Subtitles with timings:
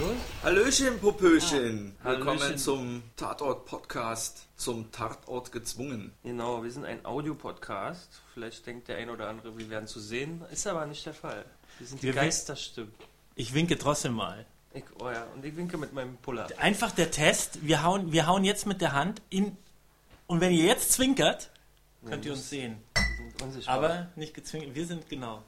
[0.00, 0.16] los?
[0.42, 1.94] Hallöchen, Popöchen.
[2.02, 2.58] Ah, Willkommen Hallöchen.
[2.58, 6.12] zum Tatort-Podcast, zum Tatort gezwungen.
[6.22, 8.08] Genau, wir sind ein Audiopodcast.
[8.32, 10.42] Vielleicht denkt der ein oder andere, wir werden zu sehen.
[10.50, 11.44] Ist aber nicht der Fall.
[11.78, 12.92] Wir sind die Wir Geisterstimmen.
[13.34, 14.46] Ich winke trotzdem mal.
[14.72, 16.48] Ich, oh ja, und ich winke mit meinem Puller.
[16.58, 17.58] Einfach der Test.
[17.66, 19.56] Wir hauen, wir hauen jetzt mit der Hand in.
[20.26, 21.50] Und wenn ihr jetzt zwinkert,
[22.06, 22.76] könnt ihr uns sehen.
[22.94, 23.74] Wir sind unsichtbar.
[23.74, 24.74] Aber nicht gezwinkert.
[24.74, 25.42] Wir sind genau.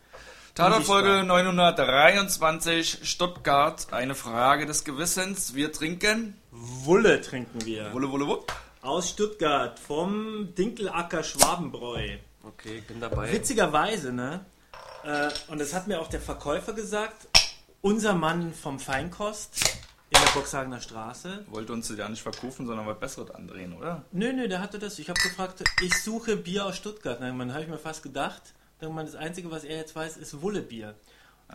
[0.55, 1.43] Tatort-Folge Unsichtbar.
[1.45, 3.87] 923, Stuttgart.
[3.91, 5.55] Eine Frage des Gewissens.
[5.55, 6.37] Wir trinken.
[6.51, 7.91] Wulle trinken wir.
[7.95, 8.53] Wulle, wulle, wupp.
[8.83, 12.19] Aus Stuttgart vom Dinkelacker Schwabenbräu.
[12.43, 13.33] okay, ich bin dabei.
[13.33, 14.45] Witzigerweise, ne?
[15.05, 17.29] Äh, und das hat mir auch der Verkäufer gesagt.
[17.81, 19.79] Unser Mann vom Feinkost
[20.11, 21.47] in der Boxhagener Straße.
[21.49, 24.05] Wollte uns ja nicht verkaufen, sondern was Besseres andrehen, oder?
[24.13, 24.99] Nö, nö, der hatte das.
[24.99, 27.23] Ich habe gefragt, ich suche Bier aus Stuttgart.
[27.23, 28.43] Dann habe ich mir fast gedacht,
[28.83, 30.95] dann man das Einzige, was er jetzt weiß, ist Wullebier.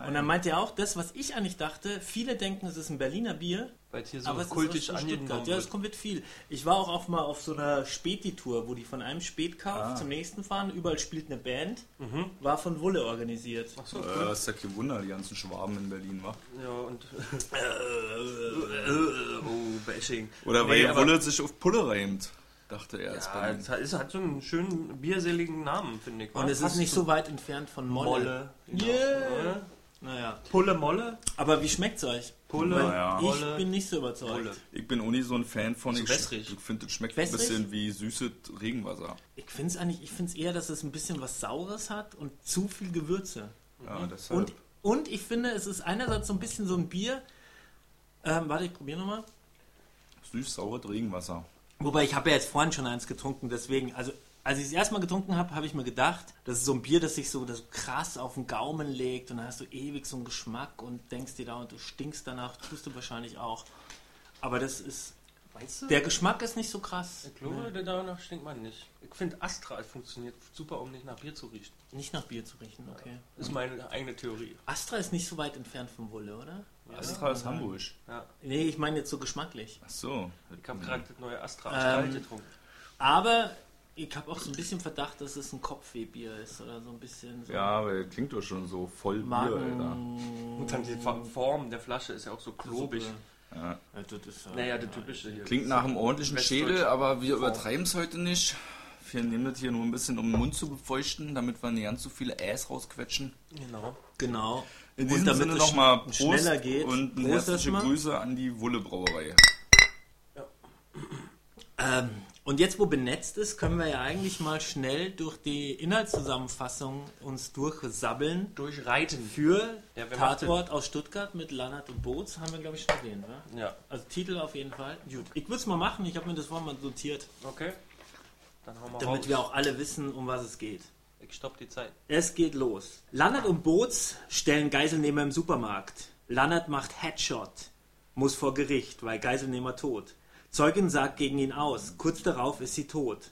[0.06, 2.98] Und dann meinte er auch, das, was ich eigentlich dachte, viele denken, es ist ein
[2.98, 5.48] Berliner Bier, Weil hier so aber es kultisch ist aus angenommen Stuttgart.
[5.48, 6.22] Ja, es kommt mit viel.
[6.48, 9.94] Ich war auch auf mal auf so einer Späti-Tour, wo die von einem Spätkauf Ah.
[9.96, 10.70] zum nächsten fahren.
[10.70, 11.82] Überall spielt eine Band.
[12.40, 13.70] War von Wulle organisiert.
[13.76, 14.30] Ach so, Äh, cool.
[14.32, 16.32] ist ja kein Wunder, die ganzen Schwaben in Berlin, wa?
[16.62, 17.04] Ja, und.
[19.44, 20.28] oh, Bashing.
[20.44, 22.30] Oder Nee, weil Wulle sich auf Pulle reimt,
[22.68, 23.14] dachte er.
[23.14, 26.34] Ja, bei es hat, es hat so einen schönen bierseligen Namen, finde ich.
[26.34, 28.10] Und es ist nicht so weit entfernt von Molle.
[28.10, 28.50] Molle.
[28.66, 28.84] Genau.
[28.86, 29.66] Yeah.
[30.00, 30.38] Naja.
[30.50, 31.18] Pulle Molle?
[31.36, 32.32] Aber wie schmeckt's euch?
[32.46, 33.16] Pulle, Naja.
[33.18, 33.56] ich Molle.
[33.56, 34.30] bin nicht so überzeugt.
[34.32, 34.56] Molle.
[34.70, 35.96] Ich bin auch nicht so ein Fan von.
[35.96, 36.52] So ich wässrig.
[36.52, 37.40] ich finde, es schmeckt Wässrig?
[37.40, 39.16] ein bisschen wie süßes Regenwasser.
[39.34, 42.14] Ich finde es eigentlich, ich finde es eher, dass es ein bisschen was Saures hat
[42.14, 43.48] und zu viel Gewürze.
[43.84, 44.38] Ja, deshalb.
[44.38, 47.20] Und, und ich finde, es ist einerseits so ein bisschen so ein Bier.
[48.24, 49.24] Ähm, warte, ich probiere nochmal.
[50.30, 51.44] Süß-saures Regenwasser.
[51.80, 54.12] Wobei ich habe ja jetzt vorhin schon eins getrunken, deswegen, also
[54.42, 57.00] als ich es erstmal getrunken habe, habe ich mir gedacht, das ist so ein Bier,
[57.00, 60.06] das sich so das so krass auf den Gaumen legt und dann hast du ewig
[60.06, 63.64] so einen Geschmack und denkst dir da und du stinkst danach, tust du wahrscheinlich auch.
[64.40, 65.14] Aber das ist,
[65.54, 65.86] Meinst du?
[65.86, 67.26] der Geschmack ist nicht so krass.
[67.26, 68.86] Ich glaube, der danach stinkt man nicht.
[69.02, 71.74] Ich finde Astra funktioniert super, um nicht nach Bier zu riechen.
[71.92, 73.18] Nicht nach Bier zu riechen, okay.
[73.36, 74.56] Ist meine eigene Theorie.
[74.66, 76.64] Astra ist nicht so weit entfernt vom Wulle, oder?
[76.96, 77.80] Astra ist Hamburg.
[78.06, 78.24] Ja.
[78.42, 79.80] Nee, ich meine jetzt so geschmacklich.
[79.84, 80.30] Ach so.
[80.62, 82.44] Ich habe gerade das neue Astra Ähm, Astral getrunken.
[82.98, 83.50] Aber
[83.94, 86.98] ich habe auch so ein bisschen Verdacht, dass es ein Kopfwehbier ist oder so ein
[86.98, 89.58] bisschen so Ja, aber das klingt doch schon so voll Bier, Alter.
[89.58, 90.56] Magen.
[90.60, 90.96] Und dann die
[91.30, 93.04] Form der Flasche ist ja auch so klobig.
[93.54, 93.70] Ja.
[93.94, 95.44] Ja, das ist, ja- Naja, der typische hier.
[95.44, 96.36] Klingt nach einem ordentlichen.
[96.38, 98.54] Schädel, aber wir übertreiben es heute nicht.
[99.10, 101.84] Wir nehmen das hier nur ein bisschen, um den Mund zu befeuchten, damit wir nicht
[101.84, 103.32] ganz so viele Äs rausquetschen.
[103.56, 103.96] Genau.
[104.18, 104.66] Genau.
[104.98, 106.84] In Und diesem damit Sinne es nochmal Prost schneller geht.
[106.84, 107.70] und Prost herzliche.
[107.70, 109.34] Grüße an die Wulle Brauerei.
[111.78, 112.10] Ähm,
[112.42, 117.52] und jetzt, wo benetzt ist, können wir ja eigentlich mal schnell durch die Inhaltszusammenfassung uns
[117.52, 118.52] durchsabbeln.
[118.56, 119.24] Durchreiten.
[119.30, 123.24] Für Ja, Tatort aus Stuttgart mit Lannert und Boots haben wir, glaube ich, schon gesehen.
[123.28, 123.56] Wa?
[123.58, 124.96] Ja, Also Titel auf jeden Fall.
[125.08, 125.26] Gut.
[125.34, 126.04] Ich würde es mal machen.
[126.06, 127.72] Ich habe mir das vorhin mal notiert, okay.
[128.66, 129.28] Dann hauen wir damit raus.
[129.28, 130.82] wir auch alle wissen, um was es geht.
[131.20, 131.92] Ich stopp die Zeit.
[132.06, 133.02] Es geht los.
[133.10, 136.08] Lannert und Boots stellen Geiselnehmer im Supermarkt.
[136.28, 137.70] Lannert macht Headshot.
[138.14, 140.14] Muss vor Gericht, weil Geiselnehmer tot.
[140.50, 141.94] Zeugin sagt gegen ihn aus.
[141.98, 143.30] Kurz darauf ist sie tot.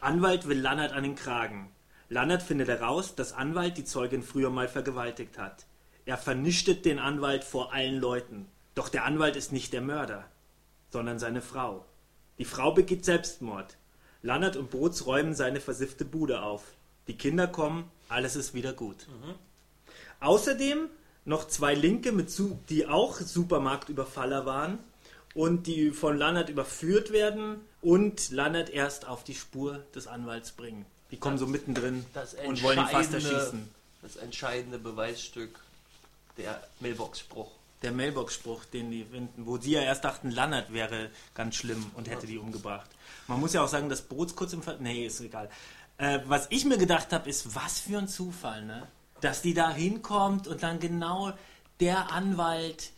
[0.00, 1.70] Anwalt will Lannert an den Kragen.
[2.08, 5.66] Lannert findet heraus, dass Anwalt die Zeugin früher mal vergewaltigt hat.
[6.04, 8.46] Er vernichtet den Anwalt vor allen Leuten.
[8.74, 10.24] Doch der Anwalt ist nicht der Mörder,
[10.90, 11.84] sondern seine Frau.
[12.38, 13.76] Die Frau begeht Selbstmord.
[14.22, 16.64] Lannert und Boots räumen seine versiffte Bude auf.
[17.08, 19.06] Die Kinder kommen, alles ist wieder gut.
[20.20, 20.88] Außerdem
[21.24, 22.32] noch zwei Linke, mit
[22.68, 24.78] die auch Supermarktüberfaller waren
[25.34, 30.86] und die von Lannert überführt werden und Lannert erst auf die Spur des Anwalts bringen.
[31.10, 33.68] Die kommen so mittendrin Das und wollen ihn fast erschießen.
[34.02, 35.60] Das entscheidende Beweisstück,
[36.36, 37.50] der Mailbox-Spruch.
[37.82, 42.08] Der Mailbox-Spruch, den die finden, wo sie ja erst dachten, Lannert wäre ganz schlimm und
[42.08, 42.88] hätte die umgebracht.
[43.26, 45.50] Man muss ja auch sagen, dass Boots kurz im Ver Nee, ist egal.
[45.98, 48.86] Äh, was ich mir gedacht habe, ist, was für ein Zufall, ne?
[49.20, 51.32] Dass die da hinkommt und dann genau
[51.80, 52.90] der Anwalt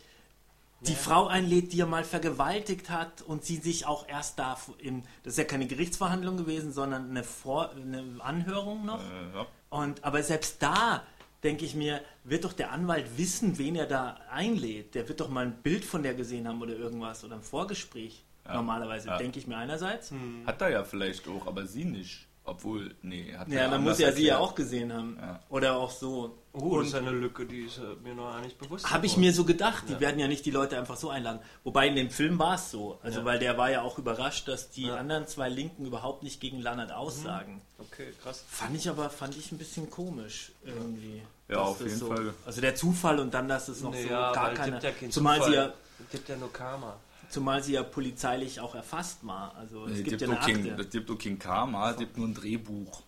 [0.81, 5.03] die Frau einlädt, die er mal vergewaltigt hat und sie sich auch erst da in,
[5.23, 9.01] das ist ja keine Gerichtsverhandlung gewesen, sondern eine, Vor eine Anhörung noch.
[9.01, 9.45] Äh, ja.
[9.69, 11.03] Und, aber selbst da
[11.43, 14.95] denke ich mir, wird doch der Anwalt wissen, wen er da einlädt.
[14.95, 18.23] Der wird doch mal ein Bild von der gesehen haben oder irgendwas oder ein Vorgespräch.
[18.45, 18.55] Ja.
[18.55, 19.17] Normalerweise Ja.
[19.17, 20.11] denke ich mir einerseits.
[20.45, 22.24] Hat er ja vielleicht auch, aber sie nicht.
[22.47, 24.39] Obwohl, nee, hat er Ja, dann muss er sie ja erklärt.
[24.51, 25.17] auch gesehen haben.
[25.19, 25.39] Ja.
[25.49, 26.37] Oder auch so.
[26.53, 28.89] Oh, das ist Und eine Lücke, die ist äh, mir noch nicht bewusst.
[28.89, 29.99] habe ich mir so gedacht, die Ja.
[29.99, 31.39] werden ja nicht die Leute einfach so einladen.
[31.63, 32.99] Wobei in dem Film war es so.
[33.01, 33.25] Also Ja.
[33.25, 34.93] weil der war ja auch überrascht, dass die Ja.
[34.93, 34.99] Mhm.
[34.99, 37.61] anderen zwei Linken überhaupt nicht gegen Lannert aussagen.
[37.79, 38.43] Okay, krass.
[38.47, 41.23] Fand ich aber, fand ich ein bisschen komisch irgendwie.
[41.49, 42.33] Ja, auf das jeden so, Fall.
[42.45, 44.71] Also der Zufall und dann, dass es noch so Naja, gar keine.
[44.73, 45.55] gibt ja keinen zumal sie Zufall.
[45.55, 45.65] ja.
[45.67, 46.97] Es gibt gibt ja nur Karma.
[47.29, 49.55] Zumal sie ja polizeilich auch erfasst war.
[49.57, 50.75] Also es Es gibt gibt ja eine auch kein, Akte.
[50.83, 53.01] das gibt kein Karma, es gibt nur ein Drehbuch.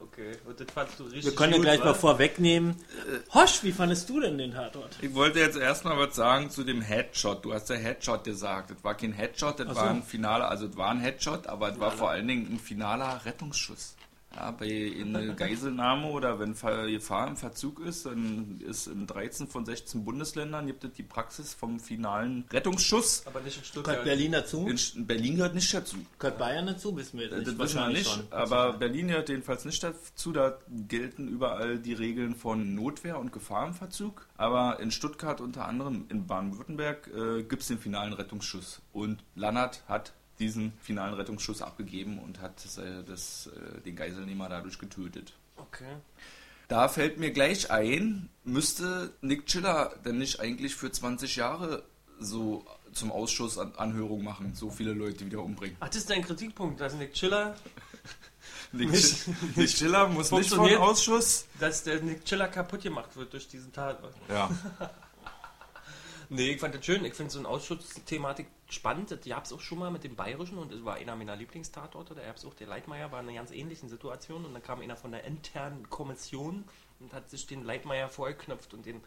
[0.00, 1.86] Okay, und das fandst du richtig Wir können ja gleich wa?
[1.86, 2.76] mal vorwegnehmen.
[3.32, 4.98] Hosch, wie fandest du denn den Tatort?
[5.00, 7.42] Ich wollte jetzt erstmal was sagen zu dem Headshot.
[7.44, 8.70] Du hast ja Headshot gesagt.
[8.70, 9.94] Das war kein Headshot, das Ach war so.
[9.94, 13.24] ein finaler, also es war ein Headshot, aber es war vor allen Dingen ein finaler
[13.24, 13.94] Rettungsschuss.
[14.36, 19.64] Ja, bei einer Geiselnahme oder wenn Gefahr im Verzug ist, dann ist in 13 von
[19.64, 23.24] 16 Bundesländern gibt es die Praxis vom finalen Rettungsschuss.
[23.26, 24.04] Aber nicht in Gehört Stuttgart.
[24.04, 24.68] Berlin dazu?
[24.96, 25.96] In Berlin gehört nicht dazu.
[26.18, 26.96] Gehört Bayern dazu?
[26.96, 27.46] Wissen wir jetzt nicht.
[27.46, 28.32] Das wissen wir Wahrscheinlich nicht, schon.
[28.32, 30.32] aber Berlin gehört jedenfalls nicht dazu.
[30.32, 30.58] Da
[30.88, 34.26] gelten überall die Regeln von Notwehr und Gefahr im Verzug.
[34.36, 38.82] Aber in Stuttgart unter anderem, in Baden-Württemberg, äh, gibt es den finalen Rettungsschuss.
[38.92, 44.78] Und Lannert hat diesen finalen Rettungsschuss abgegeben und hat äh, das, äh, den Geiselnehmer dadurch
[44.78, 45.32] getötet.
[45.56, 45.96] Okay.
[46.68, 51.84] Da fällt mir gleich ein, müsste Nick Chiller denn nicht eigentlich für 20 Jahre
[52.18, 55.76] so zum Ausschuss an Anhörung machen, so viele Leute wieder umbringen.
[55.80, 57.54] Ach, das ist dein Kritikpunkt, dass Nick Chiller,
[58.72, 59.26] Nick, Nicht-
[59.56, 60.80] Nick Chiller muss nicht vom funktioniert.
[60.80, 61.46] Ausschuss.
[61.60, 64.14] dass der Nick Chiller kaputt gemacht wird durch diesen Tatort.
[64.28, 64.48] Ja.
[66.34, 67.04] Nee, ich fand das schön.
[67.04, 69.12] Ich finde so eine Ausschussthematik spannend.
[69.12, 72.16] Das gab es auch schon mal mit dem Bayerischen und es war einer meiner Lieblingstatorte.
[72.20, 75.12] Es auch, der Leitmeier war in einer ganz ähnlichen Situation und dann kam einer von
[75.12, 76.64] der internen Kommission
[76.98, 79.00] und hat sich den Leitmeier vorgeknöpft und den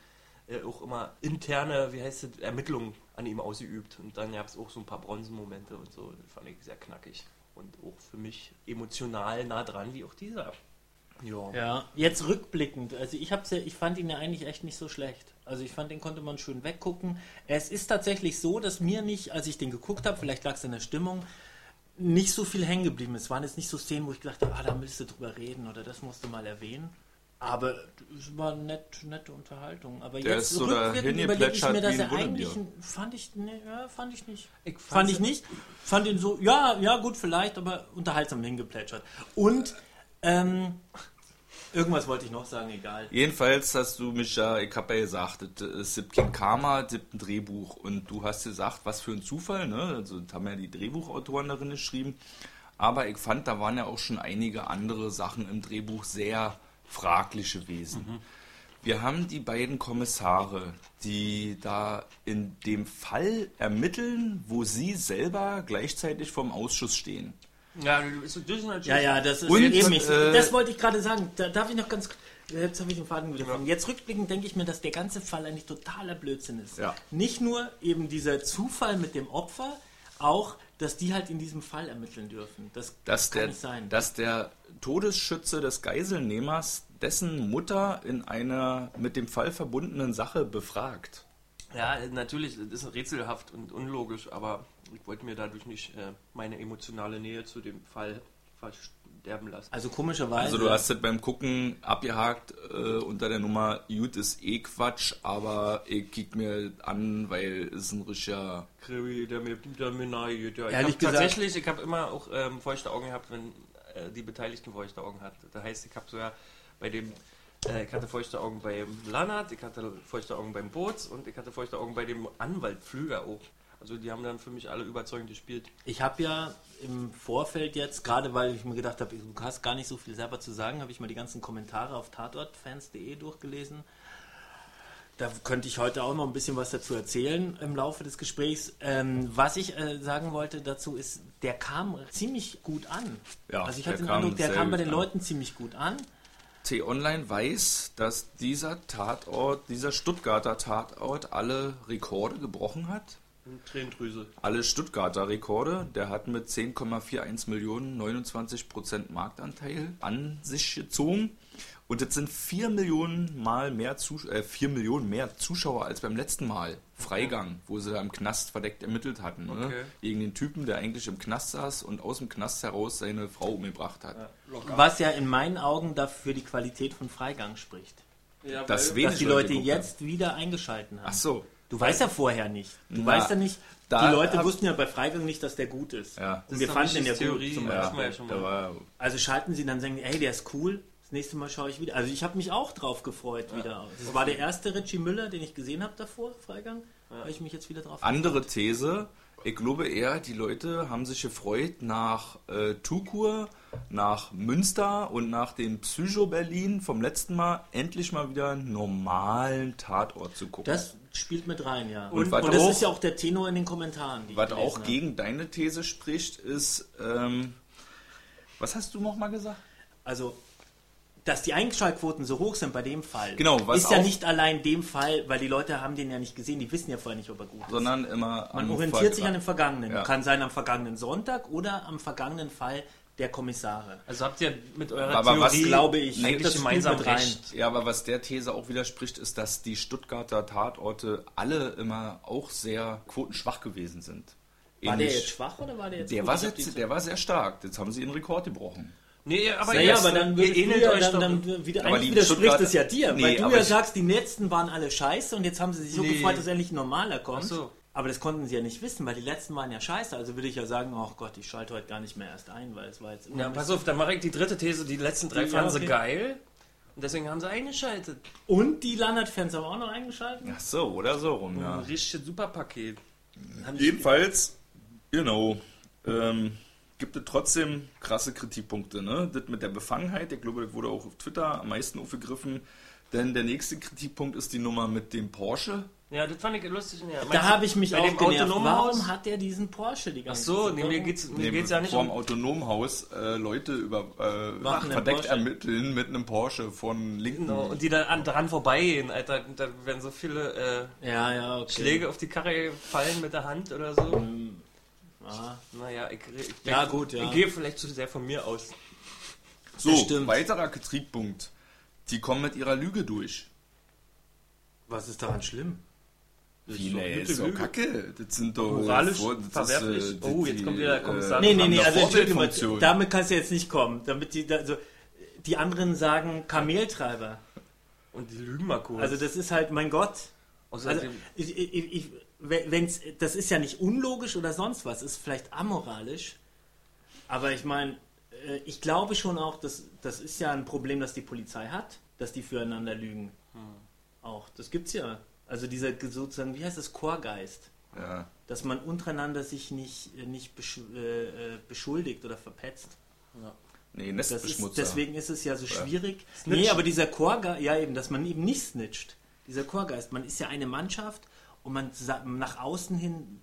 [0.47, 3.99] äh, auch immer interne, wie heißt es, Ermittlungen an ihm ausgeübt.
[3.99, 6.13] Und dann gab es auch so ein paar Bronzenmomente und so.
[6.23, 7.25] Das fand ich sehr knackig
[7.55, 10.53] und auch für mich emotional nah dran, wie auch dieser.
[11.23, 11.51] Ja.
[11.53, 14.87] Ja, jetzt rückblickend, also ich hab's ja, ich fand ihn ja eigentlich echt nicht so
[14.89, 15.25] schlecht.
[15.45, 17.17] Also ich fand, den konnte man schön weggucken.
[17.47, 20.65] Es ist tatsächlich so, dass mir nicht, als ich den geguckt habe, vielleicht lag es
[20.65, 21.23] an der Stimmung,
[21.97, 23.23] nicht so viel hängen geblieben ist.
[23.23, 25.67] Es waren jetzt nicht so Szenen, wo ich gedacht habe, ah, da müsste drüber reden
[25.67, 26.89] oder das musst du mal erwähnen.
[27.39, 27.75] Aber
[28.17, 30.01] es war nett, nette Unterhaltung.
[30.01, 33.61] Aber Der jetzt so rückwirkend überlege ich mir, dass er eigentlich, ein- fand ich, ne,
[33.63, 34.49] ja, fand ich nicht.
[34.63, 35.45] Ich Fand ich nicht.
[35.83, 39.03] Fand ihn so, ja, ja, gut, vielleicht, aber unterhaltsam hingeplätschert.
[39.35, 39.75] Und,
[40.21, 40.75] ähm,
[41.73, 43.07] irgendwas wollte ich noch sagen, egal.
[43.11, 46.91] Jedenfalls hast du mich ja, ich habe ja gesagt, es es gibt kein Karma, es
[46.91, 47.75] gibt ein Drehbuch.
[47.77, 49.81] Und du hast gesagt, was für ein Zufall, ne?
[49.81, 52.15] Also das haben ja die Drehbuchautoren darin geschrieben.
[52.77, 57.53] Aber ich fand, da waren ja auch schon einige andere Sachen im Drehbuch sehr fraglich
[57.53, 58.21] gewesen.
[58.83, 60.73] Wir haben die beiden Kommissare,
[61.03, 67.33] die da in dem Fall ermitteln, wo sie selber gleichzeitig vom Ausschuss stehen.
[67.83, 68.85] Ja, das das.
[68.85, 71.31] Ja, ja, das ist Und, eben, ich, äh, das wollte ich gerade sagen.
[71.35, 72.09] Da darf ich noch ganz,
[72.49, 73.65] jetzt habe ich den Faden wieder verloren.
[73.65, 76.77] Jetzt rückblickend denke ich mir, dass der ganze Fall eigentlich totaler Blödsinn ist.
[76.77, 76.95] Ja.
[77.11, 79.77] Nicht nur eben dieser Zufall mit dem Opfer,
[80.19, 82.71] auch, dass die halt in diesem Fall ermitteln dürfen.
[82.73, 83.89] Das dass kann der, nicht sein.
[83.89, 84.51] dass der
[84.81, 91.26] Todesschütze des Geiselnehmers dessen Mutter in einer mit dem Fall verbundenen Sache befragt.
[91.75, 94.65] Ja, natürlich, das ist rätselhaft und unlogisch, aber
[94.95, 98.21] ich wollte mir dadurch nicht äh, meine emotionale Nähe zu dem Fall
[98.59, 99.71] verderben lassen.
[99.71, 100.43] also komischerweise.
[100.45, 105.13] Also du hast das beim Gucken abgehakt äh, unter der Nummer Jut ist eh Quatsch,
[105.23, 110.37] aber ich kick mir an, weil es ein richtiger Kribi, der mir, der mir nahe
[110.37, 110.57] geht.
[110.57, 110.67] Ja.
[110.69, 113.49] Ich Ehrlich gesagt- tatsächlich, ich habe immer auch ähm, feuchte Augen gehabt, wenn
[113.93, 115.45] äh, die Beteiligten feuchte Augen hatten.
[115.51, 116.31] Das heißt, ich habe sogar
[116.79, 117.11] bei dem,
[117.75, 121.51] ich hatte feuchte Augen beim Lannert, ich hatte feuchte Augen beim Boots und ich hatte
[121.51, 123.41] feuchte Augen bei dem Anwalt Pflüger auch.
[123.79, 125.67] Also die haben dann für mich alle überzeugend gespielt.
[125.85, 129.75] Ich habe ja im Vorfeld jetzt, gerade weil ich mir gedacht habe, du hast gar
[129.75, 133.83] nicht so viel selber zu sagen, habe ich mal die ganzen Kommentare auf tatortfans.de durchgelesen.
[135.17, 138.73] Da könnte ich heute auch noch ein bisschen was dazu erzählen im Laufe des Gesprächs.
[138.81, 143.17] Ähm, was ich äh, sagen wollte dazu ist, der kam ziemlich gut an.
[143.51, 144.93] Ja, also ich hatte den Eindruck, der kam bei den an.
[144.93, 145.97] Leuten ziemlich gut an.
[146.67, 153.19] T-Online weiß, dass dieser Tatort, dieser Stuttgarter Tatort alle Rekorde gebrochen hat.
[153.65, 154.25] Tränendrüse.
[154.41, 155.87] Alle Stuttgarter Rekorde.
[155.95, 161.37] Der hat mit 10,41 Millionen 29 Prozent Marktanteil an sich gezogen.
[161.87, 166.17] Und jetzt sind 4 Millionen mal mehr Zus äh, 4 Millionen mehr Zuschauer als beim
[166.17, 166.77] letzten Mal.
[166.95, 169.45] Freigang, wo sie da im Knast verdeckt ermittelt hatten.
[169.45, 169.65] Ne?
[169.65, 169.83] Okay.
[170.01, 173.51] Gegen den Typen, der eigentlich im Knast saß und aus dem Knast heraus seine Frau
[173.51, 174.31] umgebracht hat.
[174.75, 177.95] Was ja in meinen Augen dafür die Qualität von Freigang spricht.
[178.43, 181.07] Ja, Das Dass die Leute Leute jetzt wieder eingeschalten haben.
[181.09, 181.45] Ach so.
[181.69, 182.71] Du weißt ja vorher nicht.
[182.89, 183.59] Du Na, weißt ja nicht.
[183.89, 186.17] da Die Leute wussten ja bei Freigang nicht, dass der gut ist.
[186.17, 186.43] Ja.
[186.47, 187.27] Und wir ist fanden den ja nicht gut.
[187.27, 187.89] Theorie, Zum ja.
[187.89, 188.25] Beispiel.
[188.27, 190.81] Das ja Also schalten sie dann sagen, ey, der ist cool.
[191.07, 191.95] Das nächste Mal schaue ich wieder.
[191.95, 193.87] Also ich habe mich auch drauf gefreut wieder.
[193.97, 196.83] Das war der erste Richie Müller, den ich gesehen habe davor, Freigang.
[197.09, 199.07] Habe ich mich jetzt wieder drauf Andere These,
[199.45, 203.47] Ich glaube eher, die Leute haben sich gefreut nach äh, Tukur,
[203.89, 210.35] nach Münster und nach dem Psycho-Berlin vom letzten Mal endlich mal wieder einen normalen Tatort
[210.35, 210.65] zu gucken.
[210.73, 212.09] Das spielt mit rein, ja.
[212.09, 214.23] Und Und, und das auch- ist ja auch der Tenor in den Kommentaren.
[214.35, 214.85] Was auch habe.
[214.85, 217.53] gegen deine These spricht, ist, ähm,
[218.59, 219.61] was hast du nochmal gesagt?
[220.03, 220.37] Also,
[221.27, 224.63] dass die Einschaltquoten so hoch sind bei dem Fall, Genau, was ist ja nicht allein
[224.63, 227.29] dem Fall, weil die Leute haben den ja nicht gesehen, die wissen ja vorher nicht,
[227.29, 227.69] ob er gut ist.
[227.71, 229.91] Sondern immer Man am orientiert Ver- sich an dem Vergangenen.
[229.91, 230.03] Ja.
[230.03, 232.83] Kann sein am vergangenen Sonntag oder am vergangenen Fall
[233.17, 233.99] der Kommissare.
[234.05, 237.15] Also habt ihr mit eurer Aber was Theorie glaube ich, eigentlich das gemeinsam rein.
[237.17, 237.51] recht.
[237.53, 242.51] Ja, aber was der These auch widerspricht, ist, dass die Stuttgarter Tatorte alle immer auch
[242.51, 244.35] sehr quotenschwach gewesen sind.
[244.83, 246.27] War der Ähnlich- jetzt schwach oder war der jetzt Der gut?
[246.27, 247.63] war, sehr, der war sehr stark.
[247.63, 248.93] Jetzt haben sie ihren Rekord gebrochen.
[249.27, 252.59] Nee, aber Naja, aber dann ihr ähnelt ja, euch dann, dann wieder, Aber eigentlich widerspricht
[252.61, 255.59] es ja dir, Nee, weil du ja sagst, die letzten waren alle scheiße und jetzt
[255.59, 256.13] haben sie sich so Nee.
[256.13, 257.43] gefreut, dass endlich ein normaler kommt.
[257.43, 257.71] Ach so.
[257.93, 260.15] Aber das konnten sie ja nicht wissen, weil die letzten waren ja scheiße.
[260.15, 262.75] Also würde ich ja sagen, oh Gott, ich schalte heute gar nicht mehr erst ein,
[262.75, 264.85] weil es war jetzt immer Ja, pass auf, dann mache ich die dritte These.
[264.85, 265.87] Die letzten drei Ja, fanden sie okay.
[265.87, 266.35] geil.
[266.95, 268.17] Und deswegen haben sie eingeschaltet.
[268.45, 270.47] Und die Landert-Fans haben auch noch eingeschaltet.
[270.55, 271.79] Ach so, oder so rum, Ein ja.
[271.79, 272.97] richtiges Superpaket.
[273.77, 274.57] Jedenfalls,
[275.11, 275.57] genau,
[276.05, 276.57] ähm,
[276.97, 279.01] gibt es trotzdem krasse Kritikpunkte.
[279.01, 279.29] Ne?
[279.31, 282.61] Das mit der Befangenheit, ich glaube, das wurde auch auf Twitter am meisten aufgegriffen.
[283.13, 285.85] Denn der nächste Kritikpunkt ist die Nummer mit dem Porsche.
[286.09, 287.03] Ja, das fand ich lustig.
[287.11, 288.41] Ja, Da habe ich mich bei auch dem genervt.
[288.41, 289.07] autonomen Warum Haus?
[289.07, 290.75] hat der diesen Porsche die Ach ganze so, Zeit?
[290.75, 292.17] nee, mir geht's, mir Nee, geht's ja nicht vor dem um...
[292.17, 297.47] Autonomhaus äh, Leute über äh, verdeckt ermitteln mit einem Porsche von linken.
[297.47, 299.43] Genau, und die dann an, dran vorbeigehen, Alter.
[299.57, 301.73] Da werden so viele äh, Ja, ja, okay.
[301.73, 304.25] Schläge auf die Karre fallen mit der Hand oder so.
[305.29, 307.23] Ah, Naja, ich, ich Ja, denk- gut, ja.
[307.25, 308.69] Ich gehe vielleicht zu sehr von mir aus.
[309.77, 311.51] So, Das weiterer Kritikpunkt.
[312.09, 313.47] Die kommen mit ihrer Lüge durch.
[314.87, 315.79] was ist daran schlimm?
[316.65, 317.57] So gute ist doch Lüge.
[317.57, 318.13] kacke.
[318.17, 319.97] Das sind doch Moralisch vor- das verwerflich.
[320.03, 321.41] Ist, äh, Oh, die- jetzt kommt wieder der Kommissar.
[321.41, 324.01] Nee, nee, nee, also entschuldige mal, damit kannst du jetzt nicht kommen.
[324.05, 324.77] Damit die, also,
[325.45, 327.39] die anderen sagen Kameltreiber.
[328.13, 329.01] Und die lügen mal kurz.
[329.01, 330.15] Also das ist halt, mein Gott.
[330.71, 330.89] Also,
[331.35, 336.37] ich, ich, ich, wenn's, das ist ja nicht unlogisch oder sonst was, ist vielleicht amoralisch.
[337.27, 337.97] Aber ich meine,
[338.45, 341.99] äh, ich glaube schon auch, dass das ist ja ein Problem, das die Polizei hat,
[342.17, 343.31] dass die füreinander lügen.
[344.21, 345.19] Auch, das gibt's ja.
[345.47, 347.69] Also dieser sozusagen, wie heißt das, Chorgeist.
[347.95, 348.29] Ja.
[348.47, 352.97] Dass man untereinander sich nicht, äh, nicht besch äh, äh, beschuldigt oder verpetzt.
[353.93, 354.81] Nee, Das ist, Nestbeschmutzer.
[354.81, 356.25] deswegen ist es ja so schwierig.
[356.35, 356.57] Snitch.
[356.59, 359.15] Nee, aber dieser Chorgeist, ja eben, dass man eben nicht snitcht.
[359.47, 361.21] Dieser Chorgeist, man ist ja eine Mannschaft
[361.67, 361.91] und man
[362.39, 363.41] nach außen hin,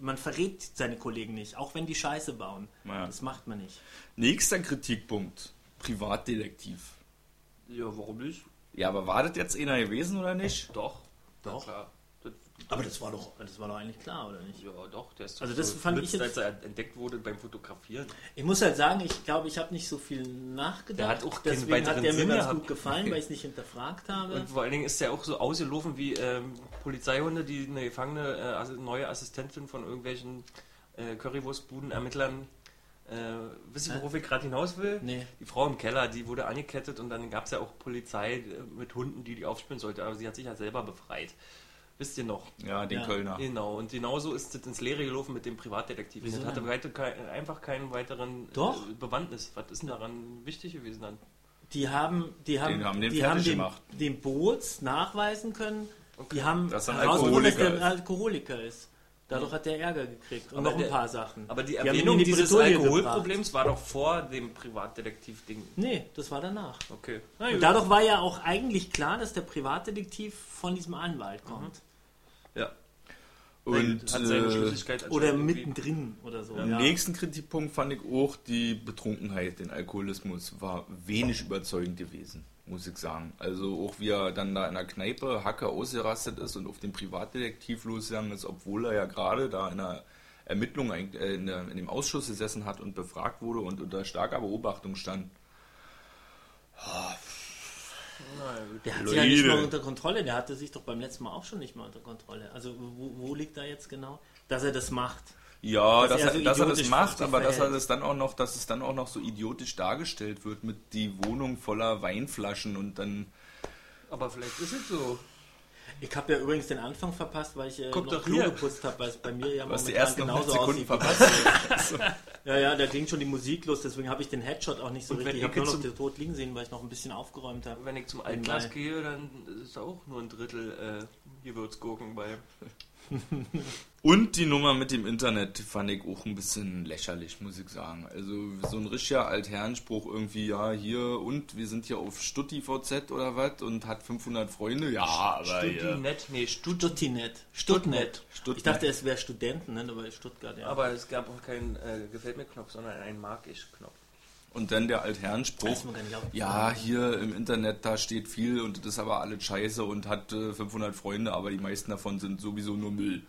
[0.00, 2.68] man verrät seine Kollegen nicht, auch wenn die Scheiße bauen.
[2.84, 3.06] Ja.
[3.06, 3.80] Das macht man nicht.
[4.16, 5.52] Nächster Kritikpunkt.
[5.80, 6.94] Privatdetektiv.
[7.68, 8.42] ja, warum nicht?
[8.72, 10.74] Ja, aber war das jetzt einer gewesen oder nicht?
[10.74, 11.00] Doch.
[11.42, 11.66] Doch.
[11.66, 11.90] Ja,
[12.68, 14.62] Aber das war doch, das war doch eigentlich klar, oder nicht?
[14.62, 15.12] ja, doch.
[15.14, 18.06] Der ist Also das so fand ich nützt, jetzt- als er entdeckt wurde beim Fotografieren.
[18.34, 20.98] Ich muss halt sagen, ich glaube, ich habe nicht so viel nachgedacht.
[20.98, 24.08] Der hat auch Deswegen hat der mir ganz gut gefallen, weil ich es nicht hinterfragt
[24.08, 24.34] habe.
[24.34, 28.36] Und vor allen Dingen ist der auch so ausgelaufen wie ähm, Polizeihunde, die eine gefangene
[28.36, 30.44] äh, neue Assistentin von irgendwelchen
[30.96, 32.46] äh, Currywurstbuden-Ermittlern.
[33.10, 33.14] Äh,
[33.72, 34.98] wisst ihr, worauf ich gerade hinaus will?
[35.02, 35.26] Nee.
[35.38, 38.42] Die Frau im Keller, die wurde angekettet und dann gab es ja auch Polizei äh,
[38.78, 41.34] mit Hunden, die die aufspüren sollte, aber sie hat sich ja selber befreit.
[41.98, 42.42] Wisst ihr noch?
[42.66, 43.06] Ja, den Ja.
[43.06, 43.36] Kölner.
[43.38, 46.24] Genau, und genauso ist das ins Leere gelaufen mit dem Privatdetektiv.
[46.24, 48.88] Wieso Das hatte weiter, kein, einfach keinen weiteren Doch.
[48.88, 49.52] Äh, Bewandtnis.
[49.54, 51.18] Was ist denn daran wichtig gewesen dann?
[51.72, 53.82] Die haben, die haben, Den haben den die haben den, gemacht.
[53.92, 55.88] den Boots nachweisen können.
[56.32, 58.88] Die haben Dass er ein herausgefunden, dass der Alkoholiker Alkoholiker ist.
[59.26, 60.52] Dadurch hat der Ärger gekriegt.
[60.52, 61.48] Und Aber noch ein der- paar Sachen.
[61.48, 65.56] Aber die Erwähnung die dieses Bredouille Alkoholproblems war doch vor dem Privatdetektiv-Ding.
[65.56, 65.72] gebracht.
[65.78, 66.78] Nee, das war danach.
[66.90, 67.20] Okay.
[67.38, 71.80] Und dadurch war ja auch eigentlich klar, dass der Privatdetektiv von diesem Anwalt kommt.
[72.54, 72.72] Ja.
[73.64, 76.54] Und hat seine äh, Schlüssigkeit Oder mittendrin oder so.
[76.56, 76.78] Im Ja.
[76.78, 82.98] nächsten Kritikpunkt fand ich auch die Betrunkenheit, den Alkoholismus war wenig überzeugend gewesen, muss ich
[82.98, 83.32] sagen.
[83.38, 86.92] Also auch wie er dann da in der Kneipe Hacke ausgerastet ist und auf den
[86.92, 90.04] Privatdetektiv losgegangen ist, obwohl er ja gerade da in der
[90.44, 94.04] Ermittlung, eigentlich, äh, in, der, in dem Ausschuss gesessen hat und befragt wurde und unter
[94.04, 95.30] starker Beobachtung stand.
[96.86, 97.16] Na
[98.84, 100.24] Der hat sich ja nicht mal unter Kontrolle.
[100.24, 102.50] Der hatte sich doch beim letzten Mal auch schon nicht mal unter Kontrolle.
[102.52, 104.20] Also wo, wo liegt da jetzt genau?
[104.48, 105.22] Dass er das macht.
[105.62, 108.14] Ja, Dass dass, er so dass er das macht, aber dass er das dann auch
[108.14, 112.76] noch, dass es dann auch noch so idiotisch dargestellt wird mit die Wohnung voller Weinflaschen
[112.76, 113.26] und dann
[114.10, 115.18] Aber vielleicht ist es so.
[116.00, 118.84] Ich habe ja übrigens den Anfang verpasst, weil ich äh, Guck noch doch Klo geputzt
[118.84, 121.28] habe, weil es bei mir ja Du hast die momentan ersten genauso 100 Sekunden aussieht.
[121.66, 121.94] verpasst.
[122.44, 125.06] Ja, ja, da ging schon die Musik los, deswegen habe ich den Headshot auch nicht
[125.06, 125.36] so richtig.
[125.36, 127.82] Ich habe nur noch den tot liegen sehen, weil ich noch ein bisschen aufgeräumt habe.
[127.86, 129.30] Wenn ich zum Altglas gehe, dann
[129.62, 130.72] ist auch nur ein Drittel
[131.02, 132.36] äh, Gewürzgurken bei.
[134.02, 138.06] Und die Nummer mit dem Internet fand ich auch ein bisschen lächerlich, muss ich sagen.
[138.12, 143.34] Also so ein richtiger Altherrenspruch irgendwie, ja, hier und wir sind hier auf StudiVZ oder
[143.34, 144.90] was und hat 500 Freunde.
[144.90, 145.80] Ja, aber hier.
[145.80, 147.44] Studinet, nee, Stuttinet.
[147.54, 148.22] Stutnet.
[148.30, 148.58] Stutnet.
[148.58, 149.86] Ich dachte, es wäre Studenten, ne?
[149.88, 150.66] aber Stuttgart, ja.
[150.66, 153.94] aber es gab auch keinen äh, Gefällt mir Knopf, sondern einen Mag ich Knopf.
[154.54, 155.84] Und dann der Altherrenspruch.
[156.32, 160.32] Ja, hier im Internet, da steht viel und das ist aber alles scheiße und hat
[160.32, 163.22] äh, 500 Freunde, aber die meisten davon sind sowieso nur Müll.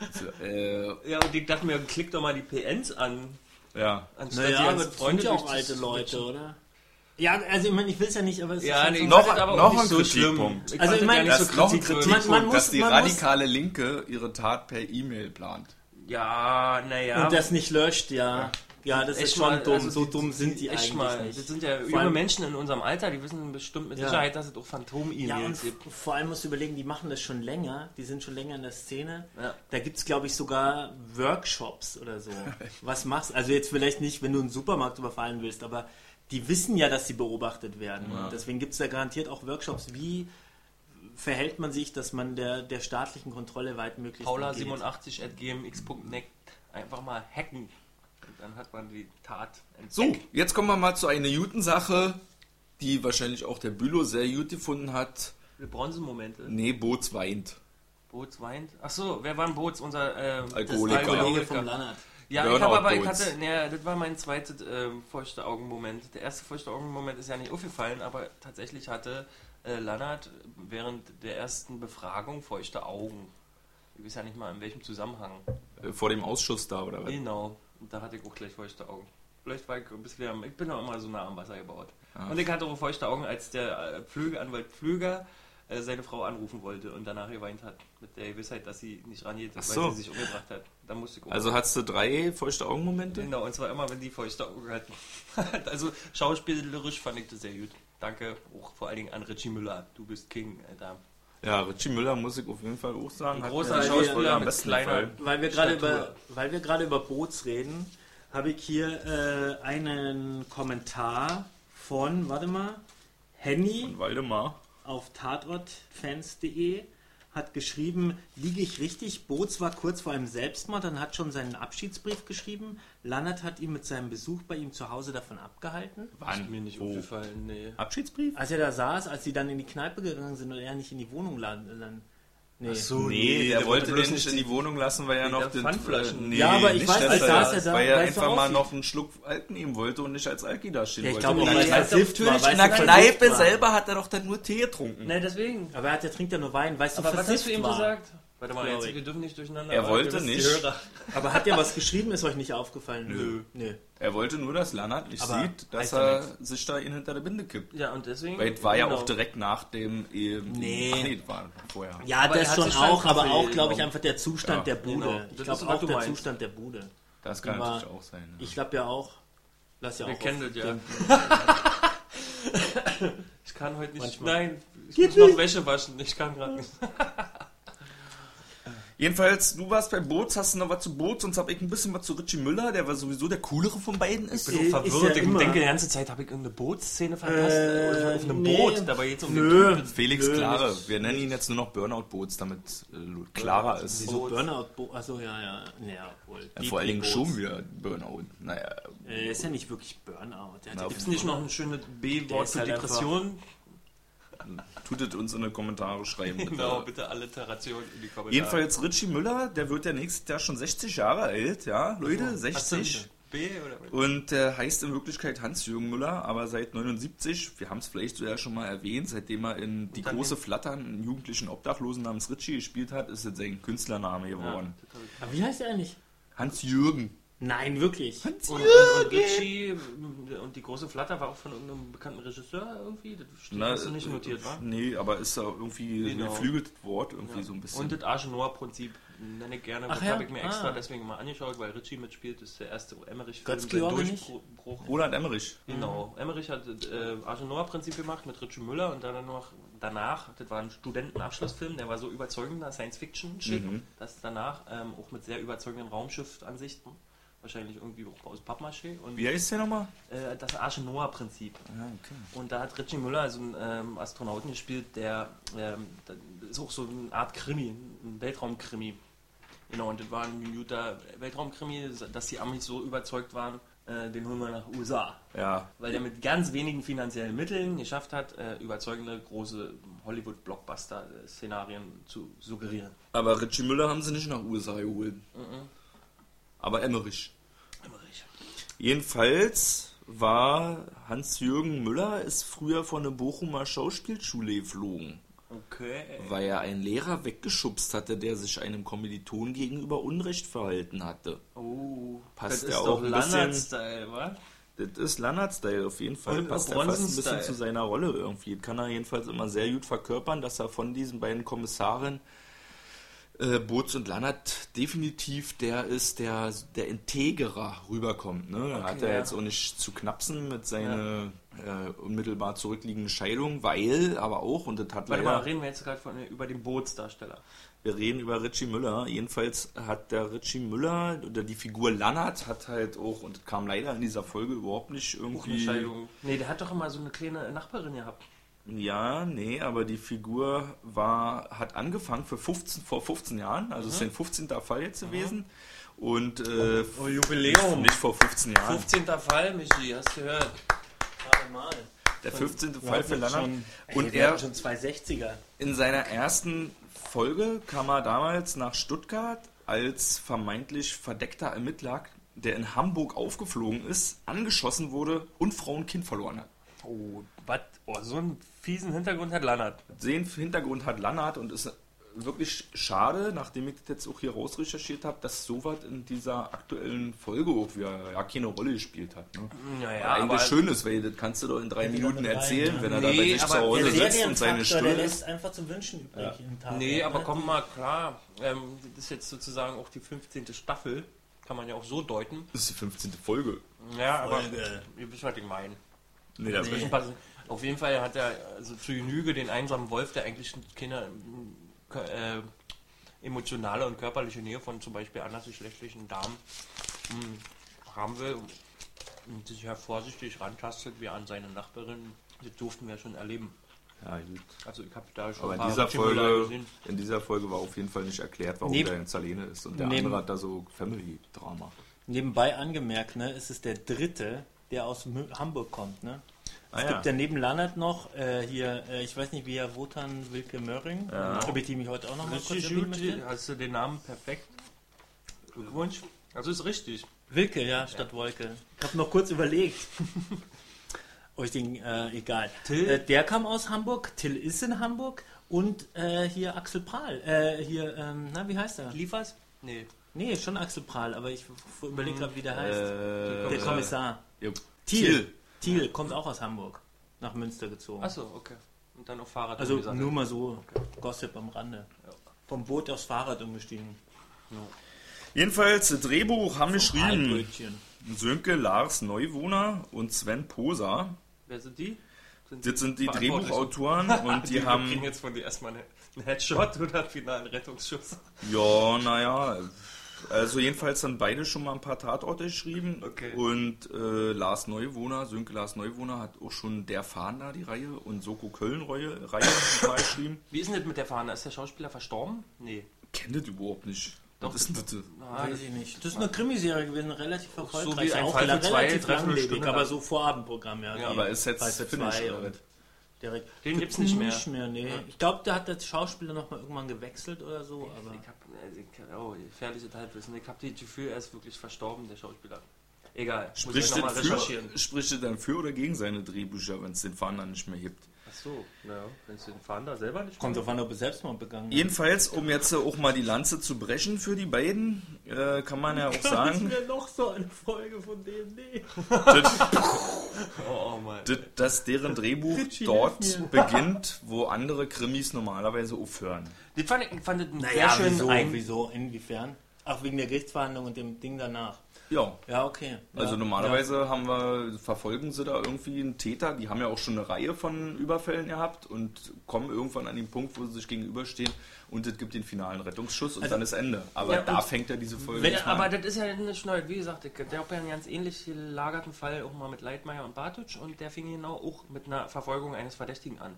[0.00, 3.28] Also, äh, Ja, und ich dachte mir, klick doch mal die PNs an,
[3.74, 4.08] ja.
[4.16, 6.56] anstatt naja, ganzen das Freunde sind ja auch alte Leute, oder?
[7.18, 9.28] Ja, also ich meine, ich will es ja nicht, aber es Ja, ist nee, Noch-
[9.28, 10.36] aber noch ein so schlimm.
[10.36, 10.72] Kritikpunkt.
[10.72, 11.80] Ich Also ich meine, gar Das nicht ist so noch ein.
[11.80, 15.76] Kritikpunkt, Man- man muss- dass die radikale Linke ihre Tat per E-Mail plant.
[16.08, 17.24] Ja, naja.
[17.24, 18.38] Und das nicht löscht, ja.
[18.38, 18.52] Ja,
[18.84, 19.74] das ist Echt schon mal, dumm.
[19.74, 21.24] also so die- dumm sind die echt eigentlich mal.
[21.26, 21.38] nicht.
[21.38, 24.08] Das sind ja Vor junge Menschen in unserem Alter, die wissen bestimmt mit Ja.
[24.08, 25.82] Sicherheit, dass es auch Ja, Phantom-E-Mails gibt.
[25.92, 28.62] vor allem musst du überlegen, die machen das schon länger, die sind schon länger in
[28.62, 29.28] der Szene.
[29.40, 29.54] Ja.
[29.70, 32.30] Da gibt es, glaube ich, sogar Workshops oder so.
[32.82, 35.88] Was machst Also jetzt vielleicht nicht, wenn du einen Supermarkt überfallen willst, aber
[36.30, 38.10] die wissen ja, dass sie beobachtet werden.
[38.10, 40.28] Und deswegen gibt es da garantiert auch Workshops, wie
[41.14, 44.66] verhält man sich, dass man der, der staatlichen Kontrolle weitmöglichst entgeht.
[44.66, 46.24] Paula87 at gmx.net
[46.72, 47.68] einfach mal hacken.
[48.38, 50.28] Dann hat man die Tat So, entdeckt.
[50.32, 52.14] jetzt kommen wir mal zu einer Newton-Sache,
[52.80, 55.32] die wahrscheinlich auch der Bülow sehr gut gefunden hat.
[55.58, 56.42] Die Bronzemomente.
[56.48, 57.56] Nee, Boots weint.
[58.10, 58.70] Boots weint.
[58.82, 59.80] Achso, wer war ein Boots?
[59.80, 61.02] Unser das Alkoholiker.
[61.06, 61.96] Kollege vom Lannert.
[62.28, 66.14] Ja, ich Burnout habe aber, ich hatte, naja, das war mein zweites ähm, feuchte Augenmoment.
[66.14, 69.26] Der erste feuchte Augenmoment ist ja nicht aufgefallen, aber tatsächlich hatte
[69.64, 73.28] äh, Lannert während der ersten Befragung feuchte Augen.
[73.96, 75.32] Ich weiß ja nicht mal in welchem Zusammenhang.
[75.82, 77.10] Äh, Vor dem Ausschuss da, oder was?
[77.10, 77.56] Genau.
[77.82, 79.06] Und da hatte ich auch gleich feuchte Augen.
[79.44, 81.88] Vielleicht war ich ein bisschen, am- ich bin auch immer so nah am Wasser gebaut.
[82.14, 82.30] Ah.
[82.30, 85.26] Und ich hatte auch feuchte Augen, als der äh, Pflegeanwalt Pflüger
[85.68, 87.74] äh, seine Frau anrufen wollte und danach geweint hat.
[88.00, 89.90] Mit der Gewissheit, dass sie nicht rangeht, Ach weil so.
[89.90, 90.62] sie sich umgebracht hat.
[90.86, 93.22] Da musste ich Also hast du drei feuchte Augenmomente?
[93.22, 94.92] Genau, und zwar immer, wenn die feuchte Augen hatten.
[95.68, 97.70] also schauspielerisch fand ich das sehr gut.
[97.98, 99.86] Danke auch vor allen Dingen an Richie Müller.
[99.94, 100.98] Du bist King, Alter.
[101.44, 103.42] Ja, Richie Müller muss ich auf jeden Fall auch sagen.
[103.42, 105.10] Ein großer Schauspieler mit kleiner-.
[105.18, 107.84] Weil wir gerade über, weil wir gerade über Boots reden,
[108.32, 112.76] habe ich hier äh, einen Kommentar von, warte mal,
[113.34, 114.60] Henny Waldemar.
[114.84, 116.84] auf tatortfans.de
[117.34, 121.54] hat geschrieben, liege ich richtig, Boots war kurz vor einem Selbstmord, dann hat schon seinen
[121.54, 122.78] Abschiedsbrief geschrieben.
[123.02, 126.08] Lannert hat ihn mit seinem Besuch bei ihm zu Hause davon abgehalten.
[126.18, 126.50] Wann?
[126.50, 126.88] Mir nicht Wo?
[126.88, 127.72] aufgefallen, nee.
[127.76, 128.36] Abschiedsbrief?
[128.36, 130.92] Als er da saß, als sie dann in die Kneipe gegangen sind und er nicht
[130.92, 132.02] in die Wohnung dann
[132.62, 132.68] nee.
[132.72, 135.40] Ach so, Nee, der, wollte bloß den nicht in die Wohnung lassen, weil er noch
[135.40, 136.28] der den Pfandflaschen.
[136.28, 138.72] nee, Ja, aber ich nicht weiß deshalb, saß er da, weil er einfach mal noch
[138.72, 141.26] einen Schluck Alk nehmen wollte und nicht als Alki dastehen Ja, ich wollte.
[141.26, 145.06] glaube war, natürlich in der Kneipe selber hat er doch dann nur Tee getrunken.
[145.06, 145.68] Nee, deswegen.
[145.74, 148.08] Aber er, hat, der trinkt ja nur Wein, weißt du, was hast du ihm gesagt?
[148.42, 149.72] Warte mal, jetzt, wir dürfen nicht durcheinander.
[149.72, 150.44] Er aber wollte wir nicht.
[151.14, 153.06] Aber hat er was geschrieben, ist euch nicht aufgefallen?
[153.06, 153.42] Nö.
[153.52, 153.74] Nö.
[154.00, 157.14] Er wollte nur, dass Lannert nicht Aber sieht, dass ja er sich da ihn hinter
[157.14, 157.72] der Binde kippt.
[157.72, 158.38] Ja, und deswegen.
[158.38, 158.96] Weil es war ja genau.
[158.98, 160.06] auch direkt nach dem...
[160.12, 160.90] Ähm, Nee.
[160.92, 162.00] Ach nee, war vorher.
[162.04, 164.80] Ja, Aber er das schon auch, aber auch, glaube ich, einfach der Zustand Ja, der
[164.82, 165.06] Bude.
[165.06, 165.20] genau.
[165.30, 166.08] Ich Das glaube auch der meinst.
[166.08, 166.90] Zustand der Bude.
[167.22, 168.24] Das kann natürlich auch sein.
[168.38, 168.44] Ja.
[168.44, 169.12] Ich glaube ja auch,
[169.80, 171.52] lass ja Wir auch kennen auf das ja.
[173.44, 174.02] Ich kann heute nicht.
[174.02, 174.34] Manchmal.
[174.48, 175.30] Nein, ich Geht muss nicht.
[175.30, 176.00] noch Wäsche waschen.
[176.00, 176.70] Ich kann gerade nicht.
[179.02, 181.68] Jedenfalls, du warst bei Boots, hast du noch was zu Boots, sonst habe ich ein
[181.68, 184.48] bisschen was zu Richie Müller, der war sowieso der coolere von beiden ist.
[184.48, 185.16] Ich bin Ist auch ja verwirrt.
[185.16, 187.50] ich denke die ganze Zeit, habe ich irgendeine Bootsszene verpasst?
[187.50, 188.56] Äh, Oder auf einem nee.
[188.56, 188.82] Boot.
[188.86, 189.74] Dabei jetzt um Nö.
[189.74, 190.70] den Felix Nö, Klare.
[190.70, 190.88] nicht.
[190.88, 192.60] Wir nennen ihn jetzt nur noch Burnout Boots, damit
[192.92, 192.96] äh,
[193.34, 194.02] klarer ist.
[194.02, 194.66] Wieso Burnout?
[194.76, 195.64] Bo achso, ja, ja.
[195.80, 196.48] Naja, wohl.
[196.56, 198.22] Ja, vor allen Dingen schon wieder Burnout.
[198.38, 198.68] Naja,
[199.08, 200.60] Äh, ist ja nicht wirklich Burnout.
[200.64, 203.36] Ja Gibt es nicht noch ein schönes B-Wort für halt Depression?
[204.84, 206.38] Tutet uns in die Kommentare schreiben.
[206.38, 206.50] Bitte.
[206.50, 208.34] Genau, bitte Alliteration in die Kommentare.
[208.34, 212.38] Jedenfalls Richie Müller, der wird ja nächstes Jahr schon 60 Jahre alt, ja, Leute, du
[212.38, 213.08] 60.
[213.32, 213.92] B oder?
[213.92, 218.26] Und der heißt in Wirklichkeit Hans-Jürgen Müller, aber seit 79, wir haben es vielleicht so
[218.26, 222.56] ja schon mal erwähnt, seitdem er in Die große Flattern, einen jugendlichen Obdachlosen namens Richie
[222.56, 224.74] gespielt hat, ist jetzt sein Künstlername geworden.
[225.20, 225.96] Aber wie heißt der eigentlich?
[226.36, 227.16] Hans-Jürgen.
[227.44, 228.24] Nein, wirklich.
[228.24, 229.76] Und, und, und Richie
[230.40, 233.16] und die große Flatter war auch von irgendeinem bekannten Regisseur irgendwie?
[233.16, 234.58] Das steht, Na, hast du nicht notiert, wa?
[234.60, 236.30] Nee, aber ist da irgendwie ein Genau.
[236.30, 237.80] geflügeltes Wort, irgendwie so ein bisschen.
[237.82, 238.92] Und das Arche Noir-Prinzip
[239.38, 239.86] nenne ich gerne.
[239.88, 240.12] Ach das ja?
[240.14, 240.72] habe ich mir extra Ah.
[240.72, 242.40] deswegen mal angeschaut, weil Richie mitspielt.
[242.40, 243.68] Das ist der erste Emmerich-Film.
[243.68, 244.88] Durchbruch.
[244.88, 245.56] Roland Emmerich.
[245.66, 246.14] Genau.
[246.18, 250.48] Emmerich hat das äh, Arche Noir-Prinzip gemacht mit Richie Müller und dann noch danach, das
[250.48, 253.82] war ein Studentenabschlussfilm, der war so überzeugender Science-Fiction-Shit, Mhm.
[253.98, 256.90] dass danach ähm, auch mit sehr überzeugenden Raumschiff-Ansichten,
[257.42, 259.86] wahrscheinlich irgendwie auch aus Pappmaché und Wie heißt der nochmal?
[260.10, 261.54] äh, das Arche Noah-Prinzip.
[261.76, 262.14] Ja, okay.
[262.34, 265.86] Und da hat Richie Müller also einen ähm, Astronauten gespielt, der ähm,
[266.48, 267.74] ist auch so eine Art Krimi,
[268.04, 268.94] ein Weltraumkrimi.
[269.70, 274.28] Genau, und das war ein guter Weltraumkrimi, dass die Amis so überzeugt waren, äh, den
[274.28, 275.16] holen wir nach USA.
[275.34, 275.68] Ja.
[275.78, 279.72] Weil der mit ganz wenigen finanziellen Mitteln geschafft hat, äh, überzeugende große
[280.04, 282.90] Hollywood-Blockbuster-Szenarien zu suggerieren.
[283.12, 285.14] Aber Richie Müller haben sie nicht nach USA geholt.
[285.34, 285.68] Mhm.
[286.62, 287.34] Aber Emmerich.
[287.84, 288.24] Emmerich.
[288.78, 295.20] Jedenfalls war Hans-Jürgen Müller ist früher von der Bochumer Schauspielschule geflogen,
[295.50, 296.04] Okay.
[296.28, 301.40] weil er einen Lehrer weggeschubst hatte, der sich einem Kommiliton gegenüber Unrecht verhalten hatte.
[301.54, 304.36] Oh, Passt das ja ist auch doch ein bisschen- Lannert-Style, wa?
[304.76, 306.38] Das ist Lannert-Style auf jeden Fall.
[306.40, 308.56] Und Passt auch ja fast ein bisschen zu seiner Rolle irgendwie.
[308.56, 312.20] Kann er jedenfalls immer sehr gut verkörpern, dass er von diesen beiden Kommissaren
[313.42, 318.50] äh, Boots und Lannert definitiv der ist, der, der integerer rüberkommt.
[318.50, 318.68] Ne?
[318.68, 319.18] Da Okay, hat er ja.
[319.18, 324.78] jetzt auch nicht zu knapsen mit seiner äh, unmittelbar zurückliegenden Scheidung, weil aber auch, und
[324.78, 327.38] das hat Warte leider, mal, reden wir jetzt gerade von, über den Bootsdarsteller.
[327.82, 329.06] wir reden über Richie Müller.
[329.08, 333.66] Jedenfalls hat der Richie Müller oder die Figur Lannert hat halt auch, und das kam
[333.66, 335.64] leider in dieser Folge überhaupt nicht irgendwie.
[335.64, 336.08] Scheidung.
[336.22, 338.24] Nee, der hat doch immer so eine kleine Nachbarin gehabt.
[338.64, 343.94] Ja, nee, aber die Figur war, hat angefangen für 15, vor 15 Jahren, also es
[343.94, 344.48] ist sein 15.
[344.64, 345.44] Fall jetzt gewesen.
[345.98, 347.82] Und äh, Oh, Jubiläum.
[347.82, 348.78] nicht vor 15 Jahren.
[348.78, 349.04] 15.
[349.20, 350.50] Fall, Michi, hast du gehört?
[351.30, 351.70] Gerade mal.
[352.24, 352.74] Der 15.
[352.74, 353.32] Fall für Lannert.
[353.44, 355.32] Schon, Und er- schon zwei 60er.
[355.58, 356.74] In seiner ersten
[357.10, 362.04] Folge kam er damals nach Stuttgart als vermeintlich verdeckter Ermittler,
[362.36, 366.48] der in Hamburg aufgeflogen ist, angeschossen wurde und Frau und Kind verloren hat.
[366.84, 367.60] Oh, was?
[367.86, 369.82] Oh, so einen fiesen Hintergrund hat Lannert.
[370.02, 371.72] Den Hintergrund hat Lannert und ist
[372.14, 377.14] wirklich schade, nachdem ich das jetzt auch hier rausrecherchiert habe, dass sowas in dieser aktuellen
[377.14, 379.34] Folge auch wieder ja keine Rolle gespielt hat.
[379.34, 379.48] Ne?
[379.80, 382.74] Naja, Weil eigentlich schön ist, weil das kannst du doch in drei Minuten rein, erzählen,
[382.76, 382.82] ne?
[382.82, 384.64] wenn er da Nee, bei sich zu aber Hause der sitzt und seine Serienfaktor, der
[384.64, 384.94] Stimme.
[384.94, 386.76] lässt einfach zum Wünschen übrig im Tag.
[386.76, 387.24] Nee, aber ne?
[387.24, 388.20] komm mal klar.
[388.42, 388.58] Ähm,
[388.94, 390.52] das ist jetzt sozusagen auch die 15.
[390.52, 391.04] Staffel.
[391.46, 392.44] Kann man ja auch so deuten.
[392.52, 393.12] Das ist die 15.
[393.14, 393.58] Folge.
[393.98, 394.82] Ja, aber Folge.
[394.96, 395.74] ihr wisst, was ich meine.
[396.38, 397.14] Nee, das passen-
[397.48, 401.08] Auf jeden Fall hat er also zu Genüge den einsamen Wolf, der eigentlich keine
[401.94, 402.40] äh,
[403.26, 406.34] emotionale und körperliche Nähe von zum Beispiel andersgeschlechtlichen Damen
[407.10, 408.36] mh, haben will
[409.26, 412.12] und sich ja vorsichtig rantastet wie an seine Nachbarin.
[412.42, 413.54] Das durften wir schon erleben.
[414.04, 414.40] ja, gut.
[414.64, 416.66] Also ich habe da schon Aber in ein paar dieser, Folge, gesehen.
[416.86, 419.66] in dieser Folge war auf jeden Fall nicht erklärt, warum Neben- der in Salene ist.
[419.66, 421.70] Und der Neben- andere hat da so Family-Drama.
[422.08, 425.06] Nebenbei angemerkt, ne, ist es der dritte, der aus
[425.38, 426.02] Hamburg kommt.
[426.02, 426.20] Ne?
[426.72, 427.12] Es Ah, gibt ja.
[427.12, 431.08] ja neben Lannert noch äh, hier, äh, ich weiß nicht, wie er Wotan Wilke Möhring,
[431.12, 431.38] Ja.
[431.46, 433.22] über die mich heute auch noch mal kurz möchte.
[433.26, 434.48] hast du den Namen perfekt.
[435.52, 436.00] Glückwunsch.
[436.34, 437.04] Also ist richtig.
[437.28, 438.56] Wilke, ja, statt Wolke.
[438.78, 439.86] Ich habe noch kurz überlegt.
[441.36, 442.50] Euch den, äh, egal.
[442.64, 442.88] Till?
[442.88, 447.20] Äh, der kam aus Hamburg, Till ist in Hamburg und äh, hier Axel Prahl.
[447.26, 448.90] Äh, hier, ähm, na, wie heißt er?
[448.92, 449.34] Liefers?
[449.60, 449.86] Nee.
[450.14, 451.44] Nee, schon Axel Prahl, aber ich
[451.82, 452.80] überlege gerade, wie der heißt.
[452.80, 454.22] Äh, der Kommissar.
[454.42, 454.50] Ja,
[454.86, 455.32] Thiel.
[455.60, 456.80] Thiel kommt auch aus Hamburg.
[457.20, 458.02] Nach Münster gezogen.
[458.02, 458.56] Achso, okay.
[458.96, 459.60] Und dann auf Fahrrad.
[459.60, 460.62] Also nur mal so
[461.00, 461.86] Gossip am Rande.
[462.48, 463.96] Vom Boot aufs Fahrrad umgestiegen.
[465.34, 467.46] Jedenfalls, das Drehbuch haben geschrieben.
[468.16, 471.14] Sönke Lars Neuwohner und Sven Poser.
[471.46, 471.96] Wer sind die?
[472.50, 473.06] Sind Das sind die?
[473.06, 475.02] Drehbuchautoren und die kriegen haben.
[475.02, 475.84] jetzt von dir erstmal eine-
[476.16, 478.18] einen Headshot oder einen finalen Rettungsschuss.
[478.50, 479.58] Ja, naja.
[480.30, 483.02] Also jedenfalls sind beide schon mal ein paar Tatorte geschrieben.
[483.04, 483.32] Okay.
[483.34, 488.22] Und äh, Lars Neuwohner, Sönke Lars Neuwohner hat auch schon Der Fahnder die Reihe und
[488.22, 489.18] Soko Köln-Reihe
[489.96, 490.38] geschrieben.
[490.50, 491.32] Wie ist denn das mit der Fahne?
[491.32, 492.44] Ist der Schauspieler verstorben?
[492.58, 492.84] Nee.
[493.12, 494.16] Kennt das überhaupt nicht.
[494.40, 494.96] Doch, denn das?
[495.20, 496.04] Ah, Weiß ich nicht.
[496.04, 498.08] Das ist eine Krimiserie gewesen, relativ erfolgreich.
[498.08, 500.96] wie ein auch Fall für zwei, relativ langlebig, aber so Vorabendprogramm, ja.
[500.96, 501.86] Ja, aber ist jetzt Fall für
[503.22, 503.48] direkt.
[503.64, 504.28] Den gibt's nicht mehr.
[504.28, 504.88] Nicht mehr, nee.
[505.06, 508.14] Ich glaube, da hat der Schauspieler noch mal irgendwann gewechselt oder so, aber...
[508.20, 510.34] Ich hab, also ich, oh, gefährliches Halbwissen.
[510.36, 512.60] Ich habe das Gefühl, er ist wirklich verstorben, der Schauspieler.
[513.14, 513.52] Egal.
[513.66, 514.70] Muss ich Spricht nochmal das, recherchieren.
[514.70, 517.78] für, spricht das dann für oder gegen seine Drehbücher, wenn es den Fahnder nicht mehr
[517.78, 518.02] gibt?
[518.32, 521.34] Achso, naja, wenn es den Fahnder selber nicht Kommt drauf an, ob er selbst mal
[521.34, 521.74] begangen hat.
[521.74, 525.98] Jedenfalls, um jetzt auch mal die Lanze zu brechen für die beiden, äh, kann man
[525.98, 528.82] ja auch sagen, wäre noch so eine Folge von dem, nee.
[530.66, 531.12] Oh, oh
[531.56, 533.48] dass deren Drehbuch Richie, dort mir.
[533.48, 536.48] beginnt, wo andere Krimis normalerweise aufhören.
[536.74, 539.56] Das fand ich, fand das einen Naja, sehr schönen wieso, Ein wieso, inwiefern?
[539.84, 541.80] Ach, wegen der Gerichtsverhandlung und dem Ding danach.
[542.12, 542.38] Ja.
[542.46, 542.98] Ja, okay.
[543.14, 546.98] Also ja, normalerweise haben wir, verfolgen sie da irgendwie einen Täter, die haben ja auch
[546.98, 550.88] schon eine Reihe von Überfällen gehabt und kommen irgendwann an den Punkt, wo sie sich
[550.88, 551.50] gegenüberstehen
[551.90, 554.02] und es gibt den finalen Rettungsschuss und Also- dann ist Ende.
[554.14, 556.82] Aber Ja, da fängt ja diese Folge Wenn, aber das ist ja nicht neu.
[556.86, 560.24] Wie gesagt, ich, der hat ja einen ganz ähnlich gelagerten Fall auch mal mit Leitmeier
[560.24, 563.54] und Bartusch und der fing genau auch mit einer Verfolgung eines Verdächtigen an.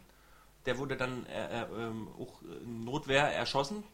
[0.66, 3.84] Der wurde dann äh, äh, ähm, auch in Notwehr erschossen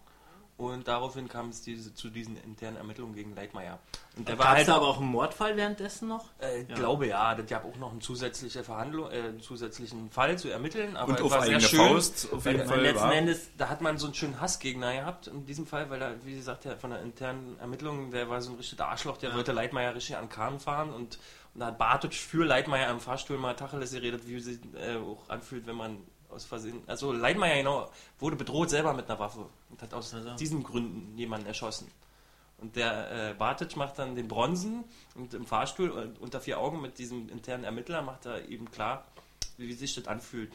[0.61, 3.79] Und daraufhin kam es diese, zu diesen internen Ermittlungen gegen Leitmeier.
[4.19, 6.27] Und der Gab war es halt da aber auch einen Mordfall währenddessen noch?
[6.39, 6.75] äh, Ja.
[6.75, 10.99] glaube ja, das gab auch noch eine zusätzliche Verhandlung, äh, einen zusätzlichen Fall zu ermitteln.
[10.99, 12.83] Aber Und es auf war sehr schön, Faust auf jeden Fall.
[12.83, 13.15] letzten war.
[13.15, 16.35] Endes Da hat man so einen schönen Hassgegner gehabt in diesem Fall, weil er, wie
[16.35, 19.37] gesagt, der von der internen Ermittlung, der war so ein richtiger Arschloch, der Ja.
[19.37, 21.19] wollte Leitmeier richtig an den Kahn fahren und,
[21.55, 24.97] und da hat Bartosch für Leitmeier im Fahrstuhl mal Tacheles geredet, wie es sich äh,
[24.97, 25.97] auch anfühlt, wenn man
[26.33, 30.35] aus Versehen, also Leitmeier genau, wurde bedroht selber mit einer Waffe und hat aus Also.
[30.37, 31.91] diesen Gründen jemanden erschossen.
[32.59, 36.81] Und der äh, Bartic macht dann den Bronzen und im Fahrstuhl und unter vier Augen
[36.83, 39.05] mit diesem internen Ermittler macht er eben klar,
[39.57, 40.53] wie sich das anfühlt.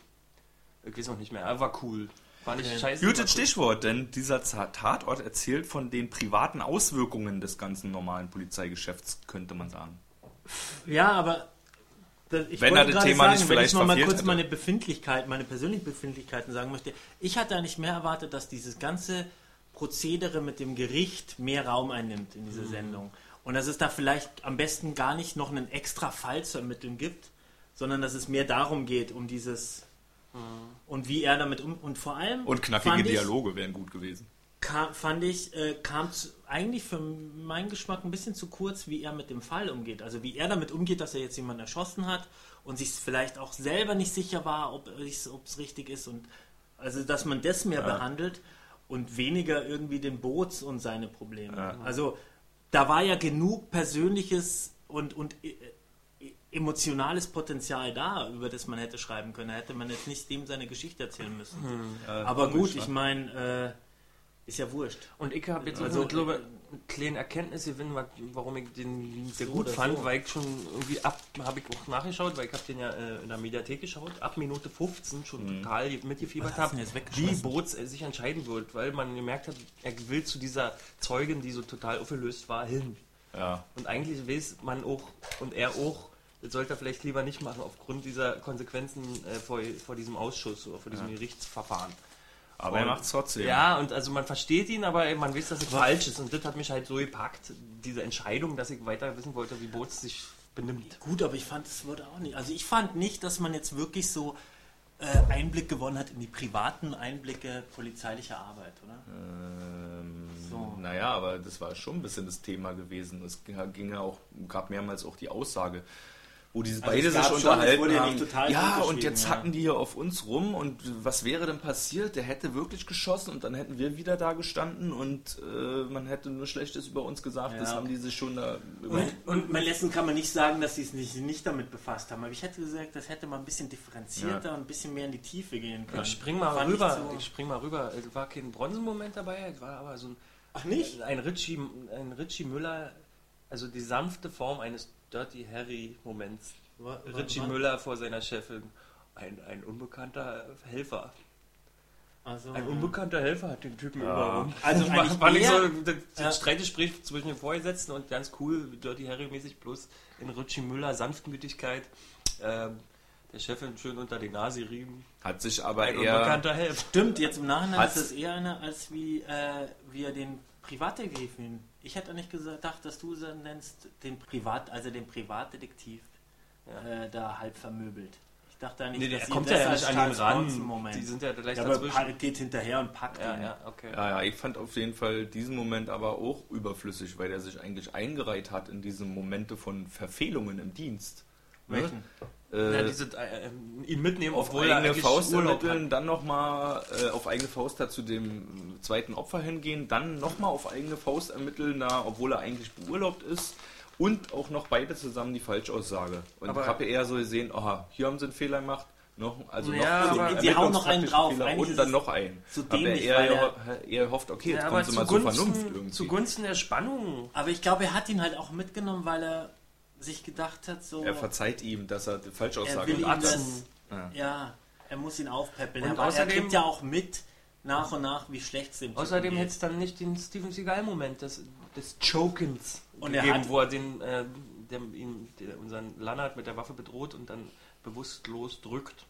[0.84, 2.10] Ich weiß noch nicht mehr, aber war cool.
[2.46, 2.78] War nicht Okay.
[2.80, 3.04] scheiße.
[3.06, 3.28] Gutes cool.
[3.28, 9.72] Stichwort, denn dieser Tatort erzählt von den privaten Auswirkungen des ganzen normalen Polizeigeschäfts, könnte man
[9.72, 9.98] sagen.
[10.86, 11.48] Ja, aber
[12.30, 14.18] das, ich Wenn er das Thema sagen, nicht wenn vielleicht ich noch mal verfehlt kurz
[14.20, 14.28] hätte.
[14.28, 16.94] meine Befindlichkeiten, meine persönlichen Befindlichkeiten sagen möchte.
[17.20, 19.26] Ich hatte eigentlich mehr erwartet, dass dieses ganze
[19.74, 22.50] Prozedere mit dem Gericht mehr Raum einnimmt in Mhm.
[22.50, 23.12] dieser Sendung.
[23.44, 26.98] Und dass es da vielleicht am besten gar nicht noch einen extra Fall zu ermitteln
[26.98, 27.30] gibt,
[27.76, 29.84] sondern dass es mehr darum geht, um dieses
[30.88, 34.28] und wie er damit um und vor allem Und knackige ich, Dialoge wären gut gewesen.
[34.66, 39.04] Kam, fand ich, äh, kam zu, eigentlich für meinen Geschmack ein bisschen zu kurz, wie
[39.04, 40.02] er mit dem Fall umgeht.
[40.02, 42.28] Also wie er damit umgeht, dass er jetzt jemanden erschossen hat
[42.64, 46.08] und sich vielleicht auch selber nicht sicher war, ob es richtig ist.
[46.08, 46.26] Und
[46.78, 47.86] also dass man das mehr Ja.
[47.86, 48.42] behandelt
[48.88, 51.56] und weniger irgendwie den Boots und seine Probleme.
[51.58, 51.78] Ja.
[51.84, 52.18] Also
[52.72, 55.56] da war ja genug persönliches und, und äh,
[56.20, 59.50] äh, emotionales Potenzial da, über das man hätte schreiben können.
[59.50, 61.58] Da hätte man jetzt nicht dem seine Geschichte erzählen müssen.
[62.08, 63.85] Äh, Aber gut, ich meine, äh,
[64.48, 65.00] ist ja wurscht.
[65.18, 69.32] Und ich habe jetzt Also, glaube äh, eine kleine Erkenntnis gewinnen, wa- warum ich den
[69.34, 70.04] sehr So gut fand, so.
[70.04, 73.22] weil ich schon irgendwie ab, habe ich auch nachgeschaut, weil ich habe den ja äh,
[73.24, 75.64] in der Mediathek geschaut, ab Minute 15 schon Mhm.
[75.64, 76.78] total mitgefiebert habe,
[77.16, 77.34] wie?
[77.36, 81.52] Boots äh, sich entscheiden wird, weil man gemerkt hat, er will zu dieser Zeugin, die
[81.52, 82.96] so total aufgelöst war, hin.
[83.34, 83.64] Ja.
[83.76, 85.02] Und eigentlich weiß man auch,
[85.40, 86.10] und er auch,
[86.42, 90.68] das sollte er vielleicht lieber nicht machen, aufgrund dieser Konsequenzen äh, vor, vor diesem Ausschuss
[90.68, 91.92] oder vor diesem Gerichtsverfahren.
[92.58, 93.46] Aber er macht es trotzdem.
[93.46, 96.20] Ja, und also man versteht ihn, aber man weiß, dass es falsch ist.
[96.20, 97.52] Und das hat mich halt so gepackt,
[97.84, 100.24] diese Entscheidung, dass ich weiter wissen wollte, wie Boots sich
[100.56, 101.00] benimmt.
[101.02, 102.36] Gut, aber ich fand, es wurde auch nicht.
[102.36, 104.38] Also ich fand nicht, dass man jetzt wirklich so
[105.00, 109.04] äh, Einblick gewonnen hat in die privaten Einblicke polizeilicher Arbeit, oder?
[109.10, 110.78] Ähm, So.
[110.80, 113.24] Naja, aber das war schon ein bisschen das Thema gewesen.
[113.26, 115.84] Es ging ging ja auch, gab mehrmals auch die Aussage,
[116.56, 118.52] wo diese Also beide sich schon, unterhalten ja haben.
[118.52, 119.32] ja, und jetzt ja.
[119.32, 122.16] hacken die hier auf uns rum und was wäre denn passiert?
[122.16, 126.30] Der hätte wirklich geschossen und dann hätten wir wieder da gestanden und äh, man hätte
[126.30, 127.56] nur Schlechtes über uns gesagt.
[127.56, 127.60] Ja.
[127.60, 130.76] Das haben die sich schon da Und, und beim letzten kann man nicht sagen, dass
[130.76, 132.24] sie es nicht, nicht damit befasst haben.
[132.24, 135.12] Aber ich hätte gesagt, das hätte man ein bisschen differenzierter und ein bisschen mehr in
[135.12, 136.04] die Tiefe gehen können.
[136.04, 136.98] Ich spring mal Fand ich rüber.
[137.12, 137.92] so- Ich spring mal rüber.
[138.00, 140.18] Es war kein Bronzenmoment dabei, es war aber so ein,
[140.54, 141.02] Ach nicht?
[141.02, 141.60] ein Richie,
[141.94, 142.94] ein Richie Müller,
[143.50, 146.54] also die sanfte Form eines Dirty Harry Moments.
[147.16, 148.64] Richie wa- Müller vor seiner Chefin.
[149.16, 151.14] Ein, ein unbekannter Helfer.
[152.26, 154.12] Also, Ein unbekannter Helfer hat den Typen Ja.
[154.14, 154.58] überrumpt.
[154.66, 156.32] Also Das war- so das, Ja.
[156.34, 159.88] Streitgespräch zwischen den Vorgesetzten und ganz cool, Dirty Harry mäßig, bloß
[160.20, 161.84] in Richie Müller Sanftmütigkeit.
[162.42, 162.80] Ähm,
[163.32, 165.06] der Chefin schön unter die Nase riemen.
[165.24, 166.16] Hat sich aber Ein eher.
[166.16, 166.82] unbekannter Helfer.
[166.90, 171.32] Stimmt, jetzt im Nachhinein ist das eher eine, als wie, äh, wie er den Privatdetektiv.
[171.86, 176.02] Ich hätte nicht gedacht, dass du so nennst, den Privat, also den Privatdetektiv
[176.66, 177.04] Ja.
[177.04, 178.18] äh, da halb vermöbelt.
[178.50, 180.60] Ich dachte eigentlich, Nee, der dass kommt ja das nicht an ihn ran.
[180.62, 180.96] Moment.
[180.96, 181.94] Die sind ja gleich ja, aber dazwischen.
[181.94, 183.42] pa- geht hinterher und packt Ja, ihn.
[183.44, 183.92] ja, okay.
[183.92, 187.62] Ja, ja, ich fand auf jeden Fall diesen Moment aber auch überflüssig, weil er sich
[187.62, 191.24] eigentlich eingereiht hat in diese Momente von Verfehlungen im Dienst.
[191.68, 191.82] Ne?
[191.82, 192.04] Welchen?
[192.56, 193.50] Äh, Ja, diese, äh,
[193.86, 197.80] ihn mitnehmen, auf obwohl er eigene eigentlich Faust ermitteln, dann nochmal äh, auf eigene Faust
[197.80, 202.40] da zu dem zweiten Opfer hingehen, dann nochmal auf eigene Faust ermitteln, da, obwohl er
[202.40, 203.56] eigentlich beurlaubt ist
[203.98, 206.24] und auch noch beide zusammen die Falschaussage.
[206.40, 208.86] Und Aber- ich habe eher so gesehen, aha, hier haben sie einen Fehler gemacht,
[209.18, 211.34] noch, also Ja, noch aber- Sie hauen noch einen drauf.
[211.34, 212.44] Fehler und dann noch einen.
[212.52, 215.08] so er dämlich, eher, weil geho- eher hofft, okay, jetzt Ja, kommt aber sie mal
[215.08, 215.92] zur Vernunft irgendwie.
[215.92, 217.30] zugunsten der Spannung.
[217.34, 219.50] Aber ich glaube, er hat ihn halt auch mitgenommen, weil er
[220.00, 221.04] sich gedacht hat, so.
[221.04, 222.20] Er verzeiht ihm, dass er
[222.82, 223.24] er will ihm gemacht hat.
[223.24, 223.64] das.
[223.92, 224.12] Ja.
[224.14, 224.58] Ja,
[224.90, 225.84] er muss ihn aufpäppeln.
[225.86, 227.24] Und Aber er außerdem- kriegt ja auch mit,
[227.64, 231.22] nach und nach, wie schlecht es dem Außerdem hätte es dann nicht den Steven Seagal-Moment
[231.22, 231.44] des,
[231.76, 234.26] des Chokens Und er gegeben, hat- wo er den, äh,
[234.70, 237.50] der, ihn, der, unseren Lannert mit der Waffe bedroht und dann
[237.84, 239.06] bewusstlos drückt.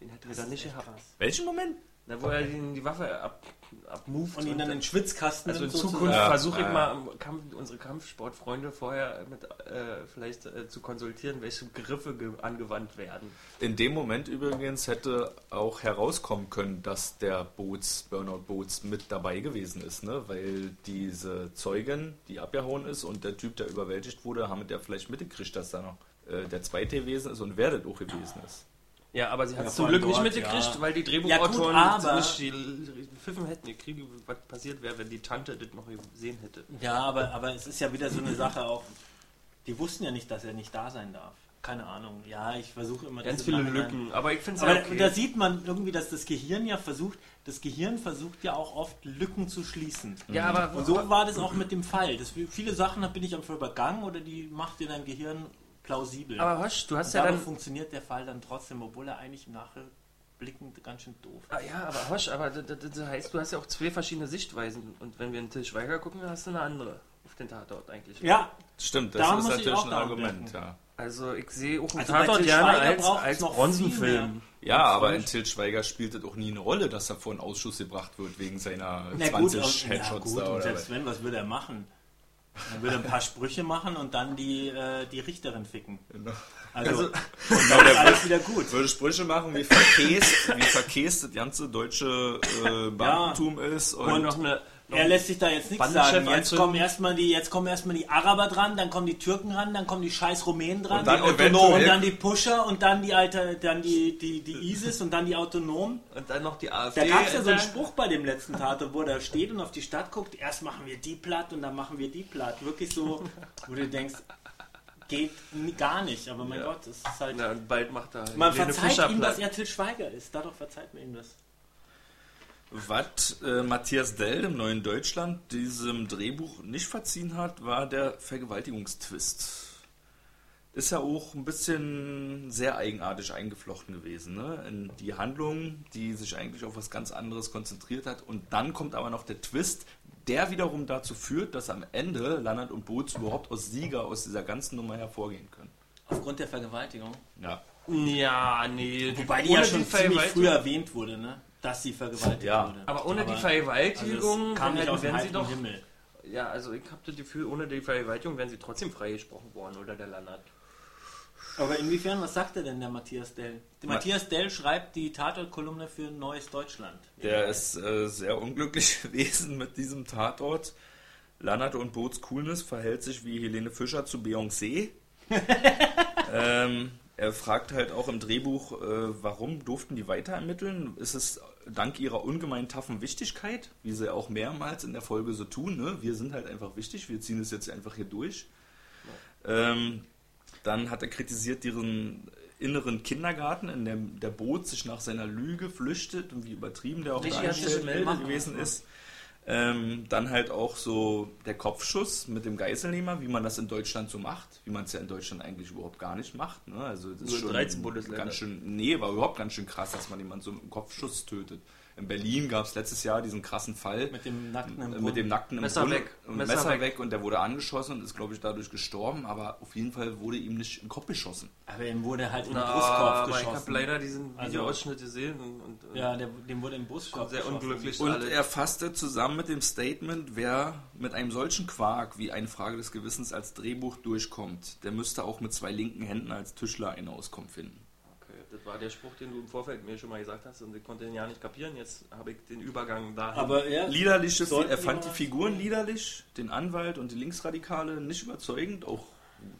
[0.00, 0.84] Den hätten wir dann nicht gehabt.
[0.86, 1.02] krass.
[1.18, 1.76] Welchen Moment?
[2.06, 3.42] Da wo er die, die Waffe ab,
[3.86, 4.36] abmoved.
[4.36, 6.14] Und ihn dann in den Schwitzkasten also in Zukunft.
[6.14, 6.72] Ja, versuche ich ja.
[6.72, 12.32] mal am Kampf, unsere Kampfsportfreunde vorher mit, äh, vielleicht äh, zu konsultieren, welche Griffe ge
[12.42, 13.30] angewandt werden.
[13.58, 19.40] In dem Moment übrigens hätte auch herauskommen können, dass der Boots, Burnout Boots mit dabei
[19.40, 20.24] gewesen ist, ne?
[20.26, 25.08] Weil diese Zeugin, die abgehauen ist und der Typ, der überwältigt wurde, haben der vielleicht
[25.08, 28.66] mitgekriegt, dass da noch äh, der zweite gewesen ist und wer das auch gewesen ist.
[29.14, 30.80] Ja, aber sie hat Ja, es zum vor allem Glück nicht mitgekriegt, ja.
[30.80, 32.52] weil die Ja, Drehbuchautoren gut, aber- nicht die
[33.22, 36.64] Pfiffen hätten gekriegt, was passiert wäre, wenn die Tante das noch gesehen hätte.
[36.80, 38.82] Ja, aber, aber es ist ja wieder so eine Sache auch.
[39.66, 41.32] Die wussten ja nicht, dass er nicht da sein darf.
[41.62, 42.22] Keine Ahnung.
[42.28, 44.12] Ja, ich versuche immer Ganz das viele Lücken.
[44.12, 44.98] Aber ich finde es Aber ja okay.
[44.98, 49.02] da sieht man irgendwie, dass das Gehirn ja versucht, das Gehirn versucht ja auch oft
[49.04, 50.16] Lücken zu schließen.
[50.28, 52.18] ja, aber Und so war das auch mit dem Fall.
[52.18, 55.46] Das, viele Sachen bin ich einfach übergangen oder die macht dir dein Gehirn
[55.84, 56.40] plausibel.
[56.40, 57.38] Aber Hosch, du hast Und ja dann.
[57.38, 61.52] funktioniert der Fall dann trotzdem, obwohl er eigentlich im Nachblickend ganz schön doof ist.
[61.52, 64.26] Ah, ja, aber Hosch, aber das, das, das heißt, du hast ja auch zwei verschiedene
[64.26, 64.94] Sichtweisen.
[65.00, 67.88] Und wenn wir einen Til Schweiger gucken, dann hast du eine andere auf den Tatort
[67.90, 68.20] eigentlich.
[68.20, 70.54] Ja, Stimmt, das Da ist natürlich ein Argument, denken.
[70.56, 70.76] ja.
[70.96, 74.42] Also ich sehe auch einen Also Tatort gerne als, als Bronzenfilm.
[74.60, 77.40] Ja, aber in Til Schweiger spielt es auch nie eine Rolle, dass er vor einen
[77.40, 80.62] Ausschuss gebracht wird wegen seiner Na gut, 20 und, ja, Headshots gut da und oder
[80.62, 80.90] selbst was.
[80.90, 81.86] wenn, was würde er machen?
[82.74, 85.98] Er würde ein paar Sprüche machen und dann die, äh, die Richterin ficken.
[86.10, 86.30] Genau.
[86.72, 87.12] Also, Also- und
[87.70, 88.70] dann ist alles wieder gut.
[88.72, 93.94] Würde Sprüche machen, wie verkäst, wie verkäst das ganze deutsche äh, Beamtentum ist.
[93.94, 94.60] Und, Und noch eine.
[94.90, 96.28] Er lässt sich da jetzt nichts sagen.
[96.28, 99.72] Jetzt kommen erstmal die, jetzt kommen erstmal die Araber dran, dann kommen die Türken ran,
[99.74, 102.82] dann kommen die scheiß Rumänen dran, Und dann die Autonomen und dann die Pusher und
[102.82, 106.00] dann die alte, dann die, die, die ISIS und dann die Autonomen.
[106.14, 107.00] und dann noch die AfD.
[107.00, 109.60] Da gab es ja so einen Spruch bei dem letzten Tatort, wo er steht und
[109.60, 112.62] auf die Stadt guckt, erst machen wir die platt und dann machen wir die platt.
[112.64, 113.22] Wirklich so,
[113.66, 114.14] wo du denkst,
[115.08, 115.30] geht
[115.78, 116.66] gar nicht, aber mein Ja.
[116.66, 117.36] Gott, es ist halt...
[117.38, 118.24] Na, und bald macht er.
[118.36, 120.34] Man verzeiht ihm, dass er Til Schweiger ist.
[120.34, 121.34] Dadurch verzeiht man ihm das.
[122.70, 129.70] Was äh, Matthias Dell im Neuen Deutschland diesem Drehbuch nicht verziehen hat, war der Vergewaltigungstwist.
[130.72, 134.34] Ist ja auch ein bisschen sehr eigenartig eingeflochten gewesen.
[134.34, 134.64] Ne?
[134.68, 138.22] In die Handlung, die sich eigentlich auf was ganz anderes konzentriert hat.
[138.22, 139.86] Und dann kommt aber noch der Twist,
[140.26, 144.42] der wiederum dazu führt, dass am Ende Lannert und Boots überhaupt aus Sieger aus dieser
[144.42, 145.70] ganzen Nummer hervorgehen können.
[146.06, 147.12] Aufgrund der Vergewaltigung.
[147.40, 147.62] Ja.
[147.86, 149.12] Ja, nee.
[149.16, 151.40] Wobei die ja schon ziemlich früh erwähnt wurde, ne?
[151.64, 152.68] Dass sie vergewaltigt Ja.
[152.68, 152.82] wurde.
[152.86, 155.48] Aber ohne die also Vergewaltigung es kam nicht aus dem sie doch.
[155.48, 155.82] Himmel.
[156.24, 159.94] Ja, also ich habe das Gefühl, ohne die Vergewaltigung wären sie trotzdem freigesprochen worden, oder
[159.94, 160.44] der Landert.
[161.58, 163.60] Aber inwiefern, was sagt er denn, der Matthias Dell?
[163.82, 166.98] Der Ma- Matthias Dell schreibt die Tatort-Kolumne für Neues Deutschland.
[167.22, 170.74] Der ist äh, sehr unglücklich gewesen mit diesem Tatort.
[171.40, 174.88] Lannert und Boots Coolness verhält sich wie Helene Fischer zu Beyoncé.
[176.32, 180.96] ähm, er fragt halt auch im Drehbuch, äh, warum durften die weiter ermitteln?
[180.96, 185.44] Ist es dank ihrer ungemein taffen Wichtigkeit, wie sie auch mehrmals in der Folge so
[185.44, 185.76] tun?
[185.76, 185.98] Ne?
[186.02, 188.46] Wir sind halt einfach wichtig, wir ziehen es jetzt einfach hier durch.
[189.44, 190.04] Ähm,
[190.62, 195.70] dann hat er kritisiert ihren inneren Kindergarten, in dem der Boot sich nach seiner Lüge
[195.70, 197.84] flüchtet und wie übertrieben der auch Nicht dargestellt
[198.22, 198.84] gewesen ist.
[199.46, 204.08] Ähm, dann halt auch so der Kopfschuss mit dem Geiselnehmer, wie man das in Deutschland
[204.08, 206.66] so macht, wie man es ja in Deutschland eigentlich überhaupt gar nicht macht.
[206.66, 206.76] Ne?
[206.76, 208.24] Also das ist schon 13 Bundesländer.
[208.24, 211.26] ganz schön, nee, war überhaupt ganz schön krass, dass man jemanden so mit einem Kopfschuss
[211.26, 211.60] tötet.
[211.96, 215.04] In Berlin gab es letztes Jahr diesen krassen Fall Mit dem nackten im Brunnen.
[215.04, 216.10] mit dem nackten im Messer Brunnen, weg.
[216.26, 216.80] und Messer Messer, weg.
[216.80, 216.98] weg.
[216.98, 220.36] und der wurde angeschossen und ist, glaube ich, dadurch gestorben, aber auf jeden Fall wurde
[220.36, 221.50] ihm nicht im Kopf geschossen.
[221.66, 223.56] Aber ihm wurde halt in den Na, Brustkorb aber ich geschossen.
[223.56, 227.38] habe leider diesen Also- Videoausschnitt gesehen und, und ja, der, dem wurde im Brustkorb sehr
[227.42, 227.58] geschossen.
[227.62, 228.00] unglücklich.
[228.00, 228.28] Und alle.
[228.28, 232.90] er fasste zusammen mit dem Statement, wer mit einem solchen Quark wie eine Frage des
[232.90, 237.52] Gewissens als Drehbuch durchkommt, der müsste auch mit zwei linken Händen als Tischler eine Auskunft
[237.54, 237.78] finden.
[238.64, 241.04] War der Spruch, den du im Vorfeld mir schon mal gesagt hast und ich konnte
[241.04, 241.76] den ja nicht kapieren.
[241.76, 243.38] Jetzt habe ich den Übergang dahin.
[243.38, 248.00] Aber er, Liederliche, Sollten er wir fand die Figuren liederlich, den Anwalt und die Linksradikale
[248.00, 249.04] nicht überzeugend, auch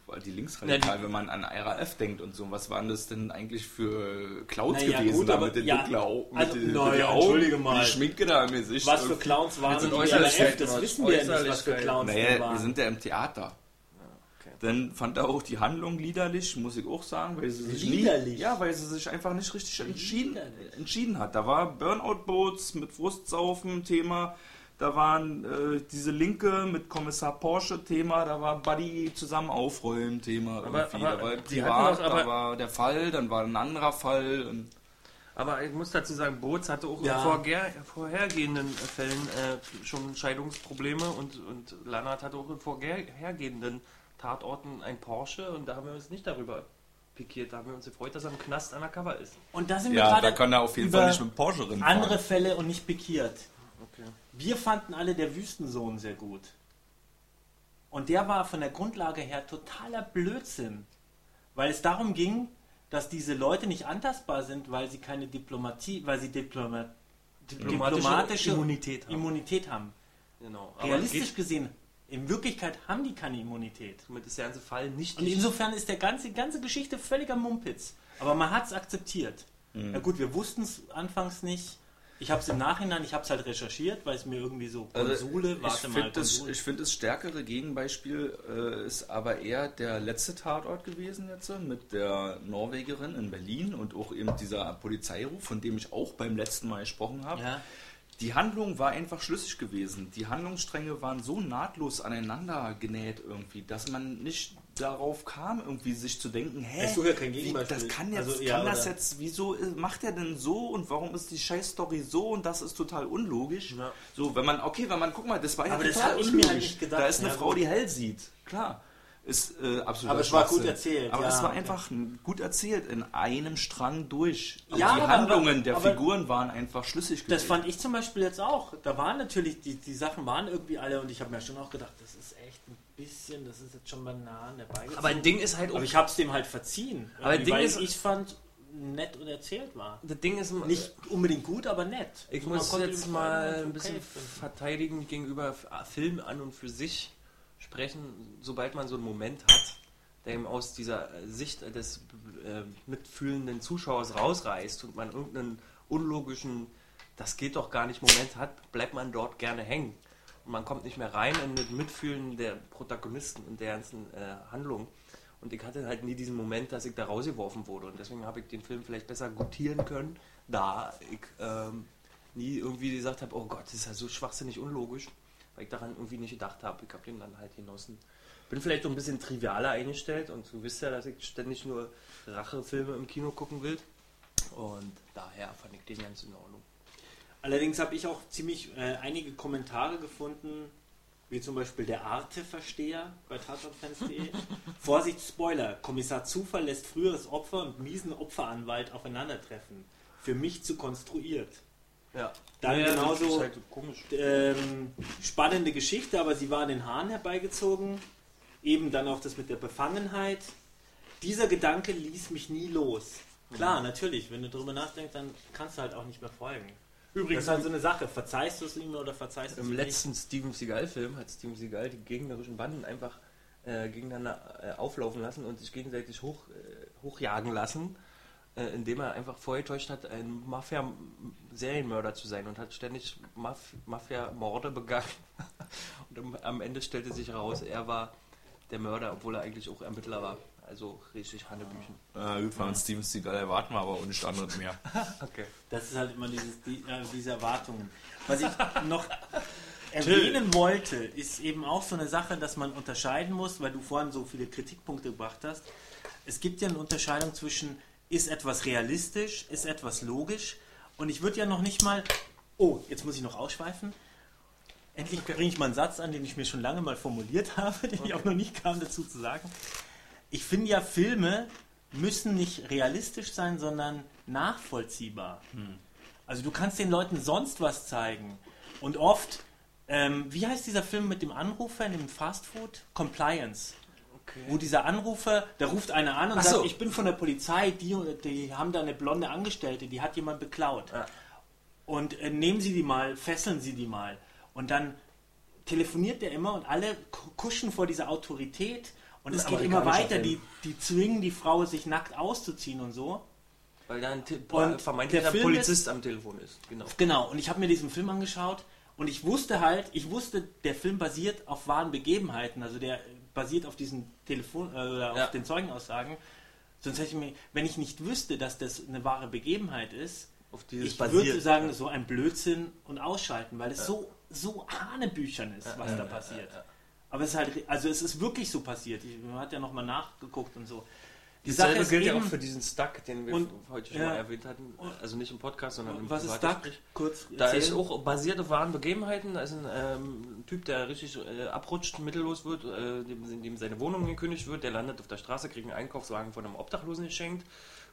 [0.07, 3.67] weil die Linksradikale, wenn man an RAF denkt und so, was waren das denn eigentlich
[3.67, 6.75] für Clouds Naja, gewesen gut, da mit den ja, dunklen Augen, mit also, den- mit
[6.75, 7.81] naja, den Augen, mal.
[7.81, 8.87] die Schminke da im Gesicht.
[8.87, 10.57] was für Clowns waren die RAF?
[10.57, 11.75] Das wissen wir ja nicht, was für.
[11.75, 12.59] Clowns Naja, wir waren.
[12.59, 13.55] sind ja im Theater.
[14.65, 18.35] Dann fand er auch die Handlung liederlich, muss ich auch sagen, weil sie sich Liederlich?
[18.37, 20.39] nie, ja, weil sie sich einfach nicht richtig entschieden,
[20.77, 21.35] entschieden hat.
[21.35, 24.35] Da war Burnout-Boats mit Frustsaufen Thema,
[24.79, 30.65] da waren äh, diese Linke mit Kommissar Porsche Thema, da war Buddy zusammen aufräumen Thema
[30.65, 31.05] Aber- irgendwie.
[31.05, 34.55] aber da war privat, doch aber- da war der Fall, dann war ein anderer Fall.
[35.37, 37.17] Aber ich muss dazu sagen, Boots hatte auch Ja.
[37.17, 43.81] in vorher, vorhergehenden Fällen äh, schon Scheidungsprobleme und, und Lannert hatte auch in vorhergehenden
[44.25, 46.65] Tatorten ein Porsche und da haben wir uns nicht darüber
[47.15, 47.53] pikiert.
[47.53, 49.35] Da haben wir uns gefreut, dass er im Knast undercover ist.
[49.53, 51.31] Und da sind wir Ja, gerade da kann er auf jeden über Fall nicht mit
[51.31, 51.83] dem Porsche rinfahren.
[51.83, 53.39] andere Fälle und nicht pikiert.
[53.83, 54.09] Okay.
[54.33, 56.41] Wir fanden alle der Wüstensohn sehr gut.
[57.91, 60.87] Und der war von der Grundlage her totaler Blödsinn.
[61.55, 62.49] Weil es darum ging,
[62.89, 66.87] dass diese Leute nicht antastbar sind, weil sie keine Diplomatie, weil sie Diploma,
[67.51, 69.15] Diplomatische diplomatische Immunität haben.
[69.15, 69.93] Immunität haben.
[70.41, 70.73] Genau.
[70.79, 71.69] Aber Realistisch gesehen,
[72.15, 74.01] in Wirklichkeit haben die keine Immunität.
[74.07, 75.19] Somit ist der ganze Fall nicht.
[75.19, 77.95] Und insofern ist der ganze, ganze Geschichte völliger Mumpitz.
[78.21, 79.45] Aber man hat es akzeptiert.
[79.73, 79.91] Mhm.
[79.93, 81.79] Na gut, wir wussten es anfangs nicht.
[82.21, 84.85] Ich habe es im Nachhinein, ich habe es halt recherchiert, weil es mir irgendwie so
[84.85, 89.41] Konsole, Also, ich warte mal, finde das, ich find das stärkere Gegenbeispiel äh, ist aber
[89.41, 94.35] eher der letzte Tatort gewesen jetzt äh, mit der Norwegerin in Berlin und auch eben
[94.37, 97.43] dieser Polizeiruf, von dem ich auch beim letzten Mal gesprochen habe.
[97.43, 97.61] Ja.
[98.21, 100.11] Die Handlung war einfach schlüssig gewesen.
[100.15, 106.21] Die Handlungsstränge waren so nahtlos aneinander genäht irgendwie, dass man nicht darauf kam, irgendwie sich
[106.21, 109.55] zu denken, hä, ja kein wie, das kann jetzt, Also, ja, kann das jetzt, wieso
[109.55, 113.07] ist- macht er denn so und warum ist die Scheißstory so und das ist total
[113.07, 113.73] unlogisch.
[113.79, 113.93] Ja.
[114.17, 116.23] So, wenn man, okay, wenn man, guck mal, das war ja Aber das total mir
[116.25, 116.55] halt unlogisch.
[116.55, 117.01] nicht gedacht.
[117.03, 118.83] Da ist eine Frau, die hell sieht, klar.
[119.27, 120.11] Ist äh, absolut.
[120.11, 121.59] Aber es war gut erzählt, Aber ja, es war okay.
[121.59, 121.91] einfach
[122.25, 124.59] gut erzählt, in einem Strang durch.
[124.69, 127.47] Und Ja, die aber- Handlungen der aber- Figuren waren einfach schlüssig Das gewesen.
[127.47, 128.75] fand ich zum Beispiel jetzt auch.
[128.83, 131.71] Da waren natürlich, die, die Sachen waren irgendwie alle und ich habe mir schon auch
[131.71, 134.99] gedacht, das ist echt ein bisschen, das ist jetzt schon Bananen herbeigezogen.
[134.99, 135.77] Aber ein Ding ist halt auch.
[135.77, 137.11] Aber ich habe es dem halt verziehen.
[137.21, 138.37] Aber irgendwie, Ding weil ist- ich fand,
[138.75, 140.01] nett und erzählt war.
[140.03, 142.11] das Ding ist Nicht unbedingt gut, aber nett.
[142.31, 144.29] Ich Man muss jetzt mal ein okay bisschen finden.
[144.41, 145.55] verteidigend gegenüber
[145.91, 147.11] Film an und für sich
[147.75, 149.77] sprechen, sobald man so einen Moment hat,
[150.25, 152.05] der ihm aus dieser Sicht des
[152.45, 155.59] äh, mitfühlenden Zuschauers rausreißt und man irgendeinen
[155.89, 156.69] unlogischen,
[157.17, 159.93] das geht doch gar nicht Moment hat, bleibt man dort gerne hängen.
[160.45, 164.37] Und man kommt nicht mehr rein in das Mitfühlen der Protagonisten und der ganzen äh,
[164.53, 164.87] Handlung.
[165.41, 167.89] Und ich hatte halt nie diesen Moment, dass ich da rausgeworfen wurde.
[167.89, 170.17] Und deswegen habe ich den Film vielleicht besser gutieren können,
[170.47, 171.87] da ich ähm,
[172.35, 175.09] nie irgendwie gesagt habe, oh Gott, das ist ja so schwachsinnig unlogisch,
[175.55, 176.85] weil ich daran irgendwie nicht gedacht habe.
[176.87, 177.99] Ich habe den dann halt genossen.
[178.51, 181.91] Bin vielleicht so ein bisschen trivialer eingestellt und du wisst ja, dass ich ständig nur
[182.27, 183.79] Rachefilme im Kino gucken will.
[184.57, 186.63] Und daher fand ich den ganz in Ordnung.
[187.43, 190.71] Allerdings habe ich auch ziemlich äh, einige Kommentare gefunden,
[191.31, 194.31] wie zum Beispiel der Arte-Versteher bei tatortfans.de.
[194.81, 195.75] Vorsicht, Spoiler.
[195.83, 199.85] Kommissar Zufall lässt früheres Opfer und miesen Opferanwalt aufeinandertreffen.
[200.23, 201.53] Für mich zu konstruiert.
[202.15, 204.05] Ja, Dann ja, genauso- Das halt so komisch.
[204.13, 204.93] Ähm,
[205.23, 208.01] spannende Geschichte, aber sie war an den Haaren herbeigezogen.
[208.63, 210.39] Eben dann auch das mit der Befangenheit.
[211.23, 213.15] Dieser Gedanke ließ mich nie los.
[213.53, 216.67] Klar, natürlich, wenn du darüber nachdenkst, dann kannst du halt auch nicht mehr folgen.
[217.13, 218.09] Das Übrigens, ist halt so eine Sache.
[218.09, 221.55] Verzeihst du es ihm oder verzeihst du es im ihm letzten Steven Seagal-Film hat Steven
[221.55, 223.19] Seagal die gegnerischen Banden einfach
[223.65, 227.97] äh, gegeneinander äh, auflaufen lassen und sich gegenseitig hoch, äh, hochjagen lassen,
[228.57, 234.71] äh, indem er einfach vorgetäuscht hat, ein Mafia-Serienmörder zu sein und hat ständig Maf Mafia-Morde
[234.71, 235.09] begangen.
[236.11, 238.13] und am, am Ende stellte sich heraus, er war
[238.71, 240.39] der Mörder, obwohl er eigentlich auch Ermittler war.
[240.67, 241.95] Also richtig Hanebüchen.
[242.15, 244.79] Äh, gut, von Steven Seagal erwarten wir aber auch nichts anderes mehr.
[245.21, 245.45] Okay.
[245.69, 247.91] Das ist halt immer dieses, die, äh, diese Erwartungen.
[248.27, 248.49] Was ich
[248.89, 249.05] noch
[249.93, 254.11] erwähnen wollte, ist eben auch so eine Sache, dass man unterscheiden muss, weil du vorhin
[254.11, 255.65] so viele Kritikpunkte gebracht hast.
[256.25, 257.79] Es gibt ja eine Unterscheidung zwischen,
[258.09, 260.57] ist etwas realistisch, ist etwas logisch.
[260.97, 262.05] Und ich würde ja noch nicht mal,
[262.57, 263.93] oh, jetzt muss ich noch ausschweifen.
[264.95, 267.89] Endlich bringe ich mal einen Satz an, den ich mir schon lange mal formuliert habe,
[267.89, 269.51] den ich auch noch nicht kam dazu zu sagen.
[270.31, 271.49] Ich finde ja, Filme
[271.93, 275.41] müssen nicht realistisch sein, sondern nachvollziehbar.
[276.27, 278.39] Also du kannst den Leuten sonst was zeigen.
[278.81, 279.41] Und oft,
[279.89, 282.83] ähm, wie heißt dieser Film mit dem Anrufer in dem Fastfood?
[282.95, 283.75] Compliance.
[284.49, 286.65] Wo dieser Anrufer, da ruft einer an und Ach sagt, so.
[286.65, 290.41] ich bin von der Polizei, die, die haben da eine blonde Angestellte, die hat jemand
[290.41, 290.91] beklaut.
[290.93, 291.07] Ja.
[291.87, 294.17] Und äh, nehmen Sie die mal, fesseln Sie die mal.
[294.55, 294.95] Und dann
[295.67, 298.93] telefoniert der immer und alle ku- kuschen vor dieser Autorität.
[299.23, 300.19] Und es geht immer weiter.
[300.19, 303.23] Die, die zwingen die Frau, sich nackt auszuziehen und so.
[303.87, 306.59] Weil da ein Und vermeintlicher Polizist am Telefon ist.
[306.69, 306.87] Genau.
[306.97, 308.65] Genau, und ich habe mir diesen Film angeschaut
[308.97, 312.99] und ich wusste halt, ich wusste, der Film basiert auf wahren Begebenheiten, also der
[313.35, 315.27] basiert auf diesen Telefon, äh, oder auf Ja.
[315.29, 316.17] den Zeugenaussagen.
[316.81, 320.65] Sonst hätte ich mir, wenn ich nicht wüsste, dass das eine wahre Begebenheit ist, Auf
[320.65, 321.27] dieses ich basiert.
[321.27, 326.05] würde sagen, so ein Blödsinn und ausschalten, weil es so, so Hanebüchern ist, was da
[326.05, 326.49] passiert.
[327.11, 329.03] Aber es ist halt, also es ist wirklich so passiert.
[329.05, 330.85] Ich, man hat ja nochmal nachgeguckt und so.
[331.47, 334.01] Die Sache ist gilt ja eben, auch für diesen Stuck, den wir Und- heute schon
[334.01, 334.09] ja.
[334.09, 334.75] mal erwähnt hatten.
[335.03, 336.31] Also nicht im Podcast, sondern im was ist?
[336.41, 336.81] Privatgespräch.
[336.95, 339.35] Kurz Da ist auch basiert auf wahren Begebenheiten.
[339.35, 343.79] Da ist ein ähm, Typ, der richtig äh, abrutscht, mittellos wird, äh, dem, dem seine
[343.79, 344.63] Wohnung gekündigt wird.
[344.63, 347.47] Der landet auf der Straße, kriegt einen Einkaufswagen von einem Obdachlosen geschenkt,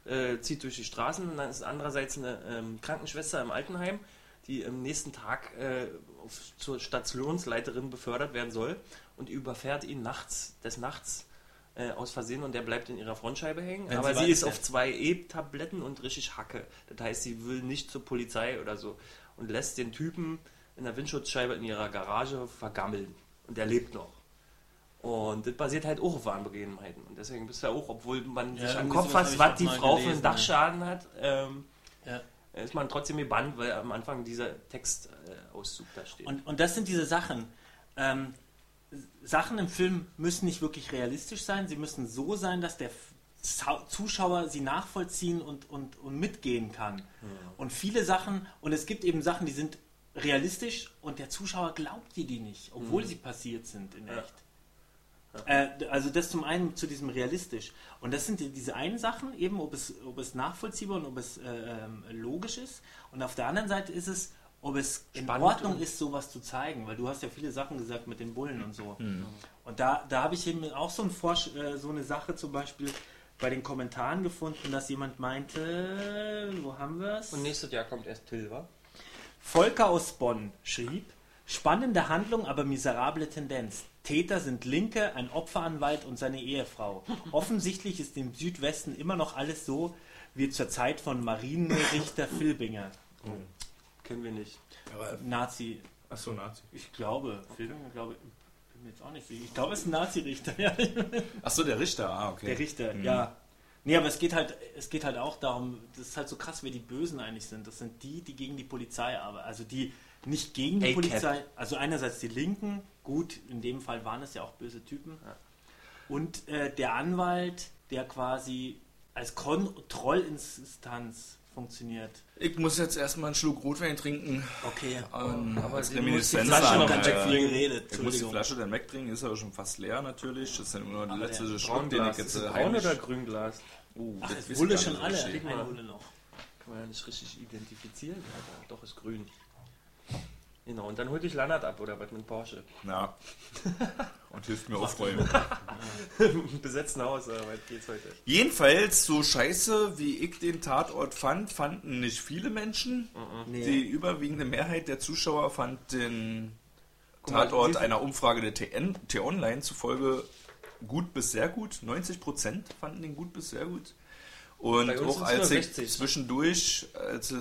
[0.06, 1.30] äh, zieht durch die Straßen.
[1.30, 4.00] Und dann ist andererseits eine ähm, Krankenschwester im Altenheim,
[4.48, 5.88] die am nächsten Tag äh,
[6.24, 8.78] auf, zur Stationsleiterin befördert werden soll.
[9.18, 11.26] Und überfährt ihn nachts, des Nachts
[11.76, 13.90] äh, aus Versehen und der bleibt in ihrer Frontscheibe hängen.
[13.90, 16.66] Wenn Aber sie sie ist auf zwei E-Tabletten und richtig Hacke.
[16.88, 18.98] Das heißt, sie will nicht zur Polizei oder so
[19.38, 20.40] und lässt den Typen
[20.76, 23.16] in der Windschutzscheibe in ihrer Garage vergammeln.
[23.48, 24.12] Und der lebt noch.
[25.02, 27.02] Und das basiert halt auch auf wahren Begebenheiten.
[27.04, 29.66] Und deswegen bist du ja auch, obwohl man Ja, sich am Kopf hat, was die
[29.66, 31.66] Frau für gelesen, einen Dachschaden hat, ähm,
[32.06, 32.22] Ja.
[32.54, 36.28] ist man trotzdem gebannt, weil am Anfang dieser Textauszug da steht.
[36.28, 37.48] Und, und das sind diese Sachen.
[37.98, 38.34] Ähm,
[39.24, 42.90] Sachen im Film müssen nicht wirklich realistisch sein, sie müssen so sein, dass der
[43.88, 47.02] Zuschauer sie nachvollziehen und, und, und mitgehen kann.
[47.58, 49.78] Und viele Sachen, und es gibt eben Sachen, die sind
[50.16, 54.20] realistisch und der Zuschauer glaubt die, die nicht, obwohl sie passiert sind in Ja.
[54.20, 54.34] echt.
[55.46, 57.72] Äh, also das zum einen zu diesem realistisch.
[58.02, 61.18] Und das sind die, diese einen Sachen, eben ob es, ob es nachvollziehbar und ob
[61.18, 62.82] es äh, ähm, logisch ist.
[63.12, 66.40] Und auf der anderen Seite ist es, ob es in Spannend Ordnung ist, sowas zu
[66.40, 68.96] zeigen, weil du hast ja viele Sachen gesagt mit den Bullen und so.
[69.00, 69.26] Mhm.
[69.66, 72.52] Und da, da habe ich eben auch so, ein Forsch, äh, so eine Sache zum
[72.52, 72.92] Beispiel
[73.40, 77.34] bei den Kommentaren gefunden, dass jemand meinte, wo haben wir es?
[77.34, 78.68] Und nächstes Jahr kommt erst Till, wa?
[79.40, 81.06] Volker aus Bonn schrieb,
[81.48, 83.86] spannende Handlung, aber miserable Tendenz.
[84.04, 87.04] Täter sind Linke, ein Opferanwalt und seine Ehefrau.
[87.32, 89.96] Offensichtlich ist im Südwesten immer noch alles so
[90.36, 92.92] wie zur Zeit von Marienrichter Filbinger.
[94.04, 94.60] Kennen wir nicht.
[95.24, 95.80] Nazi,
[96.10, 96.64] Achso, Nazi.
[96.72, 98.16] ich glaube, Filbinger, glaube
[98.74, 99.44] bin mir jetzt auch nicht sicher.
[99.46, 100.76] Ich glaube, es ist ein Nazi-Richter, ja.
[101.44, 102.48] Achso, der Richter, ah, okay.
[102.48, 103.04] Der Richter, Mhm.
[103.04, 103.36] ja.
[103.84, 106.62] Nee, aber es geht halt, es geht halt auch darum, das ist halt so krass,
[106.64, 107.66] wer die Bösen eigentlich sind.
[107.66, 109.48] Das sind die, die gegen die Polizei arbeiten.
[109.48, 109.92] Also die
[110.26, 110.94] nicht gegen die.
[110.94, 115.18] Polizei, also einerseits die Linken, gut, in dem Fall waren es ja auch böse Typen.
[115.26, 115.36] Ja.
[116.10, 118.80] Und äh, der Anwalt, der quasi
[119.16, 122.12] als Kontrollinstanz funktioniert.
[122.38, 124.44] Ich muss jetzt erstmal einen Schluck Rotwein trinken.
[124.66, 124.98] Okay.
[125.14, 127.30] Ähm, aber Reminiszenz muss die Flasche noch wegkriegen.
[127.30, 127.92] viel geredet.
[127.92, 128.26] Ich muss die.
[128.26, 130.58] Flasche dann wegtrinken, ist aber schon fast leer natürlich.
[130.58, 133.62] Das ist dann nur der Aber letzte der Schluck, den ich jetzt Braun oder Grünglas?
[133.96, 135.24] Uh, Ach, das es ich gar schon alle.
[135.24, 136.04] Ein Wulle noch.
[136.60, 138.18] Kann man ja nicht richtig identifizieren.
[138.18, 139.26] Aber doch, ist grün.
[140.66, 142.64] Genau, und dann holt dich Lannert ab oder was mit Porsche.
[142.84, 143.18] Ja.
[144.30, 145.28] Und hilft mir aufräumen.
[146.62, 148.08] Besetzten Haus, aber weit geht's heute.
[148.24, 153.10] Jedenfalls, so scheiße wie ich den Tatort fand, fanden nicht viele Menschen.
[153.48, 153.66] Nee.
[153.66, 156.54] Die überwiegende Mehrheit der Zuschauer fand den
[157.24, 160.24] Guck mal, Tatort einer Umfrage der TN, T-Online zufolge
[160.88, 161.80] gut bis sehr gut.
[161.86, 163.96] 90% fanden den gut bis sehr gut.
[164.58, 165.92] Und auch als ich 60.
[165.92, 167.40] zwischendurch, als ich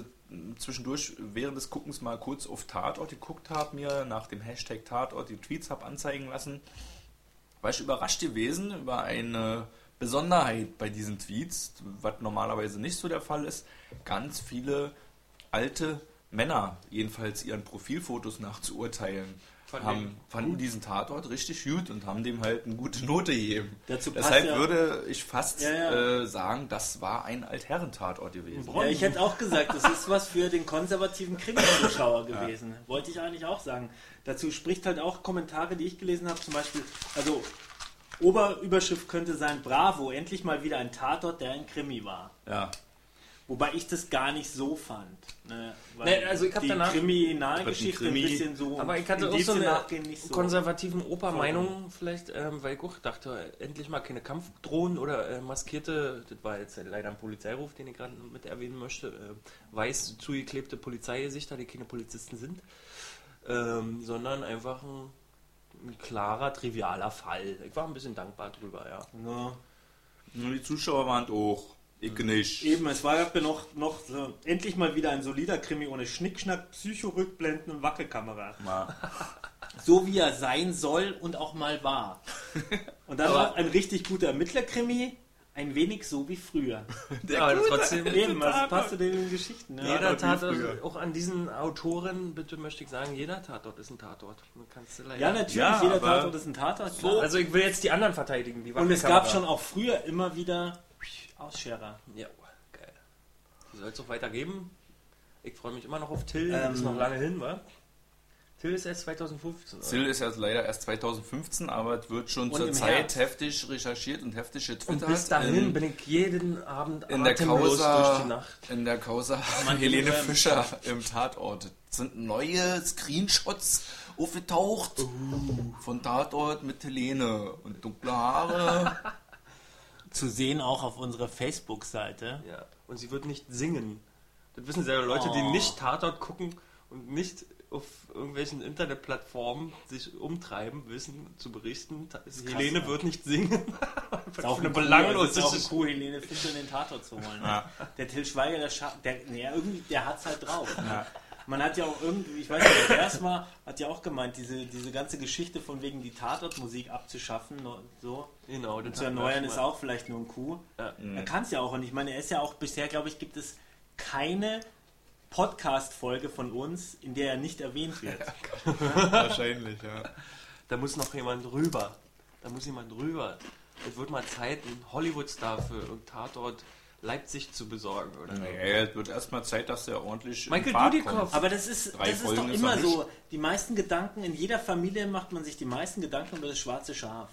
[0.58, 5.28] zwischendurch während des Guckens mal kurz auf Tatort geguckt habe, mir nach dem Hashtag Tatort
[5.28, 6.60] die Tweets habe anzeigen lassen,
[7.62, 9.66] war ich überrascht gewesen über eine
[9.98, 13.66] Besonderheit bei diesen Tweets, was normalerweise nicht so der Fall ist.
[14.04, 14.92] Ganz viele
[15.50, 16.00] alte
[16.30, 19.34] Männer, jedenfalls ihren Profilfotos nach zu urteilen,
[19.70, 23.32] Fanden haben, den fanden diesen Tatort richtig gut und haben dem halt eine gute Note
[23.32, 23.76] gegeben.
[23.86, 26.20] Dazu Deshalb ja- würde ich fast Ja, ja.
[26.22, 28.68] Äh, sagen, das war ein Altherren-Tatort gewesen.
[28.74, 32.74] Ja, ich hätte auch gesagt, das ist was für den konservativen Krimi-Zuschauer gewesen.
[32.86, 33.90] Wollte ich eigentlich auch sagen.
[34.24, 36.82] Dazu spricht halt auch Kommentare, die ich gelesen habe, zum Beispiel,
[37.14, 37.42] also
[38.20, 42.30] Oberüberschrift könnte sein, bravo, endlich mal wieder ein Tatort, der ein Krimi war.
[42.46, 42.70] Ja.
[43.50, 45.18] Wobei ich das gar nicht so fand.
[45.48, 45.74] Ne?
[45.96, 48.78] Weil Nee, also ich hab die danach- Kriminalgeschichte Krimi- ein bisschen so.
[48.78, 49.84] Aber ich hatte auch so eine
[50.16, 50.28] so.
[50.32, 56.24] konservativen Oper-Meinung vielleicht, ähm, weil ich auch dachte, endlich mal keine Kampfdrohnen oder äh, maskierte,
[56.28, 60.76] das war jetzt leider ein Polizeiruf, den ich gerade mit erwähnen möchte, äh, weiß zugeklebte
[60.76, 62.60] Polizeigesichter, die keine Polizisten sind,
[63.48, 65.10] ähm, sondern einfach ein,
[65.88, 67.56] ein klarer, trivialer Fall.
[67.66, 69.00] Ich war ein bisschen dankbar drüber, ja.
[69.28, 69.56] Ja.
[70.34, 71.74] Nur die Zuschauer waren auch.
[72.00, 72.64] Ich nicht.
[72.64, 76.70] Eben, es war ja noch, noch so, endlich mal wieder ein solider Krimi ohne Schnickschnack,
[76.70, 78.54] Psycho-Rückblenden und Wackelkamera.
[79.84, 82.20] So wie er sein soll und auch mal war.
[83.06, 85.16] Und dann noch ein richtig guter Ermittlerkrimi,
[85.54, 86.84] ein wenig so wie früher.
[87.28, 89.76] ja aber trotzdem, Eben, also passt zu den Geschichten.
[89.76, 89.82] Ne?
[89.86, 94.42] jeder Tatort auch an diesen Autoren, bitte möchte ich sagen, jeder Tatort ist ein Tatort.
[94.56, 96.98] Man kann's leider- Ja, natürlich, Ja, jeder Tatort ist ein Tatort.
[96.98, 97.20] klar.
[97.20, 98.64] Also ich will jetzt die anderen verteidigen.
[98.64, 100.82] Die und es gab schon auch früher immer wieder
[101.40, 101.98] Ausscherer.
[102.14, 102.26] Ja,
[102.72, 102.92] geil.
[103.74, 104.70] Soll es auch weitergeben.
[105.42, 106.52] Ich freue mich immer noch auf Till.
[106.54, 107.60] Ähm, ist noch lange hin, wa?
[108.60, 109.78] Till ist erst 2015.
[109.78, 109.88] oder?
[109.88, 113.16] Sill ist erst leider erst 2015, aber es wird schon Und zur Zeit Herbst.
[113.16, 115.08] heftig recherchiert und heftig Und getwittert.
[115.08, 118.70] bis dahin in, bin ich jeden Abend in der Causa, durch die Nacht.
[118.70, 121.70] in der Causa Man Helene Fischer im Tatort.
[121.90, 123.84] Es sind neue Screenshots
[124.18, 125.72] aufgetaucht Uh.
[125.80, 128.94] von Tatort mit Helene und dunkle Haare.
[130.10, 132.42] Zu sehen auch auf unserer Facebook-Seite.
[132.48, 132.64] Ja.
[132.86, 134.00] Und sie wird nicht singen.
[134.56, 135.50] Das wissen sehr Leute, die Oh.
[135.50, 136.54] nicht Tatort gucken
[136.90, 142.08] und nicht auf irgendwelchen Internetplattformen sich umtreiben, wissen zu berichten.
[142.08, 142.86] Ta- Helene ne?
[142.88, 143.62] wird nicht singen.
[144.36, 147.40] Ist auch eine belanglose eine cool, Helene Fischer in den Tatort zu holen.
[147.44, 147.70] Ja.
[147.96, 148.68] Der Till Schweiger, der,
[149.04, 150.68] der, nee, irgendwie, der hat's halt drauf.
[151.46, 154.92] Man hat ja auch irgendwie, ich weiß nicht, war, hat ja auch gemeint, diese, diese
[154.92, 157.58] ganze Geschichte von wegen die Tatortmusik abzuschaffen,
[158.00, 160.60] so, Genau, und zu erneuern ist auch vielleicht nur ein Coup.
[160.78, 160.94] Ja.
[161.14, 163.18] Er kann es ja auch und ich meine, er ist ja auch, bisher glaube ich,
[163.18, 163.56] gibt es
[163.96, 164.60] keine
[165.30, 168.20] Podcast-Folge von uns, in der er nicht erwähnt wird.
[168.64, 170.02] Wahrscheinlich, ja.
[170.68, 171.96] Da muss noch jemand rüber.
[172.42, 173.38] Da muss jemand rüber.
[173.88, 176.64] Es wird mal Zeit, einen Hollywood-Star für einen Tatort
[177.02, 178.34] Leipzig zu besorgen, oder?
[178.34, 181.32] Naja, es wird erstmal Zeit, dass er ordentlich Michael Dudikoff.
[181.34, 183.10] Aber das ist, Drei das ist doch ist immer noch so.
[183.30, 186.94] Die meisten Gedanken, in jeder Familie macht man sich die meisten Gedanken über das schwarze
[186.94, 187.30] Schaf.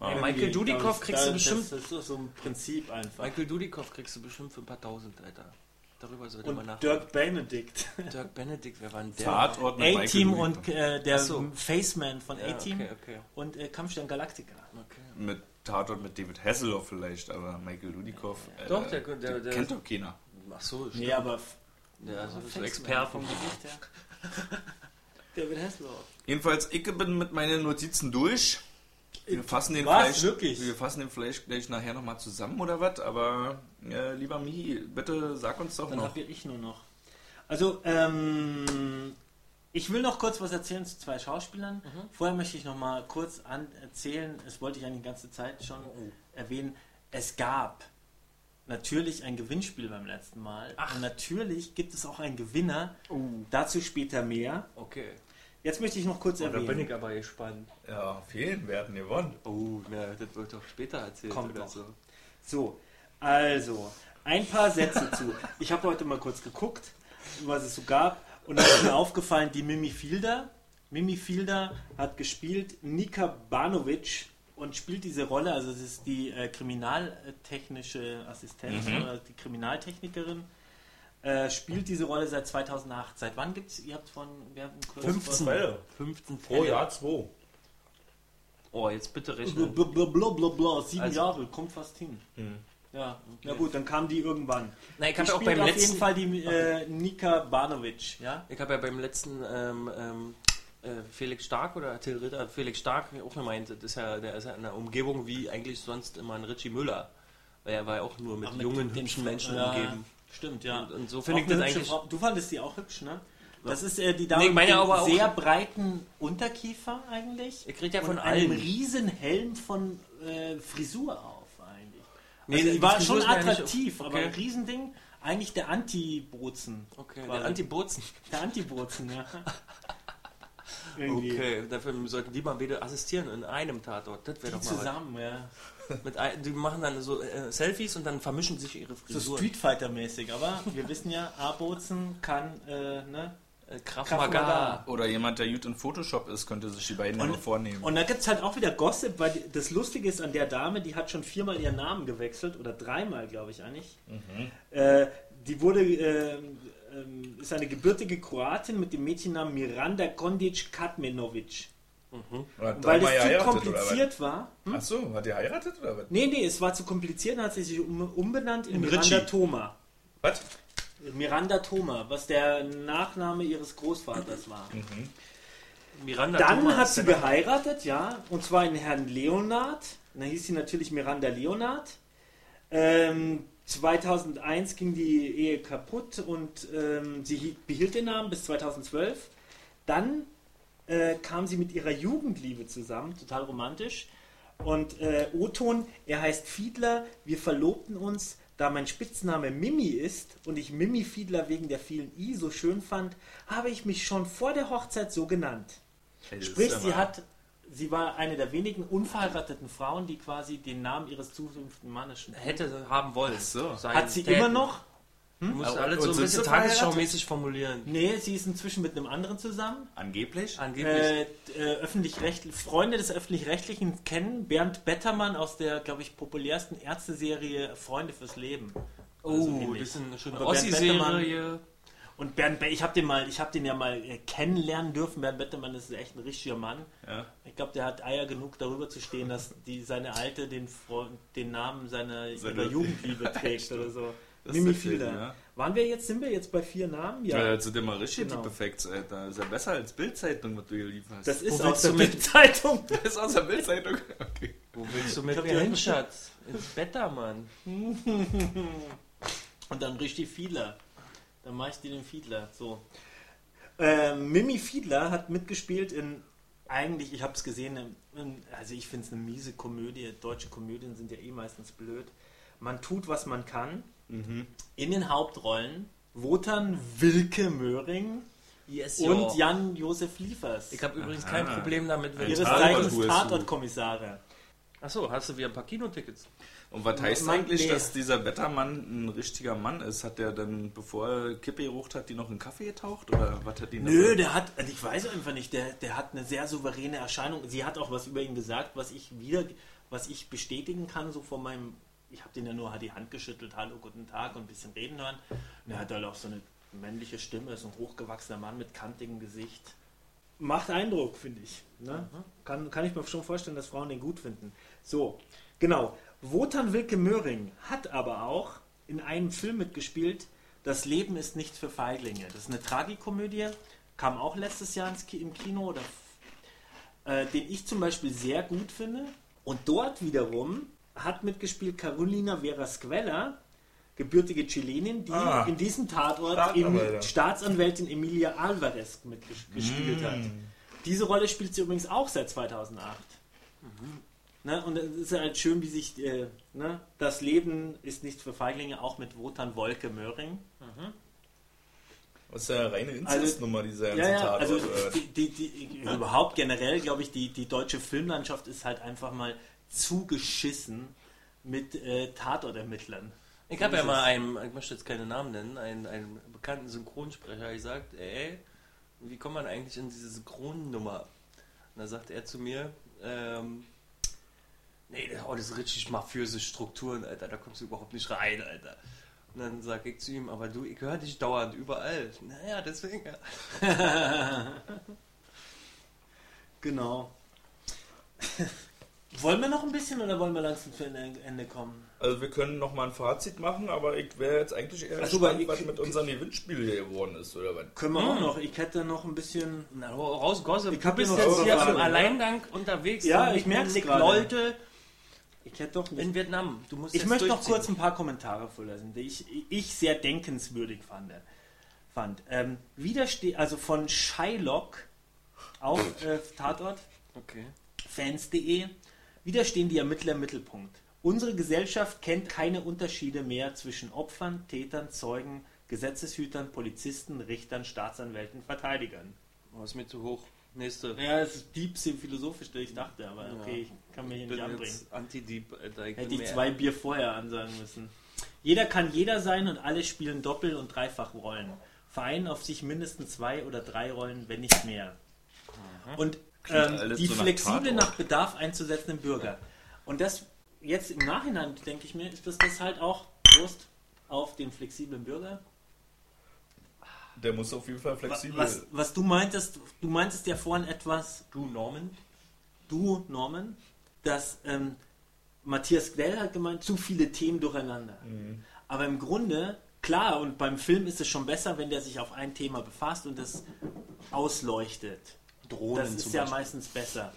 [0.00, 1.72] Ey, Irgendwie, Michael Dudikoff kriegst du bestimmt.
[1.72, 3.24] Das ist so- so ein Prinzip einfach.
[3.24, 5.44] Michael Dudikoff kriegst du bestimmt für ein paar tausend, Alter.
[6.00, 6.98] Darüber sollte man Und nachdenken.
[7.00, 7.88] Dirk Benedict.
[8.12, 9.24] Dirk Benedict, wer war denn der?
[9.26, 11.48] Tatort mit Michael A-Team und äh, der so.
[11.54, 14.54] Faceman von Ja, A-Team okay, okay, und äh, Kampfstern Galactica.
[14.72, 15.00] okay.
[15.14, 18.38] Mit Tatort mit David Hasselhoff vielleicht, aber Michael Dudikoff.
[18.64, 20.18] äh, Doch, der- der- der- kennt doch keiner.
[20.54, 21.12] Ach so, Nee, stimmt.
[21.12, 21.40] aber
[22.00, 23.10] Der also ist Experte.
[23.12, 23.78] vom Gesicht her.
[25.36, 26.04] David Hasselhoff.
[26.26, 28.58] Jedenfalls, ich bin mit meinen Notizen durch.
[29.26, 30.02] Wir fassen den Was?
[30.02, 30.60] vielleicht, Wirklich?
[30.60, 35.36] wir fassen den vielleicht gleich nachher nochmal zusammen oder was, aber äh, lieber Michi, bitte
[35.36, 36.08] sag uns doch Dann noch.
[36.08, 36.80] habe ich nur noch.
[37.46, 39.14] Also, ähm,
[39.72, 41.76] ich will noch kurz was erzählen zu zwei Schauspielern.
[41.76, 42.08] Mhm.
[42.12, 45.64] Vorher möchte ich noch mal kurz an erzählen, das wollte ich eigentlich die ganze Zeit
[45.64, 46.10] schon Oh.
[46.34, 46.76] erwähnen.
[47.10, 47.84] Es gab
[48.66, 50.72] natürlich ein Gewinnspiel beim letzten Mal.
[50.76, 50.94] Ach.
[50.94, 52.94] Und natürlich gibt es auch einen Gewinner.
[53.08, 53.18] Oh,
[53.50, 54.66] Dazu später mehr.
[54.76, 55.10] okay.
[55.64, 56.66] Jetzt möchte ich noch kurz Oh, da erwähnen.
[56.66, 57.68] bin ich aber gespannt.
[57.86, 59.34] Ja, vielen werden gewonnen.
[59.44, 61.68] Oh, na, das wird doch später erzählt Kommt oder noch.
[61.68, 61.84] so.
[62.44, 62.80] So,
[63.20, 63.92] also,
[64.24, 65.32] ein paar Sätze zu.
[65.60, 66.90] Ich habe heute mal kurz geguckt,
[67.44, 68.20] was es so gab.
[68.46, 70.50] Und da ist mir aufgefallen, die Mimi Fielder.
[70.90, 74.26] Mimi Fielder hat gespielt Nika Banovic
[74.56, 78.96] und spielt diese Rolle, also das ist die äh, kriminaltechnische Assistenz Mhm.
[79.02, 80.44] oder die Kriminaltechnikerin,
[81.22, 83.18] äh, spielt diese Rolle seit 2008.
[83.18, 85.46] Seit wann gibt es, ihr habt von, wir haben kurz 15.
[85.46, 85.78] Fälle.
[85.96, 86.68] 15 Pro Fälle.
[86.68, 87.24] Jahr zwei.
[88.72, 89.72] Oh, jetzt bitte rechnen.
[89.74, 92.18] bla, bla, bla, bla, bla, sieben Also- Jahre, kommt fast hin.
[92.36, 92.56] Hm.
[92.92, 94.70] Ja, na gut, dann kam die irgendwann.
[94.98, 98.44] Na, ich habe auch spielt beim auf letzten, jeden Fall die äh, Nika Banovic, ja?
[98.50, 100.34] ich habe ja beim letzten ähm, ähm,
[100.82, 104.44] äh, Felix Stark oder Till Ritter, Felix Stark auch gemeint, das ist ja, der ist
[104.44, 107.10] ja in einer Umgebung wie eigentlich sonst immer ein Richie Müller.
[107.64, 110.04] Weil er war ja auch nur mit Ach, mit jungen, hübschen Menschen ja, umgeben.
[110.32, 110.80] Stimmt, ja.
[110.80, 111.88] Und, und so finde ich Auch das eigentlich.
[111.88, 112.06] Frau.
[112.08, 113.20] Du fandest die auch hübsch, ne?
[113.64, 117.66] Das ist äh, die Dame Nee, mit aber auch- sehr breiten Unterkiefer eigentlich.
[117.68, 118.60] Ich rede ja von und einem allen.
[118.60, 121.31] riesen Helm von äh, Frisur eigentlich.
[122.52, 124.24] Nee, Also, die die war Frisur schon ja attraktiv, aber okay.
[124.24, 124.94] ein Riesending.
[125.24, 126.86] Eigentlich der Anti-Bozen.
[126.96, 127.38] Okay, quasi.
[127.38, 128.02] der Anti-Bozen.
[128.32, 129.24] Der Anti-Bozen, ja.
[130.98, 131.32] Irgendwie.
[131.32, 134.26] Okay, dafür sollten die mal wieder assistieren in einem Tatort.
[134.26, 135.48] Das wäre doch mal zusammen, ja.
[135.88, 136.04] was.
[136.04, 139.38] Mit ein, die machen dann so äh, Selfies und dann vermischen sich ihre So Frisuren.
[139.38, 143.34] Street Fighter-mäßig, aber wir wissen ja, A-Bozen kann, äh, ne?
[143.74, 144.84] Äh, Krav Maga.
[144.86, 147.82] Oder jemand, der gut in Photoshop ist, könnte sich die beiden Und- mal vornehmen.
[147.82, 150.46] Und da gibt es halt auch wieder Gossip, weil die, das Lustige ist an der
[150.46, 153.96] Dame, die hat schon viermal ihren Namen gewechselt, oder dreimal, glaube ich eigentlich.
[154.70, 155.06] Äh,
[155.46, 156.34] die wurde, äh,
[156.94, 161.68] ähm, ist eine gebürtige Kroatin mit dem Mädchennamen Miranda Kondic Katmenovic.
[162.10, 162.46] Und
[162.84, 164.52] weil es zu kompliziert war.
[164.66, 164.74] Was?
[164.76, 166.04] Ach so, hat die heiratet oder was?
[166.10, 169.00] Nee, nee, es war zu kompliziert, dann hat sie sich um, umbenannt in, In Miranda
[169.16, 169.26] Ritchie.
[169.26, 169.74] Thoma.
[170.20, 170.42] Was?
[171.14, 174.68] Miranda Thoma, was der Nachname ihres Großvaters war.
[176.04, 179.84] Miranda Dann Thomas hat sie geheiratet, ja, und zwar in Herrn Leonard.
[180.14, 181.90] Dann hieß sie natürlich Miranda Leonard.
[182.70, 189.28] Ähm, 2001 ging die Ehe kaputt und ähm, sie hielt- behielt den Namen bis 2012.
[189.86, 190.22] Dann
[190.86, 194.08] äh, kam sie mit ihrer Jugendliebe zusammen, total romantisch.
[194.58, 200.56] Und äh, O-Ton, er heißt Fiedler, wir verlobten uns, da mein Spitzname Mimi ist und
[200.56, 203.16] ich Mimi Fiedler wegen der vielen I so schön fand,
[203.48, 205.80] habe ich mich schon vor der Hochzeit so genannt.
[206.30, 207.22] Das Sprich, sie hat,
[207.72, 212.34] sie war eine der wenigen unverheirateten Frauen, die quasi den Namen ihres zukünftigen Mannes schon
[212.34, 213.36] hätte haben wollen.
[213.40, 213.72] So.
[213.82, 214.38] Hat sie Täten.
[214.38, 214.84] immer noch?
[215.48, 217.82] Du musst alles so ein sind bisschen tagesschaumäßig formulieren.
[217.84, 219.88] Nee, sie ist inzwischen mit einem anderen zusammen.
[219.96, 220.60] Angeblich?
[220.60, 220.94] Angeblich.
[220.94, 221.26] Äh,
[221.56, 228.12] äh, öffentlich-rechtlich, Freunde des Öffentlich-Rechtlichen kennen Bernd Bettermann aus der, glaube ich, populärsten Ärzteserie Freunde
[228.12, 228.72] fürs Leben.
[229.24, 229.82] Oder so oh, ähnlich.
[229.82, 231.58] das ist eine schöne Ossi-Serie.
[232.16, 235.22] Und Bernd, Be ich habe den mal, ich habe den ja mal äh, kennenlernen dürfen.
[235.22, 236.84] Bernd Bettermann ist echt ein richtiger Mann.
[237.04, 237.26] Ja.
[237.44, 240.68] Ich glaube, der hat Eier genug darüber zu stehen, dass die seine Alte den,
[241.34, 244.14] den Namen seiner Seine- ihrer Jugendliebe trägt oder so.
[244.44, 245.06] Das Mimi ist der Fiedler.
[245.08, 245.34] Film, ja.
[245.54, 247.24] Waren wir jetzt, sind wir jetzt bei vier Namen?
[247.24, 247.38] Ja.
[247.38, 248.36] Ja, also der mal richtig Genau.
[248.36, 249.28] die Perfekt, Alter.
[249.28, 251.28] Ist ja besser als Bildzeitung, was du hier lieferst.
[251.28, 252.84] Das ist Wo aus der Bildzeitung.
[252.88, 253.96] Das ist aus der Bildzeitung.
[254.18, 254.54] Okay.
[254.72, 256.30] Wo willst du mit mir hin, Schatz?
[256.48, 257.48] Ins Bettermann.
[257.64, 260.76] Und dann richtig Fiedler.
[261.44, 262.48] Dann mache ich dir den Fiedler.
[262.52, 262.82] So.
[263.78, 266.22] Ähm, Mimi Fiedler hat mitgespielt in
[266.68, 270.12] eigentlich, ich habe es gesehen, in, also ich finde es eine miese Komödie.
[270.20, 272.06] Deutsche Komödien sind ja eh meistens blöd.
[272.60, 273.82] Man tut, was man kann.
[274.12, 274.46] Mhm.
[274.76, 278.22] In den Hauptrollen Wotan Wilke Möhring
[278.68, 280.72] Yes, und Jan-Josef Liefers.
[280.72, 281.54] Ich habe übrigens kein Aha.
[281.56, 284.20] Problem damit, wenn Ihres Zeichens Tatortkommissare.
[284.80, 286.26] Achso, hast du wieder ein paar Kinotickets?
[286.70, 287.68] Und was heißt Man- eigentlich, nee.
[287.68, 290.04] dass dieser Bettermann ein richtiger Mann ist?
[290.04, 293.10] Hat der dann, bevor er Kippe gerucht hat, die noch in Kaffee getaucht?
[293.10, 296.12] Oder was hat die Nö, der hat, also ich weiß einfach nicht, der, der hat
[296.12, 297.42] eine sehr souveräne Erscheinung.
[297.48, 299.44] Sie hat auch was über ihn gesagt, was ich wieder,
[299.90, 301.74] was ich bestätigen kann, so von meinem,
[302.12, 304.72] ich habe den ja nur hat die Hand geschüttelt, hallo, guten Tag und ein bisschen
[304.72, 305.16] reden hören.
[305.30, 306.40] Und er hat halt auch so eine
[306.72, 309.74] männliche Stimme, ist ein hochgewachsener Mann mit kantigem Gesicht.
[310.38, 311.62] Macht Eindruck, finde ich.
[311.78, 312.08] Ne?
[312.44, 314.52] Kann, kann ich mir schon vorstellen, dass Frauen den gut finden.
[314.82, 315.18] So,
[315.58, 315.96] genau.
[316.20, 320.26] Wotan Wilke Möhring hat aber auch in einem Film mitgespielt,
[320.64, 322.26] Das Leben ist nichts für Feiglinge.
[322.26, 323.48] Das ist eine Tragikomödie,
[323.96, 325.80] kam auch letztes Jahr ins im Kino, oder,
[327.04, 329.06] äh, den ich zum Beispiel sehr gut finde.
[329.44, 333.38] Und dort wiederum hat mitgespielt Carolina Vera Squella,
[333.96, 335.44] gebürtige Chilenin, die Ah.
[335.46, 336.98] in diesem Tatort Staatsanwältin.
[336.98, 340.18] Emi- Staatsanwältin Emilia Alvarez mitgespielt hat.
[340.84, 342.96] Diese Rolle spielt sie übrigens auch seit 2008.
[344.44, 348.32] Ne, und es ist halt schön, wie sich äh, ne, das Leben ist nicht für
[348.34, 350.38] Feiglinge, auch mit Wotan Wolke Möhring.
[352.32, 354.40] Das ist ja eine reine Inzestnummer, dieser ganze Ja, ja, Tatort.
[354.40, 354.60] also
[355.14, 359.36] die, die, die, überhaupt generell, glaube ich, die, die deutsche Filmlandschaft ist halt einfach mal
[359.72, 360.94] zugeschissen
[361.42, 363.12] mit äh, Tatortermittlern.
[363.48, 367.52] Ich habe ja mal einen, ich möchte jetzt keine Namen nennen, einen, einen bekannten Synchronsprecher
[367.52, 368.38] gesagt, ey,
[369.00, 371.08] wie kommt man eigentlich in diese Synchronnummer?
[371.74, 373.64] Und da sagt er zu mir, ähm,
[374.88, 378.42] nee, das, oh, das sind richtig mafiöse Strukturen, Alter, da kommst du überhaupt nicht rein,
[378.42, 378.76] Alter.
[379.34, 382.10] Und dann sage ich zu ihm, aber du, ich höre dich dauernd überall.
[382.20, 383.02] Naja, deswegen.
[386.62, 387.10] Genau.
[389.20, 391.84] wollen wir noch ein bisschen oder wollen wir langsam zu Ende kommen?
[391.98, 395.06] Also wir können noch mal ein Fazit machen, aber ich wäre jetzt eigentlich eher Ach
[395.06, 397.66] so, gespannt, weil ich- was mit unserem Gewinnspiel hier geworden ist, oder was?
[397.74, 398.38] Können wir auch noch.
[398.38, 399.66] Ich hätte noch ein bisschen.
[399.74, 401.82] Na, raus, Gosse, Ich du hab bist hier noch jetzt hier im ne?
[401.82, 403.04] Alleingang unterwegs.
[403.04, 404.00] Ja, ich merk's Nick gerade.
[404.02, 404.56] Leute
[405.44, 406.64] Ich hätte doch in Vietnam.
[406.70, 410.82] Du musst Ich möchte noch kurz ein paar Kommentare vorlesen, die ich, ich sehr denkenswürdig
[410.82, 411.12] fand.
[411.94, 412.22] fand.
[412.30, 414.78] Ähm, widerste also von Shylock
[415.60, 416.78] auf äh, Tatort
[417.14, 417.44] Okay.
[417.88, 418.66] fans.de
[419.24, 420.76] wieder stehen die Ermittler im Mittelpunkt.
[421.02, 429.12] Unsere Gesellschaft kennt keine Unterschiede mehr zwischen Opfern, Tätern, Zeugen, Gesetzeshütern, Polizisten, Richtern, Staatsanwälten, Verteidigern.
[429.58, 430.22] Oh, ist mir zu hoch.
[430.54, 430.94] Nächste.
[430.98, 434.42] Ja, es ist deep philosophisch, ich dachte, aber okay, ich kann mir hier Ich nicht
[434.42, 434.80] anbringen.
[434.90, 435.86] Anti-Dieb, Alter.
[435.86, 437.88] Ich Hätte ich zwei Bier vorher ansagen müssen.
[438.42, 441.52] Jeder kann jeder sein und alle spielen Doppel- und Dreifachrollen.
[441.88, 444.96] Vereinen auf sich mindestens zwei oder drei Rollen, wenn nicht mehr.
[445.96, 446.18] Und
[446.48, 447.74] ähm, die so nach flexible Tatort.
[447.76, 449.38] nach Bedarf einzusetzenden Bürger.
[449.84, 450.26] Und das
[450.60, 453.66] jetzt im Nachhinein, denke ich mir, ist das, das halt auch Prost
[454.08, 455.40] auf den flexiblen Bürger.
[457.16, 461.24] Der muss auf jeden Fall flexibel Was, was du meintest, du meintest ja vorhin etwas,
[461.30, 461.90] Du, Norman?
[462.68, 463.56] du, Norman,
[464.02, 464.76] dass ähm,
[465.44, 467.98] Matthias Quell hat gemeint, zu viele Themen durcheinander.
[468.04, 468.44] Mhm.
[468.68, 472.12] Aber im Grunde, klar, und beim Film ist es schon besser, wenn der sich auf
[472.12, 473.44] ein Thema befasst und das
[474.10, 475.16] ausleuchtet.
[475.48, 476.38] Drohnen das ist zum ja Beispiel.
[476.38, 477.12] meistens besser.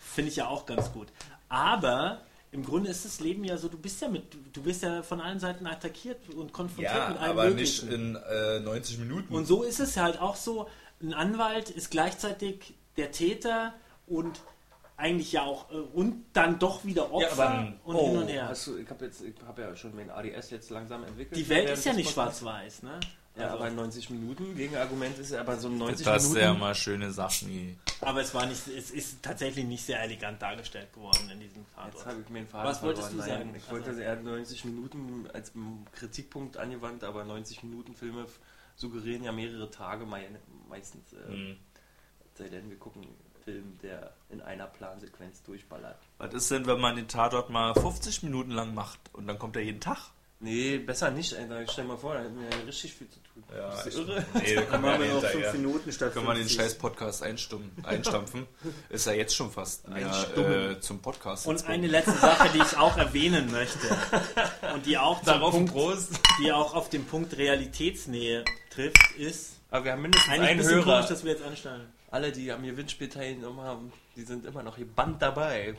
[0.00, 1.08] Finde ich ja auch ganz gut.
[1.48, 2.20] Aber
[2.52, 5.20] im Grunde ist das Leben ja so, du bist ja mit, du wirst ja von
[5.20, 8.16] allen Seiten attackiert und konfrontiert Ja, mit allem aber nicht Möglichen.
[8.16, 9.34] in äh, 90 Minuten.
[9.34, 10.68] Und so ist es halt auch so,
[11.02, 13.74] ein Anwalt ist gleichzeitig der Täter
[14.06, 14.40] und
[14.96, 18.48] eigentlich ja auch, äh, und dann doch wieder Opfer und hin und her.
[18.48, 21.36] Hast du, ich habe jetzt, ich habe ja schon meinen ADS jetzt langsam entwickelt.
[21.38, 22.98] Die Welt ist ja nicht schwarz-weiß, ne?
[23.36, 26.40] Ja, Also- aber 90 Minuten, Gegenargument ist ja aber so 90 Das Minuten.
[26.40, 27.78] ja mal schöne Sachen.
[28.00, 31.74] Aber es war nicht, es ist tatsächlich nicht sehr elegant dargestellt geworden in diesem Jetzt
[31.74, 32.06] Tatort.
[32.06, 33.28] habe ich mir den Faden Was wolltest verloren.
[33.28, 33.56] du Nein, sagen?
[33.56, 35.52] Ich wollte, Also- er hat 90 Minuten als
[35.92, 38.26] Kritikpunkt angewandt, aber 90 Minuten Filme
[38.76, 40.28] suggerieren ja mehrere Tage mei-
[40.68, 41.12] meistens.
[41.12, 41.56] Äh, Hm.
[42.34, 45.98] Sei denn, wir gucken einen Film, der in einer Plansequenz durchballert.
[46.18, 49.56] Was ist denn, wenn man den Tatort mal 50 Minuten lang macht und dann kommt
[49.56, 49.98] er jeden Tag?
[50.38, 51.66] Nee, besser nicht, Alter.
[51.66, 53.42] Stell mal vor, da hätten wir ja richtig viel zu tun.
[53.84, 54.26] Bist du irre?
[54.34, 56.60] Nee, da wir ja noch fünf Minuten statt Können wir den 50.
[56.60, 58.46] scheiß Podcast einstummen, einstampfen?
[58.90, 60.72] Ist ja jetzt schon fast Einstummen.
[60.72, 61.46] äh, zum Podcast.
[61.46, 63.78] Und eine letzte Sache, die ich auch erwähnen möchte
[64.74, 66.20] und die auch, zum Darauf Punkt, Prost.
[66.42, 70.58] die auch auf den Punkt Realitätsnähe trifft, ist Aber wir haben mindestens eigentlich ein einen
[70.58, 70.96] bisschen Hörer.
[70.96, 71.88] komisch, dass wir jetzt anstellen.
[72.10, 75.76] Alle, die am Gewinnspiel teilgenommen haben, die sind immer noch hier Band dabei.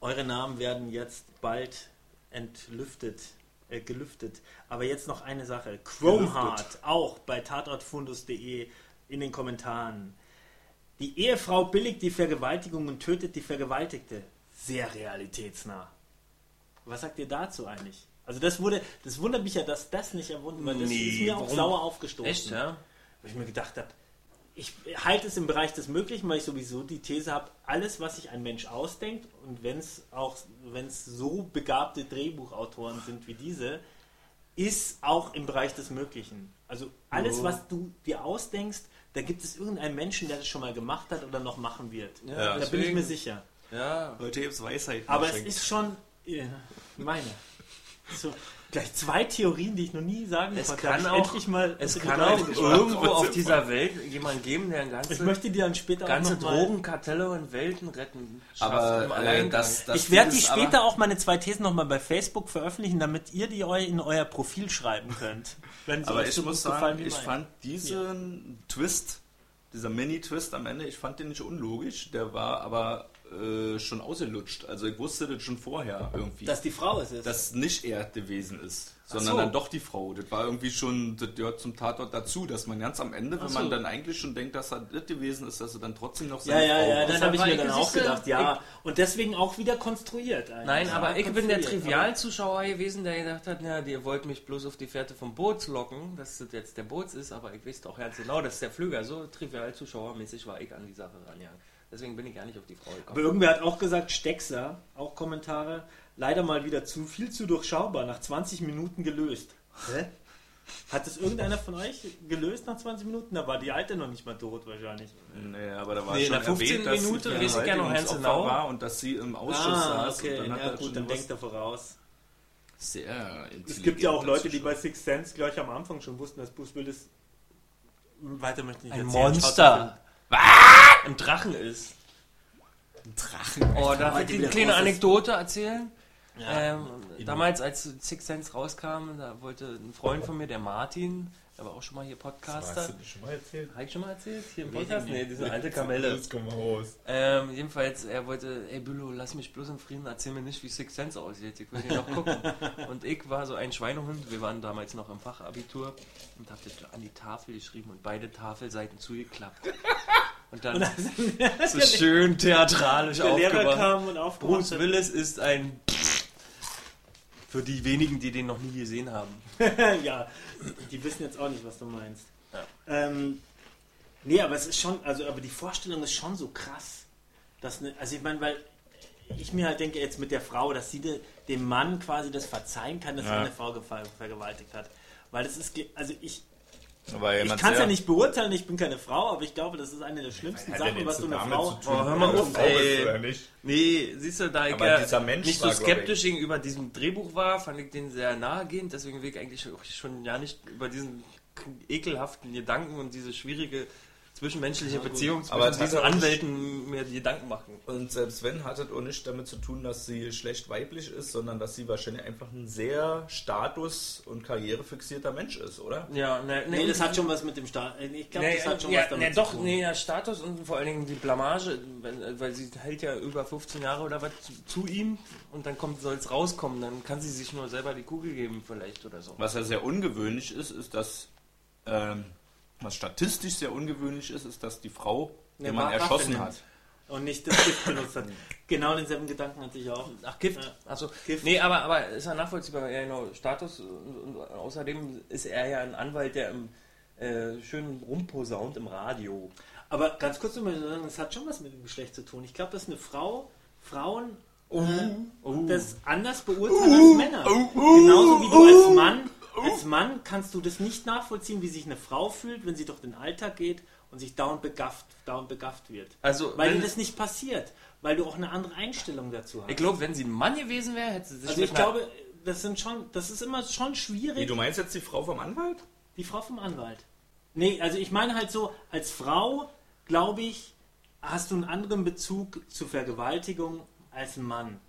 [0.00, 1.88] Eure Namen werden jetzt bald
[2.30, 3.20] entlüftet,
[3.68, 4.40] äh, gelüftet.
[4.68, 5.78] Aber jetzt noch eine Sache.
[5.84, 8.68] Chromeheart, auch bei tatortfundus.de
[9.08, 10.14] in den Kommentaren.
[10.98, 14.22] Die Ehefrau billigt die Vergewaltigung und tötet die Vergewaltigte.
[14.54, 15.90] Sehr realitätsnah.
[16.84, 18.06] Was sagt ihr dazu eigentlich?
[18.26, 20.74] Also das wurde, das wundert mich ja, dass das nicht erwunden war.
[20.74, 21.56] Das Nee, ist mir auch warum?
[21.56, 22.30] sauer aufgestoßen.
[22.30, 22.76] Echt, ja?
[23.22, 23.88] Wo ich mir gedacht habe,
[24.54, 28.16] ich halte es im Bereich des Möglichen, weil ich sowieso die These habe, alles, was
[28.16, 33.34] sich ein Mensch ausdenkt und wenn es auch, wenn es so begabte Drehbuchautoren sind wie
[33.34, 33.80] diese,
[34.56, 36.52] ist auch im Bereich des Möglichen.
[36.68, 37.44] Also alles, Oh.
[37.44, 38.80] was du dir ausdenkst,
[39.14, 42.20] da gibt es irgendeinen Menschen, der das schon mal gemacht hat oder noch machen wird.
[42.26, 42.94] Ja, da bin ich deswegen.
[42.94, 43.42] mir sicher.
[43.70, 44.16] Ja.
[44.18, 45.04] Heute gibt's Weisheit.
[45.06, 45.96] Aber es ist schon
[46.26, 46.44] äh,
[46.96, 47.22] meine.
[48.16, 48.32] So,
[48.70, 50.82] gleich zwei Theorien, die ich noch nie sagen Es konnte.
[50.86, 54.70] kann ich auch- endlich mal Es die kann auch irgendwo auf dieser Welt jemand geben,
[54.70, 57.88] der ein Ich ganze, möchte dir dann später ganze auch noch mal Drogenkartelle und Welten
[57.88, 61.98] retten Aber äh, das, das ich werde die später auch meine zwei Thesen nochmal bei
[61.98, 65.56] Facebook veröffentlichen, damit ihr die in euer Profil schreiben könnt.
[66.06, 69.20] Aber euch ich so muss sagen, ich fand diesen Twist,
[69.72, 72.10] dieser Mini-Twist am Ende, ich fand den nicht unlogisch.
[72.10, 74.64] Der war aber äh, schon ausgelutscht.
[74.66, 76.44] Also ich wusste das schon vorher irgendwie.
[76.44, 77.26] dass die Frau es ist.
[77.26, 79.36] dass nicht er gewesen ist, sondern so.
[79.36, 80.12] dann doch die Frau.
[80.14, 83.46] Das war irgendwie schon, das gehört zum Tatort dazu, dass man ganz am Ende, wenn
[83.46, 83.70] Ach man so.
[83.70, 86.54] dann eigentlich schon denkt, dass er das gewesen ist, dass er dann trotzdem noch ja,
[86.54, 87.06] seine ja, Frau ja, war.
[87.06, 88.60] das Ja, habe ich mir ich- dann auch gedacht, ja.
[88.82, 90.50] Und deswegen auch wieder konstruiert.
[90.50, 90.66] eigentlich.
[90.66, 94.44] Nein, Ja, aber ich bin der Trivialzuschauer gewesen, der gedacht hat, na, ihr wollt mich
[94.46, 97.64] bloß auf die Fährte vom Boots locken, dass das jetzt der Boots ist, aber ich
[97.64, 101.40] weiß doch ganz genau, dass der Flüger so Trivialzuschauermäßig war ich an die Sache ran,
[101.40, 101.50] ja.
[101.92, 103.24] Deswegen bin ich gar nicht auf die Frau Aber gekommen.
[103.24, 105.84] irgendwer hat auch gesagt, Steckser, auch Kommentare,
[106.16, 109.54] leider mal wieder zu viel zu durchschaubar, nach 20 Minuten gelöst.
[109.92, 110.06] Hä?
[110.92, 113.34] Hat das irgendeiner von euch gelöst nach 20 Minuten?
[113.34, 115.10] Da war die Alte noch nicht mal tot wahrscheinlich.
[115.34, 117.50] Nee, aber da war Nee, schon nach 15 erwähnt, dass Minuten sie weiß ich ja
[117.50, 118.44] noch Vergewaltigungsopfer genau.
[118.44, 120.18] war und dass sie im Ausschuss ah, saß.
[120.18, 121.96] okay, und dann hat ja er gut, schon dann denkt er voraus.
[122.78, 126.38] sehr Es gibt ja auch Leute, die bei Six Sense gleich am Anfang schon wussten,
[126.40, 127.08] dass Bruce Willis
[128.20, 129.22] weiter möchte ich nicht Ein erzählen.
[129.32, 129.98] Monster.
[130.30, 131.94] Ein Drachen ist.
[133.16, 133.76] Drachen.
[133.76, 135.90] Oh, darf ich eine kleine Anekdote erzählen?
[136.38, 136.74] Ja.
[136.74, 136.86] Ähm,
[137.24, 141.74] damals, als Six Sense rauskam, da wollte ein Freund von mir, der Martin, der war
[141.74, 142.80] auch schon mal hier Podcaster.
[142.80, 143.70] Hast du das schon mal erzählt?
[143.74, 144.44] Habe ich schon mal erzählt?
[144.54, 145.06] Hier im Podcast?
[145.06, 146.14] Nee, diese alte Kamelle.
[146.14, 146.96] Jetzt komm mal raus.
[147.06, 150.68] Ähm, jedenfalls, er wollte, ey Bülow, lass mich bloß in Frieden, erzähl mir nicht, wie
[150.68, 151.60] Six Sense aussieht.
[151.60, 152.38] Ich will den noch gucken.
[152.88, 155.94] und ich war so ein Schweinehund, wir waren damals noch im Fachabitur
[156.38, 159.60] und hab das an die Tafel geschrieben und beide Tafelseiten zugeklappt.
[160.52, 160.84] Und dann
[161.68, 163.76] so schön theatralisch der Lehrer aufgebaut.
[163.76, 164.78] kam und aufgemacht Bruce.
[164.78, 165.78] Willis ist ein...
[167.48, 169.30] Für die wenigen, die den noch nie gesehen haben.
[170.04, 170.28] ja,
[170.90, 172.26] die wissen jetzt auch nicht, was du meinst.
[172.52, 172.64] Ja.
[172.86, 173.40] Ähm,
[174.22, 177.06] nee, aber es ist schon, also aber die Vorstellung ist schon so krass.
[177.60, 178.56] Dass ne, also ich meine, weil
[179.36, 182.46] ich mir halt denke jetzt mit der Frau, dass sie de, dem Mann quasi das
[182.46, 183.32] verzeihen kann, dass Ja.
[183.34, 184.88] er eine Frau gefa- vergewaltigt hat.
[185.32, 186.42] Weil das ist, also ich,
[187.06, 190.02] ich kann es ja nicht beurteilen, ich bin keine Frau, aber ich glaube, das ist
[190.02, 191.70] eine der schlimmsten ja Sachen, was du so einer damit Frau...
[191.72, 193.02] zu tun, Oh, hör mal auf, ey.
[193.02, 193.48] oder nicht.
[193.62, 197.90] Nee, siehst du, da ich ja nicht so skeptisch gegenüber diesem Drehbuch war, fand ich
[197.90, 198.92] den sehr nahegehend.
[198.92, 201.24] Deswegen will ich eigentlich auch schon ja nicht über diesen
[201.88, 203.86] ekelhaften Gedanken und diese schwierige
[204.40, 207.74] zwischenmenschliche Beziehung zwischen Aber diesen ja Anwälten mir die Gedanken machen.
[207.84, 211.32] Und selbst wenn, hat es auch nicht damit zu tun, dass sie schlecht weiblich ist,
[211.32, 216.08] sondern dass sie wahrscheinlich einfach ein sehr status- und karrierefixierter Mensch ist, oder?
[216.14, 218.00] Ja, ne, Nee, das hat schon was mit dem Staat...
[218.00, 219.64] Ich glaube, Nee, das hat schon ja, was damit nee, zu doch, tun.
[219.64, 223.44] nee, ja, Status und vor allen Dingen die Blamage, wenn, weil sie hält ja über
[223.44, 225.18] 15 Jahre oder was zu, zu ihm
[225.52, 228.62] und dann kommt soll es rauskommen, dann kann sie sich nur selber die Kugel geben
[228.66, 229.34] vielleicht oder so.
[229.36, 231.28] Was ja sehr ungewöhnlich ist, ist, dass,
[231.84, 232.24] ähm,
[232.80, 236.54] was statistisch sehr ungewöhnlich ist, ist, dass die Frau Eine jemanden Waffe erschossen hat.
[237.08, 238.24] und nicht das Gift benutzt hat.
[238.66, 240.08] Genau denselben Gedanken hatte ich auch.
[240.22, 240.64] Ach, Gift.
[240.64, 240.92] Ja.
[240.92, 241.10] Achso.
[241.26, 241.44] Gift.
[241.44, 242.88] Nee, aber, aber ist ja nachvollziehbar.
[242.90, 243.26] Ja, genau.
[243.34, 246.68] Status und, und außerdem ist er ja ein Anwalt, der im,
[247.18, 249.50] äh, schön rumposaunt im Radio.
[249.88, 252.44] Aber ganz kurz noch mal sagen, das hat schon was mit dem Geschlecht zu tun.
[252.44, 253.50] Ich glaube, dass eine Frau,
[253.80, 254.36] Frauen
[254.72, 254.82] Oh.
[254.84, 257.42] äh, das anders beurteilen als Männer.
[257.42, 259.30] Genauso wie du als Mann,
[259.62, 263.00] als Mann kannst du das nicht nachvollziehen, wie sich eine Frau fühlt, wenn sie durch
[263.00, 266.16] den Alltag geht und sich dauernd begafft, dauernd begafft wird.
[266.22, 269.70] Also, Weil dir das nicht passiert, weil du auch eine andere Einstellung dazu hast.
[269.70, 272.08] ich glaube, wenn sie ein Mann gewesen wäre, hätte sie sich also ich glaube,
[272.44, 274.38] das sind schon, das ist immer schon schwierig.
[274.38, 275.78] Nee, du meinst jetzt die Frau vom Anwalt?
[276.16, 277.04] Die Frau vom Anwalt.
[277.54, 279.70] Nee, also ich meine halt so, als Frau,
[280.06, 280.74] glaube ich,
[281.22, 284.80] hast du einen anderen Bezug zur Vergewaltigung als ein Mann.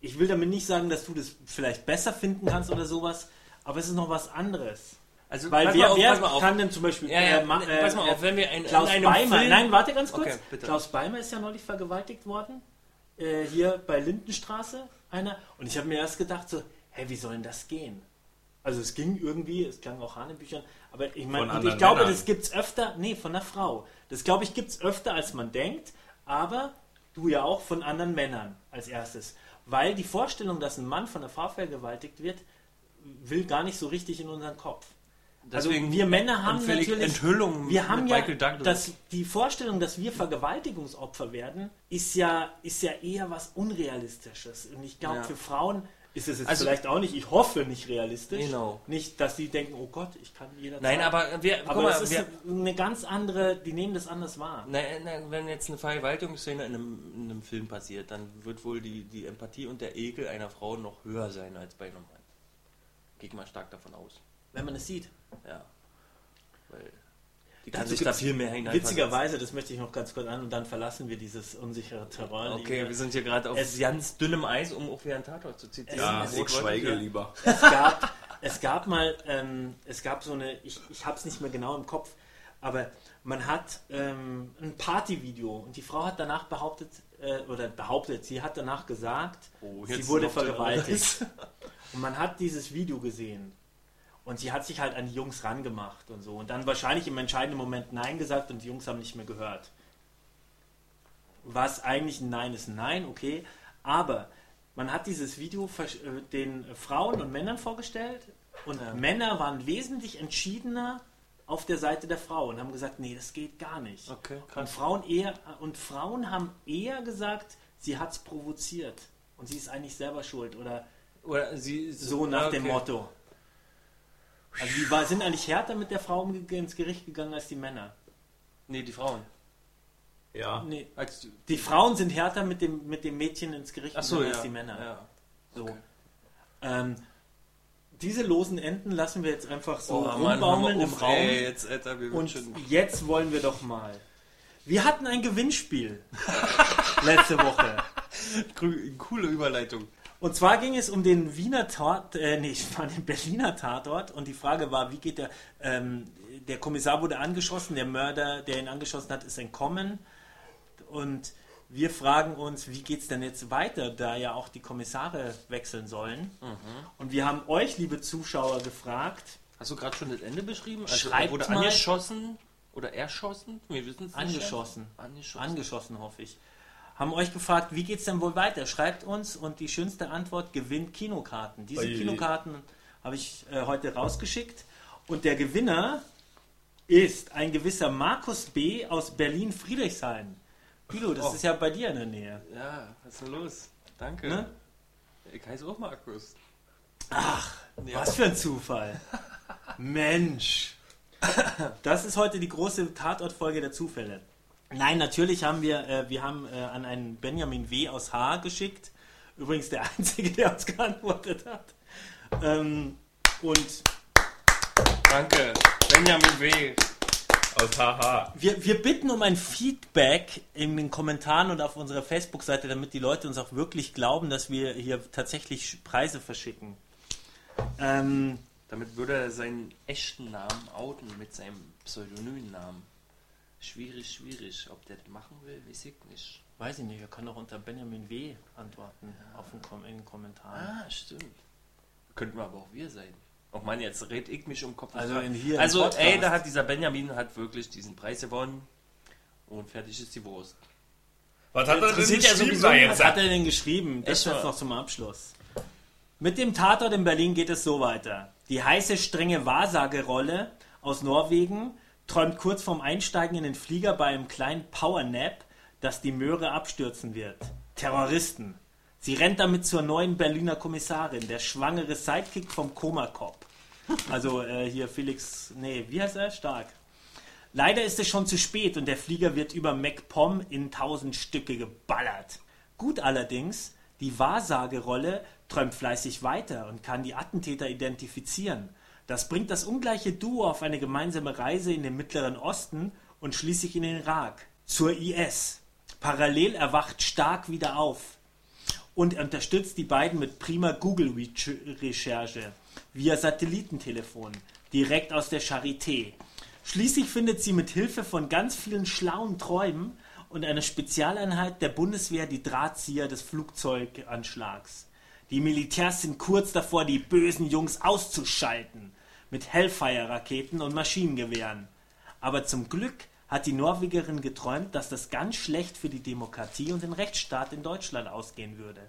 [0.00, 3.28] Ich will damit nicht sagen, dass du das vielleicht besser finden kannst oder sowas,
[3.64, 4.96] aber es ist noch was anderes.
[5.28, 7.10] Also, Weil wer, auf, wer kann denn zum Beispiel...
[7.10, 9.04] Ja, ja, äh, ma- ne, pass mal äh, auf, wenn wir ein, Klaus in einem
[9.04, 10.38] Beimer, Film, nein, warte ganz kurz.
[10.50, 10.58] Okay.
[10.58, 12.60] Klaus Beimer ist ja neulich vergewaltigt worden.
[13.16, 15.38] Äh, hier bei Lindenstraße einer.
[15.56, 18.02] Und ich habe mir erst gedacht so, hä, wie soll denn das gehen?
[18.62, 22.12] Also es ging irgendwie, es klang auch Hanebüchern, aber ich meine, ich glaube, Männern.
[22.12, 23.86] das gibt's öfter, nee, von einer Frau.
[24.08, 25.92] Das glaube ich gibt's öfter, als man denkt,
[26.26, 26.72] aber
[27.14, 29.34] du ja auch von anderen Männern als erstes.
[29.66, 32.38] Weil die Vorstellung, dass ein Mann von einer Frau vergewaltigt wird,
[33.24, 34.86] will gar nicht so richtig in unseren Kopf.
[35.44, 38.20] Deswegen also wir Männer haben natürlich Enthüllungen wir haben ja
[38.62, 44.66] das, die Vorstellung, dass wir Vergewaltigungsopfer werden, ist ja, ist ja eher was Unrealistisches.
[44.66, 45.22] Und ich glaube, Ja.
[45.24, 45.82] für Frauen
[46.14, 48.46] ist es jetzt Also- vielleicht auch nicht, ich hoffe nicht realistisch.
[48.46, 48.80] Genau.
[48.86, 50.82] Nicht, dass die denken, oh Gott, ich kann jederzeit.
[50.82, 54.66] Nein, aber wir, aber es ist wir, eine ganz andere, die nehmen das anders wahr.
[54.68, 58.80] na, na, wenn jetzt eine Vergewaltigungsszene in einem, in einem Film passiert, dann wird wohl
[58.80, 62.21] die, die Empathie und der Ekel einer Frau noch höher sein als bei einem Mann.
[63.22, 64.20] Gehe ich mal stark davon aus.
[64.52, 65.08] Wenn man es sieht.
[65.46, 65.64] Ja.
[66.70, 66.92] Weil
[67.64, 68.74] die kann sich da viel mehr hinein.
[68.74, 72.50] Witzigerweise, das möchte ich noch ganz kurz an und dann verlassen wir dieses unsichere Terrain.
[72.54, 75.60] Okay, wir sind hier gerade auf Es- ganz dünnem Eis, um auch wieder einen Tatort
[75.60, 76.00] zu zitieren.
[76.00, 77.32] Ja, es- ich schweige lieber.
[77.44, 81.40] es gab, es gab mal, ähm, es gab so eine, ich, ich habe es nicht
[81.40, 82.10] mehr genau im Kopf,
[82.60, 82.90] aber
[83.22, 88.42] man hat ähm, ein Partyvideo und die Frau hat danach behauptet, äh, oder behauptet, sie
[88.42, 91.24] hat danach gesagt, Oh, sie wurde vergewaltigt.
[91.92, 93.52] Und man hat dieses Video gesehen.
[94.24, 96.36] Und sie hat sich halt an die Jungs rangemacht und so.
[96.36, 99.72] Und dann wahrscheinlich im entscheidenden Moment Nein gesagt und die Jungs haben nicht mehr gehört.
[101.44, 103.44] Was eigentlich ein Nein ist, ein Nein, okay.
[103.82, 104.30] Aber
[104.76, 108.22] man hat dieses Video äh, den Frauen und Männern vorgestellt
[108.64, 108.94] und Ja.
[108.94, 111.00] Männer waren wesentlich entschiedener
[111.46, 114.08] auf der Seite der Frau und haben gesagt, nee, das geht gar nicht.
[114.08, 114.68] Okay, Und.
[114.68, 119.02] Frauen eher und Frauen haben eher gesagt, sie hat es provoziert
[119.36, 120.86] und sie ist eigentlich selber schuld oder
[121.22, 122.72] Oder sie so nach dem okay.
[122.72, 123.08] Motto.
[124.60, 127.94] Also die war, sind eigentlich härter mit der Frau ins Gericht gegangen als die Männer.
[128.68, 129.22] Nee, die Frauen.
[130.34, 130.62] Ja.
[130.62, 134.16] Nee, Als, die Frauen sind härter mit dem, mit dem Mädchen ins Gericht ach so,
[134.16, 134.36] gegangen ja.
[134.36, 134.80] als die Männer.
[134.80, 135.08] Ja.
[135.54, 135.62] So.
[135.64, 135.74] Okay.
[136.62, 136.96] Ähm,
[138.00, 141.12] diese losen Enden lassen wir jetzt einfach so Oh, rumbaumeln im Raum.
[141.12, 142.54] Ey, jetzt, Alter, wir Und schon.
[142.68, 143.92] jetzt wollen wir doch mal.
[144.64, 146.02] Wir hatten ein Gewinnspiel
[147.02, 147.76] letzte Woche.
[148.98, 149.88] Coole Überleitung.
[150.22, 154.12] Und zwar ging es um den Wiener Tatort, äh, nee, ich war den Berliner Tatort
[154.12, 156.04] und die Frage war, wie geht der, ähm,
[156.46, 159.98] der Kommissar wurde angeschossen, der Mörder, der ihn angeschossen hat, ist entkommen
[160.90, 161.32] und
[161.68, 165.86] wir fragen uns, wie geht es denn jetzt weiter, da ja auch die Kommissare wechseln
[165.88, 166.30] sollen.
[166.98, 170.82] Und wir haben euch, liebe Zuschauer, gefragt, Hast du gerade schon das Ende beschrieben?
[170.82, 171.56] Also Schreibt er wurde mal.
[171.58, 172.36] angeschossen
[172.74, 173.60] oder erschossen?
[173.68, 174.16] Wir wissen es nicht.
[174.16, 175.40] angeschossen, Angeschossen.
[175.40, 176.38] angeschossen hoffe ich,
[177.02, 178.64] haben euch gefragt, wie geht es denn wohl weiter?
[178.64, 181.66] Schreibt uns und die schönste Antwort gewinnt Kinokarten.
[181.66, 181.94] Diese Ui.
[181.98, 182.54] Kinokarten
[183.02, 184.64] habe ich äh, heute rausgeschickt
[185.08, 186.02] und der Gewinner
[186.86, 188.86] ist ein gewisser Markus B.
[188.86, 190.36] aus Berlin-Friedrichshain.
[190.86, 191.34] Pilo, das Oh.
[191.34, 192.40] ist ja bei dir in der Nähe.
[192.54, 193.68] Ja, was ist denn los?
[193.98, 194.28] Danke.
[194.28, 194.50] Ne?
[195.32, 196.34] Ich heiße auch Markus.
[197.76, 199.00] Was für ein Zufall.
[199.78, 200.76] Mensch.
[201.82, 204.20] Das ist heute die große Tatortfolge der Zufälle.
[204.74, 207.88] Nein, natürlich haben wir, äh, wir haben äh, an einen Benjamin W.
[207.88, 208.38] aus H.
[208.38, 208.90] geschickt.
[209.36, 211.74] Übrigens der Einzige, der uns geantwortet hat.
[212.42, 212.96] Ähm,
[213.42, 213.82] und
[215.10, 215.52] Danke.
[215.92, 216.74] Benjamin W.
[217.60, 218.32] Aus Haha.
[218.34, 222.98] wir, wir bitten um ein Feedback in den Kommentaren und auf unserer Facebook-Seite, damit die
[222.98, 226.76] Leute uns auch wirklich glauben, dass wir hier tatsächlich Preise verschicken.
[227.78, 232.82] Ähm, Damit würde er seinen echten Namen outen mit seinem Pseudonymnamen.
[233.62, 234.68] Schwierig, schwierig.
[234.70, 236.42] Ob der das machen will, weiß ich nicht.
[236.58, 238.34] weiß ich nicht, wir können auch unter Benjamin W.
[238.56, 240.66] antworten auf den, Kom in den Kommentaren.
[240.66, 241.24] Ah, stimmt.
[242.16, 243.14] Könnten wir aber auch wir sein.
[243.52, 244.94] Auch Mann, jetzt red ich mich um Kopf.
[244.94, 248.66] und Also in hier also ey, da hat dieser Benjamin hat wirklich diesen Preis gewonnen.
[249.46, 250.56] Und fertig ist die Wurst.
[251.52, 252.62] Was hat er denn ja geschrieben nicht.
[252.80, 252.98] jetzt?
[252.98, 254.04] Was hat er denn geschrieben?
[254.04, 254.50] Das Echt jetzt mal.
[254.50, 255.34] noch zum Abschluss.
[256.18, 258.32] Mit dem Tatort in Berlin geht es so weiter.
[258.48, 260.50] Die heiße, strenge Wahrsagerolle
[260.80, 261.72] aus Norwegen
[262.06, 265.44] träumt kurz vorm Einsteigen in den Flieger bei einem kleinen Powernap,
[265.80, 267.38] dass die Möhre abstürzen wird.
[267.74, 268.54] Terroristen.
[269.00, 273.46] Sie rennt damit zur neuen Berliner Kommissarin, der schwangere Sidekick vom Koma-Cop.
[274.10, 276.30] Also äh, hier Felix, nee, wie heißt er?
[276.30, 276.68] Stark.
[277.52, 281.58] Leider ist es schon zu spät und der Flieger wird über MacPom in tausend Stücke
[281.58, 282.38] geballert.
[282.78, 288.70] Gut allerdings, die Wahrsagerolle träumt fleißig weiter und kann die Attentäter identifizieren.
[289.06, 293.76] Das bringt das ungleiche Duo auf eine gemeinsame Reise in den Mittleren Osten und schließlich
[293.76, 295.60] in den Irak, zur IS.
[296.00, 298.16] Parallel erwacht Stark wieder auf
[298.94, 302.52] und unterstützt die beiden mit prima Google-Recherche
[302.92, 304.32] via Satellitentelefon,
[304.72, 306.12] direkt aus der Charité.
[306.64, 309.96] Schließlich findet sie mit Hilfe von ganz vielen schlauen Träumen
[310.28, 314.86] und einer Spezialeinheit der Bundeswehr die Drahtzieher des Flugzeuganschlags.
[315.32, 318.92] Die Militärs sind kurz davor, die bösen Jungs auszuschalten
[319.30, 321.66] mit Hellfire-Raketen und Maschinengewehren.
[322.20, 326.84] Aber zum Glück hat die Norwegerin geträumt, dass das ganz schlecht für die Demokratie und
[326.84, 328.82] den Rechtsstaat in Deutschland ausgehen würde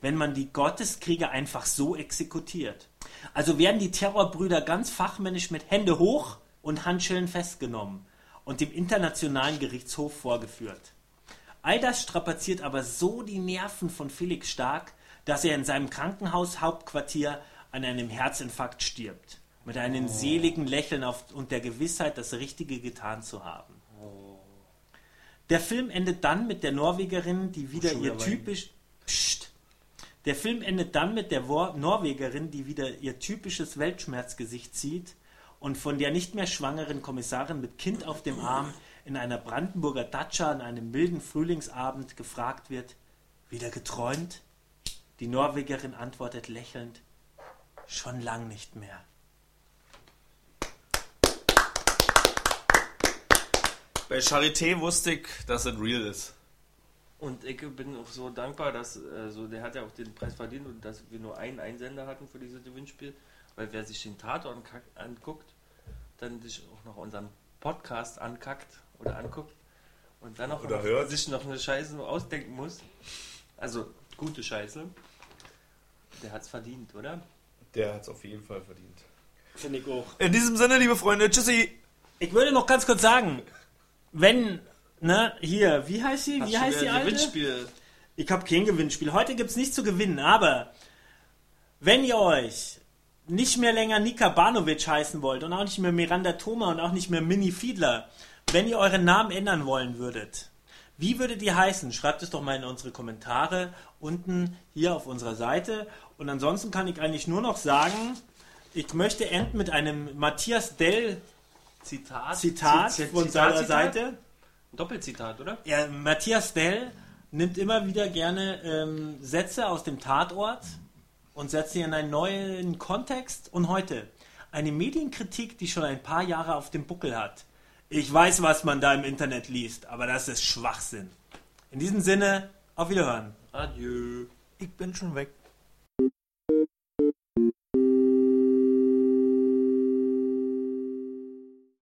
[0.00, 2.88] wenn man die Gotteskrieger einfach so exekutiert.
[3.34, 8.06] Also werden die Terrorbrüder ganz fachmännisch mit Hände hoch und Handschellen festgenommen
[8.44, 10.92] und dem Internationalen Gerichtshof vorgeführt.
[11.62, 14.92] All das strapaziert aber so die Nerven von Felix Stark,
[15.28, 19.40] dass er in seinem Krankenhaushauptquartier an einem Herzinfarkt stirbt.
[19.66, 23.74] Mit einem seligen Lächeln auf, und der Gewissheit, das Richtige getan zu haben.
[25.50, 28.70] Der Film endet dann mit der Norwegerin, die wieder ihr typisch.
[29.04, 29.50] Psst.
[30.24, 35.14] Der Film endet dann mit der Norwegerin, die wieder ihr typisches Weltschmerzgesicht zieht
[35.60, 38.72] und von der nicht mehr schwangeren Kommissarin mit Kind auf dem Arm
[39.04, 42.96] in einer Brandenburger Datscha an einem milden Frühlingsabend gefragt wird:
[43.50, 44.40] Wieder geträumt?
[45.20, 47.00] Die Norwegerin antwortet lächelnd:
[47.86, 49.04] Schon lang nicht mehr.
[54.08, 56.34] Bei Charité wusste ich, dass es real ist.
[57.18, 60.34] Und ich bin auch so dankbar, dass äh, so, der hat ja auch den Preis
[60.34, 63.12] verdient und dass wir nur einen Einsender hatten für dieses Gewinnspiel,
[63.56, 64.56] weil wer sich den Tatort
[64.94, 65.52] anguckt,
[66.18, 67.28] dann sich auch noch unseren
[67.60, 68.68] Podcast ankackt
[69.00, 69.52] oder anguckt
[70.20, 71.10] und dann auch Oder noch hört.
[71.10, 72.78] sich noch eine Scheiße ausdenken muss.
[73.56, 74.84] Also gute Scheiße.
[76.22, 77.20] Der hat's verdient, oder?
[77.74, 78.98] Der hat es auf jeden Fall verdient.
[79.54, 80.06] Finde ich auch.
[80.18, 81.70] In diesem Sinne, liebe Freunde, tschüssi.
[82.18, 83.42] Ich würde noch ganz kurz sagen,
[84.12, 84.60] wenn,
[85.00, 86.40] ne, hier, wie heißt sie?
[86.40, 87.06] Hast Wie heißt die alte?
[87.06, 87.68] Gewinnspiel.
[88.16, 89.12] Ich habe kein Gewinnspiel.
[89.12, 90.72] Heute gibt es nichts zu gewinnen, aber
[91.80, 92.80] wenn ihr euch
[93.28, 96.92] nicht mehr länger Nika Banovic heißen wollt und auch nicht mehr Miranda Thoma und auch
[96.92, 98.08] nicht mehr Mini Fiedler,
[98.52, 100.50] wenn ihr euren Namen ändern wollen würdet,
[100.96, 101.92] wie würdet ihr heißen?
[101.92, 105.86] Schreibt es doch mal in unsere Kommentare unten hier auf unserer Seite.
[106.18, 108.16] Und ansonsten kann ich eigentlich nur noch sagen,
[108.74, 111.20] ich möchte enden mit einem Matthias Dell
[111.82, 112.36] Zitat.
[112.36, 113.94] Zitat Zit- von Zitat, seiner Zitat?
[113.94, 114.18] Seite.
[114.72, 115.58] Doppelzitat, oder?
[115.64, 116.90] Ja, Matthias Dell
[117.30, 120.64] nimmt immer wieder gerne ähm, Sätze aus dem Tatort
[121.34, 123.48] und setzt sie in einen neuen Kontext.
[123.52, 124.06] Und heute
[124.50, 127.44] eine Medienkritik, die schon ein paar Jahre auf dem Buckel hat.
[127.90, 131.10] Ich weiß, was man da im Internet liest, aber das ist Schwachsinn.
[131.70, 133.34] In diesem Sinne, auf Wiederhören.
[133.52, 134.26] Adieu.
[134.58, 135.30] Ich bin schon weg.